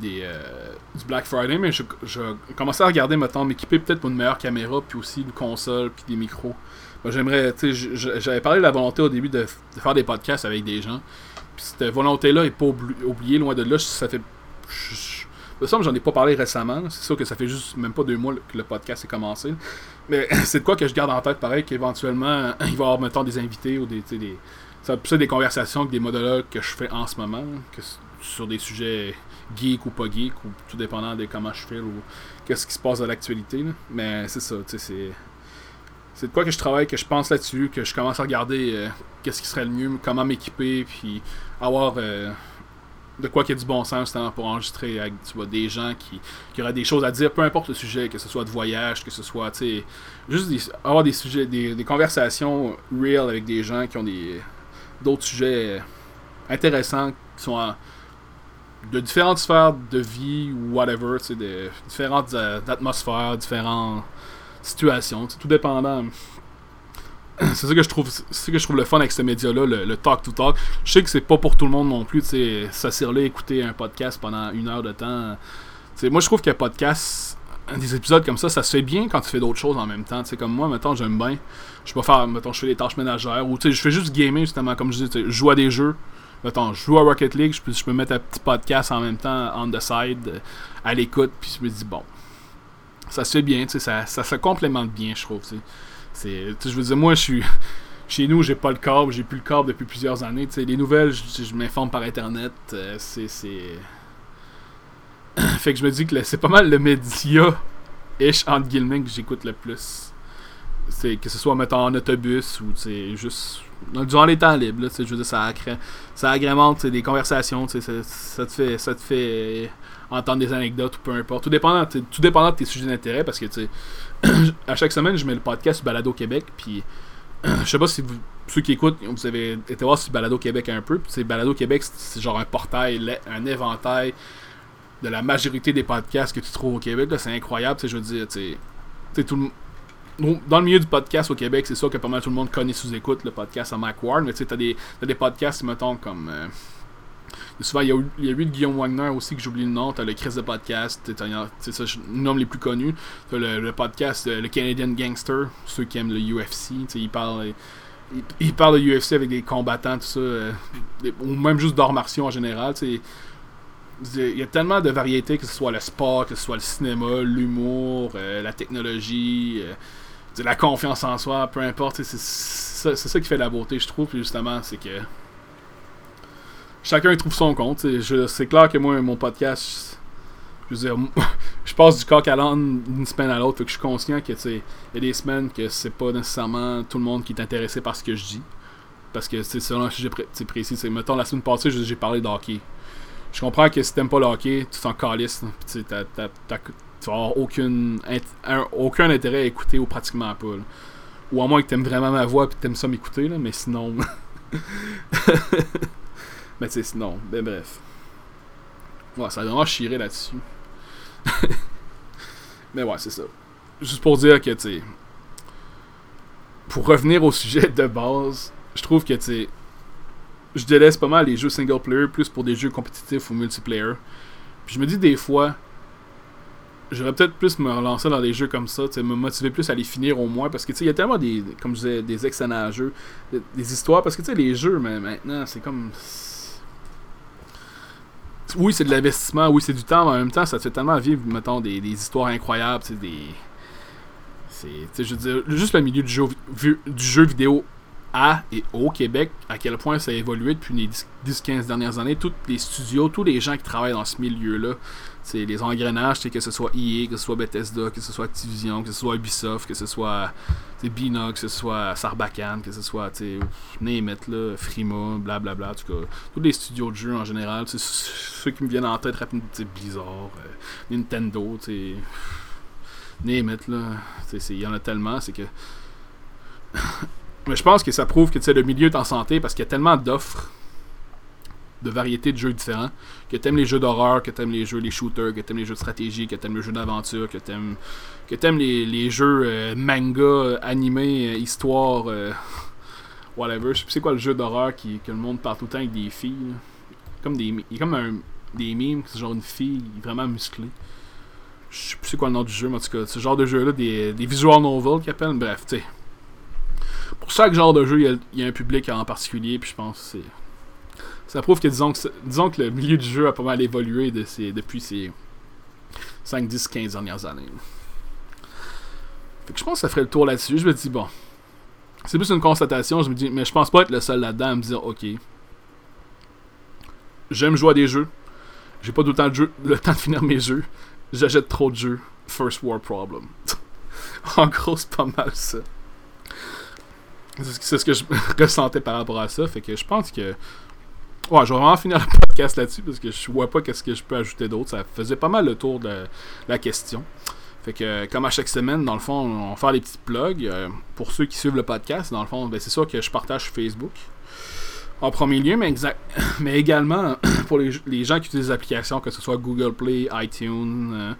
[0.01, 2.21] des, euh, du Black Friday, mais je, je
[2.57, 6.05] commençais à regarder, maintenant m'équiper peut-être pour une meilleure caméra, puis aussi une console, puis
[6.07, 6.55] des micros.
[7.07, 9.47] J'aimerais, tu sais, j'avais parlé de la volonté au début de,
[9.79, 11.01] faire des podcasts avec des gens.
[11.57, 13.79] Puis cette volonté-là est pas oubliée, loin de là.
[13.79, 14.21] Ça fait.
[15.61, 16.83] De ça, j'en ai pas parlé récemment.
[16.91, 19.55] C'est sûr que ça fait juste même pas deux mois que le podcast est commencé.
[20.11, 23.01] Mais c'est de quoi que je garde en tête, pareil, qu'éventuellement, il va y avoir,
[23.01, 24.03] mettons, des invités ou des.
[24.11, 24.37] des
[24.83, 27.83] ça des conversations des monologues que je fais en ce moment, que,
[28.23, 29.15] sur des sujets
[29.57, 31.93] geek ou pas geek, ou tout dépendant de comment je fais ou
[32.45, 33.65] qu'est-ce qui se passe dans l'actualité.
[33.91, 35.13] Mais c'est ça, tu sais,
[36.17, 36.27] c'est.
[36.27, 38.89] De quoi que je travaille, que je pense là-dessus, que je commence à regarder euh,
[39.23, 41.23] qu'est-ce qui serait le mieux, comment m'équiper, puis
[41.63, 42.31] avoir euh,
[43.21, 45.95] de quoi qu'il y ait du bon sens justement pour enregistrer tu vois, des gens
[45.99, 46.21] qui,
[46.53, 49.03] qui auraient des choses à dire, peu importe le sujet, que ce soit de voyage,
[49.03, 49.85] que ce soit, tu sais,
[50.29, 54.43] juste avoir des sujets, des, des, conversations real avec des gens qui ont des
[55.01, 55.81] d'autres sujets
[56.51, 57.75] intéressants, qui sont en,
[58.93, 64.03] de différentes sphères de vie ou whatever, tu sais, de différentes euh, atmosphères, différentes
[64.63, 66.05] situations, tout dépendant.
[67.55, 69.97] C'est ça que je trouve c'est que je trouve le fun avec ce média-là, le,
[69.97, 70.57] talk to talk.
[70.85, 73.23] Je sais que c'est pas pour tout le monde non plus, tu sais, s'asseoir là,
[73.23, 75.37] écouter un podcast pendant une heure de temps.
[76.11, 77.39] moi je trouve qu'un podcast,
[77.79, 80.05] des épisodes comme ça, ça se fait bien quand tu fais d'autres choses en même
[80.05, 80.23] temps.
[80.23, 81.39] Tu sais, comme moi, maintenant j'aime bien.
[81.85, 84.15] Je peux faire, mettons, je fais des tâches ménagères ou tu sais, je fais juste
[84.15, 85.97] gamer justement, comme je dis, je joue à des jeux
[86.43, 89.01] Attends, je joue à Rocket League, je peux, je peux mettre un petit podcast en
[89.01, 90.39] même temps on the side, euh,
[90.85, 92.03] à l'écoute, puis je me dis, bon,
[93.11, 95.43] ça se fait bien, ça, ça se complémente bien, je trouve.
[96.13, 97.45] C'est, je veux dire, moi, je suis.
[98.09, 100.49] Chez nous, j'ai pas le câble, j'ai plus le câble depuis plusieurs années.
[100.57, 102.53] les nouvelles, je, m'informe par internet.
[102.73, 103.29] Euh, c'est.
[105.37, 107.57] fait que je me dis que c'est pas mal le média
[108.19, 110.13] ish entre guillemets que j'écoute le plus.
[110.89, 113.61] C'est que ce soit mettons en autobus ou c'est juste
[114.07, 118.79] durant les temps libres, là, je veux dire, ça, agrémente des conversations, ça, te fait,
[118.79, 119.71] ça te fait
[120.11, 121.45] entendre des anecdotes ou peu importe.
[121.45, 123.47] Tout dépendant, tout dépendant de tes sujets d'intérêt parce que
[124.67, 126.45] à chaque semaine, je mets le podcast Balado Québec.
[126.57, 126.83] Puis
[127.45, 128.17] je sais pas si vous,
[128.47, 130.99] ceux qui écoutent, vous avez été voir sur Balado Québec un peu.
[130.99, 134.15] Puis Balado Québec, c'est genre un portail, un éventail
[135.03, 137.09] de la majorité des podcasts que tu trouves au Québec.
[137.19, 137.81] C'est incroyable.
[137.83, 138.57] Je veux dire, tu
[139.25, 139.51] tout
[140.21, 142.51] dans le milieu du podcast au Québec, c'est sûr que pas mal tout le monde
[142.51, 145.63] connaît sous-écoute le podcast à Mac Ward, mais tu sais, t'as des, as des podcasts,
[145.63, 146.29] mettons, comme.
[146.31, 146.47] Euh,
[147.61, 149.93] souvent, il y, a, eu de Guillaume Wagner aussi, que j'oublie le nom.
[149.93, 151.13] T'as le Chris de podcast,
[151.59, 152.95] c'est ça, le nom les plus connus.
[153.31, 156.73] T'as le, le podcast, euh, le Canadian Gangster, ceux qui aiment le UFC.
[156.95, 157.55] Ils parlent,
[158.41, 160.21] il, parle de UFC avec des combattants, tout ça.
[160.21, 160.53] Euh,
[161.21, 162.75] ou même juste d'art martiaux en général.
[162.83, 166.63] Il y a tellement de variétés, que ce soit le sport, que ce soit le
[166.63, 169.63] cinéma, l'humour, la technologie
[170.39, 172.03] la confiance en soi, peu importe.
[172.03, 174.09] C'est ça, ça, qui fait la beauté, je trouve.
[174.13, 175.01] justement, c'est que
[176.83, 177.87] chacun trouve son compte.
[178.29, 179.99] C'est clair que moi, mon podcast,
[180.71, 180.97] je veux dire,
[181.65, 183.59] je passe du coq à l'âne d'une semaine à l'autre.
[183.59, 184.63] que je suis conscient que il
[184.95, 187.97] y a des semaines que c'est pas nécessairement tout le monde qui est intéressé par
[187.97, 188.43] ce que je dis.
[189.13, 190.09] Parce que c'est selon un sujet
[190.47, 190.79] précis.
[190.89, 192.61] Mettons, la semaine passée, j'ai parlé d'hockey.
[193.33, 195.45] Je comprends que si t'aimes pas le hockey, tu t'en calisses.
[195.71, 195.85] Tu
[197.01, 198.01] tu vas avoir aucune,
[198.73, 200.47] aucun intérêt à écouter ou pratiquement pas.
[201.33, 203.29] Ou à moins que tu aimes vraiment ma voix et que tu aimes ça m'écouter,
[203.29, 203.95] là, mais sinon.
[206.61, 207.79] mais tu sais, sinon, ben bref.
[209.17, 210.37] Ouais, ça a vraiment chiré là-dessus.
[212.75, 213.23] mais ouais, c'est ça.
[213.81, 214.83] Juste pour dire que, tu sais.
[216.69, 219.49] Pour revenir au sujet de base, je trouve que, tu sais.
[220.55, 223.93] Je délaisse pas mal les jeux single player plus pour des jeux compétitifs ou multiplayer.
[224.67, 225.55] Puis je me dis des fois,
[226.91, 229.85] j'aurais peut-être plus me relancer dans des jeux comme ça, me motiver plus à les
[229.85, 232.71] finir au moins, parce que il y a tellement des, comme je disais, des excellents
[232.71, 232.93] jeux,
[233.33, 235.91] des, histoires, parce que tu sais, les jeux, mais maintenant, c'est comme.
[238.57, 240.71] Oui, c'est de l'investissement, oui, c'est du temps, mais en même temps, ça te fait
[240.71, 243.13] tellement vivre, mettons, des, des histoires incroyables, des.
[244.49, 245.05] C'est.
[245.05, 246.25] Je veux dire, juste le milieu du jeu,
[246.57, 247.65] du jeu vidéo
[248.13, 250.89] à et au Québec, à quel point ça a évolué depuis les
[251.31, 252.17] 10-15 dernières années.
[252.17, 254.75] Tous les studios, tous les gens qui travaillent dans ce milieu-là,
[255.23, 258.83] c'est les engrenages, que ce soit EA, que ce soit Bethesda, que ce soit Activision,
[258.83, 260.33] que ce soit Ubisoft, que ce soit
[260.83, 263.23] Binox, que ce soit Sarbacane, que ce soit
[263.81, 264.17] Name
[264.57, 268.65] Frima, blablabla, bla, en tout cas, tous les studios de jeux en général, ceux qui
[268.65, 269.45] me viennent en tête rapidement,
[269.75, 271.59] Blizzard, euh, Nintendo,
[273.23, 273.79] Name là,
[274.33, 275.43] il y en a tellement, c'est que
[277.47, 279.69] Mais je pense que ça prouve que le milieu est en santé parce qu'il y
[279.69, 280.51] a tellement d'offres
[281.83, 282.91] de variétés de jeux différents
[283.31, 285.75] que t'aimes les jeux d'horreur, que t'aimes les jeux, les shooters, que t'aimes les jeux
[285.75, 287.77] de stratégie, que t'aimes les jeux d'aventure, que t'aimes
[288.29, 292.33] que t'aimes les, les jeux euh, manga, animés, euh, histoire, euh,
[293.37, 293.75] whatever.
[293.75, 295.79] Je sais c'est quoi le jeu d'horreur qui que le monde parle tout le temps
[295.79, 296.55] avec des filles.
[297.23, 298.15] Comme des, il y a comme un,
[298.55, 300.69] des mimes, c'est genre une fille vraiment musclée.
[301.71, 303.37] Je sais plus c'est quoi le nom du jeu, mais en tout cas, ce genre
[303.37, 305.39] de jeu-là, des, des visual novels qu'ils appellent.
[305.39, 305.85] Bref, tu sais
[307.19, 309.99] pour chaque genre de jeu, il y, a, un public en particulier, puis je pense
[309.99, 310.29] que c'est.
[311.27, 315.13] Ça prouve que disons, que le milieu du jeu a pas mal évolué depuis ces
[316.25, 317.47] 5, 10, 15 dernières années.
[319.47, 320.59] Fait que je pense que ça ferait le tour là-dessus.
[320.59, 321.07] Je me dis, bon.
[322.07, 324.47] C'est plus une constatation, je me dis, mais je pense pas être le seul là-dedans
[324.47, 325.07] à me dire, ok.
[327.31, 328.09] J'aime jouer à des jeux.
[328.83, 330.65] J'ai pas tout le temps, de le temps de finir mes jeux.
[331.13, 332.01] J'achète trop de jeux.
[332.27, 333.27] First War Problem.
[334.37, 335.59] en gros, c'est pas mal ça.
[337.39, 338.05] C'est ce que je
[338.39, 339.47] ressentais par rapport à ça.
[339.47, 340.35] Fait que je pense que.
[341.31, 343.95] Ouais, je vais vraiment finir le podcast là-dessus parce que je vois pas qu'est-ce que
[343.95, 344.71] je peux ajouter d'autre.
[344.71, 346.07] Ça faisait pas mal le tour de
[346.49, 347.05] la question.
[347.63, 350.47] Fait que, comme à chaque semaine, dans le fond, on va faire des petits plugs.
[350.47, 353.11] Euh, pour ceux qui suivent le podcast, dans le fond, ben, c'est sûr que je
[353.11, 353.93] partage Facebook.
[355.03, 355.99] En premier lieu, mais, exact,
[356.41, 357.17] mais également
[357.49, 361.13] pour les, gens qui utilisent des applications, que ce soit Google Play, iTunes, euh,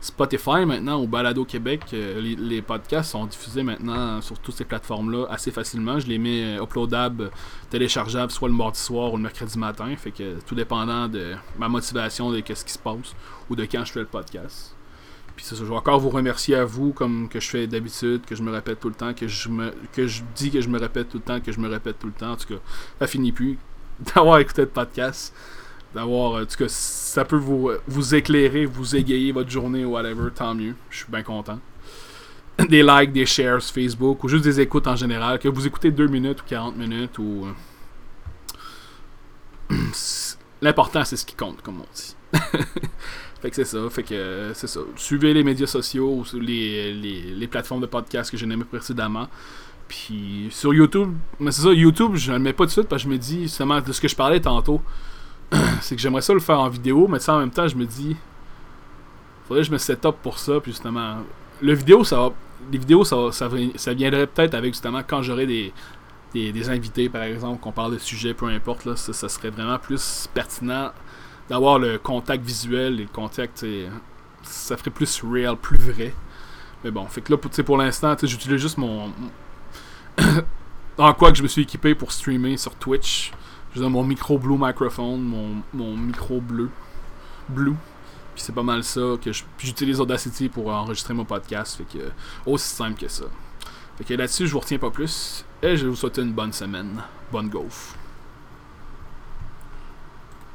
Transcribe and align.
Spotify 0.00 0.64
maintenant, 0.64 1.00
au 1.00 1.08
Balado 1.08 1.44
Québec, 1.44 1.82
euh, 1.92 2.20
les, 2.20 2.62
podcasts 2.62 3.10
sont 3.10 3.26
diffusés 3.26 3.64
maintenant 3.64 4.20
sur 4.20 4.38
toutes 4.38 4.54
ces 4.54 4.64
plateformes-là 4.64 5.26
assez 5.28 5.50
facilement. 5.50 5.98
Je 5.98 6.06
les 6.06 6.18
mets 6.18 6.56
euh, 6.56 6.62
uploadables, 6.62 7.30
téléchargeables, 7.68 8.30
soit 8.30 8.48
le 8.48 8.54
mardi 8.54 8.78
soir 8.78 9.12
ou 9.12 9.16
le 9.16 9.22
mercredi 9.24 9.58
matin. 9.58 9.92
Fait 9.96 10.12
que 10.12 10.38
tout 10.46 10.54
dépendant 10.54 11.08
de 11.08 11.34
ma 11.58 11.68
motivation, 11.68 12.30
de 12.30 12.40
ce 12.46 12.64
qui 12.64 12.72
se 12.72 12.78
passe 12.78 13.14
ou 13.50 13.56
de 13.56 13.64
quand 13.64 13.84
je 13.84 13.92
fais 13.92 14.00
le 14.00 14.06
podcast. 14.06 14.76
Puis 15.34 15.46
je 15.52 15.64
vais 15.64 15.74
encore 15.74 15.98
vous 15.98 16.10
remercier 16.10 16.56
à 16.56 16.64
vous, 16.64 16.92
comme 16.92 17.28
que 17.28 17.40
je 17.40 17.48
fais 17.48 17.66
d'habitude, 17.66 18.22
que 18.24 18.34
je 18.34 18.42
me 18.42 18.52
répète 18.52 18.80
tout 18.80 18.88
le 18.88 18.94
temps, 18.94 19.14
que 19.14 19.28
je 19.28 19.48
me 19.48 19.72
que 19.92 20.06
je 20.06 20.22
dis 20.34 20.50
que 20.50 20.60
je 20.60 20.68
me 20.68 20.78
répète 20.78 21.08
tout 21.08 21.18
le 21.18 21.22
temps, 21.22 21.40
que 21.40 21.52
je 21.52 21.60
me 21.60 21.68
répète 21.68 21.98
tout 21.98 22.08
le 22.08 22.12
temps. 22.12 22.32
En 22.32 22.36
tout 22.36 22.54
cas, 22.54 22.60
ça 23.00 23.06
finit 23.08 23.32
plus 23.32 23.58
d'avoir 24.14 24.38
écouté 24.38 24.62
le 24.62 24.68
podcast. 24.68 25.34
D'avoir. 25.98 26.42
En 26.42 26.46
tout 26.46 26.56
cas, 26.56 26.68
ça 26.68 27.24
peut 27.24 27.36
vous, 27.36 27.70
vous 27.86 28.14
éclairer, 28.14 28.66
vous 28.66 28.96
égayer 28.96 29.32
votre 29.32 29.50
journée 29.50 29.84
ou 29.84 29.92
whatever, 29.92 30.30
tant 30.34 30.54
mieux. 30.54 30.74
Je 30.90 30.98
suis 30.98 31.10
bien 31.10 31.22
content. 31.22 31.58
Des 32.68 32.82
likes, 32.82 33.12
des 33.12 33.24
shares 33.26 33.62
Facebook 33.62 34.24
ou 34.24 34.28
juste 34.28 34.42
des 34.42 34.58
écoutes 34.60 34.88
en 34.88 34.96
général. 34.96 35.38
Que 35.38 35.48
vous 35.48 35.66
écoutez 35.66 35.92
2 35.92 36.08
minutes 36.08 36.42
ou 36.42 36.44
40 36.46 36.76
minutes 36.76 37.18
ou. 37.18 37.46
L'important, 40.60 41.04
c'est 41.04 41.16
ce 41.16 41.24
qui 41.24 41.36
compte, 41.36 41.62
comme 41.62 41.80
on 41.80 41.86
dit. 41.94 42.16
fait 43.40 43.50
que 43.50 43.56
c'est 43.56 43.64
ça. 43.64 43.78
Fait 43.90 44.02
que 44.02 44.50
c'est 44.54 44.66
ça. 44.66 44.80
Suivez 44.96 45.32
les 45.32 45.44
médias 45.44 45.68
sociaux 45.68 46.24
ou 46.24 46.24
les, 46.36 46.92
les, 46.92 47.22
les 47.32 47.46
plateformes 47.46 47.80
de 47.80 47.86
podcast 47.86 48.28
que 48.28 48.36
j'ai 48.36 48.46
nommées 48.46 48.64
précédemment. 48.64 49.28
Puis 49.88 50.48
sur 50.50 50.74
YouTube, 50.74 51.14
mais 51.40 51.50
c'est 51.50 51.62
ça, 51.62 51.72
YouTube, 51.72 52.14
je 52.14 52.32
le 52.32 52.38
mets 52.38 52.52
pas 52.52 52.64
tout 52.64 52.68
de 52.68 52.72
suite 52.72 52.88
parce 52.88 53.02
que 53.02 53.08
je 53.08 53.12
me 53.12 53.18
dis, 53.18 53.42
justement, 53.42 53.80
de 53.80 53.92
ce 53.92 54.00
que 54.00 54.08
je 54.08 54.14
parlais 54.14 54.40
tantôt, 54.40 54.82
c'est 55.80 55.96
que 55.96 56.02
j'aimerais 56.02 56.22
ça 56.22 56.32
le 56.32 56.40
faire 56.40 56.60
en 56.60 56.68
vidéo, 56.68 57.08
mais 57.08 57.18
ça 57.18 57.34
en 57.34 57.40
même 57.40 57.50
temps, 57.50 57.68
je 57.68 57.76
me 57.76 57.86
dis, 57.86 58.16
faudrait 59.46 59.62
que 59.62 59.68
je 59.68 59.72
me 59.72 59.78
set 59.78 60.04
up 60.04 60.16
pour 60.22 60.38
ça, 60.38 60.60
puis 60.60 60.72
justement, 60.72 61.18
le 61.60 61.72
vidéo, 61.74 62.04
ça 62.04 62.16
va, 62.16 62.30
les 62.70 62.78
vidéos, 62.78 63.04
ça, 63.04 63.16
ça, 63.32 63.94
viendrait 63.94 64.26
peut-être 64.26 64.54
avec 64.54 64.74
justement 64.74 65.02
quand 65.06 65.22
j'aurai 65.22 65.46
des, 65.46 65.72
des, 66.34 66.70
invités, 66.70 67.08
par 67.08 67.22
exemple, 67.22 67.60
qu'on 67.60 67.72
parle 67.72 67.94
de 67.94 67.98
sujets, 67.98 68.34
peu 68.34 68.46
importe, 68.46 68.84
là, 68.84 68.96
ça, 68.96 69.12
ça 69.12 69.28
serait 69.28 69.50
vraiment 69.50 69.78
plus 69.78 70.28
pertinent 70.34 70.92
d'avoir 71.48 71.78
le 71.78 71.98
contact 71.98 72.44
visuel 72.44 73.00
et 73.00 73.04
le 73.04 73.08
contact, 73.08 73.64
ça 74.42 74.76
ferait 74.76 74.90
plus 74.90 75.22
real, 75.22 75.56
plus 75.56 75.78
vrai. 75.78 76.12
Mais 76.84 76.90
bon, 76.90 77.06
fait 77.06 77.22
que 77.22 77.32
là, 77.32 77.38
pour, 77.38 77.50
pour 77.50 77.76
l'instant, 77.76 78.14
j'utilise 78.22 78.60
juste 78.60 78.78
mon, 78.78 79.10
en 80.98 81.12
quoi 81.14 81.30
que 81.30 81.38
je 81.38 81.42
me 81.42 81.48
suis 81.48 81.62
équipé 81.62 81.94
pour 81.94 82.12
streamer 82.12 82.56
sur 82.56 82.74
Twitch. 82.74 83.32
Je 83.74 83.82
mon 83.82 84.02
micro 84.02 84.38
Blue 84.38 84.58
microphone, 84.58 85.22
mon, 85.22 85.62
mon 85.72 85.96
micro 85.96 86.40
bleu. 86.40 86.70
Blue. 87.48 87.76
Puis 88.34 88.44
c'est 88.44 88.54
pas 88.54 88.62
mal 88.62 88.84
ça 88.84 89.00
que 89.22 89.30
j'utilise 89.58 90.00
Audacity 90.00 90.48
pour 90.48 90.68
enregistrer 90.68 91.14
mon 91.14 91.24
podcast. 91.24 91.76
Fait 91.76 91.98
que 91.98 92.04
aussi 92.46 92.68
simple 92.68 93.00
que 93.00 93.08
ça. 93.08 93.24
Fait 93.96 94.04
que 94.04 94.14
là-dessus, 94.14 94.46
je 94.46 94.52
vous 94.52 94.60
retiens 94.60 94.78
pas 94.78 94.90
plus. 94.90 95.44
Et 95.62 95.76
je 95.76 95.86
vous 95.86 95.96
souhaite 95.96 96.18
une 96.18 96.32
bonne 96.32 96.52
semaine. 96.52 97.02
Bonne 97.32 97.48
gaufre. 97.48 97.97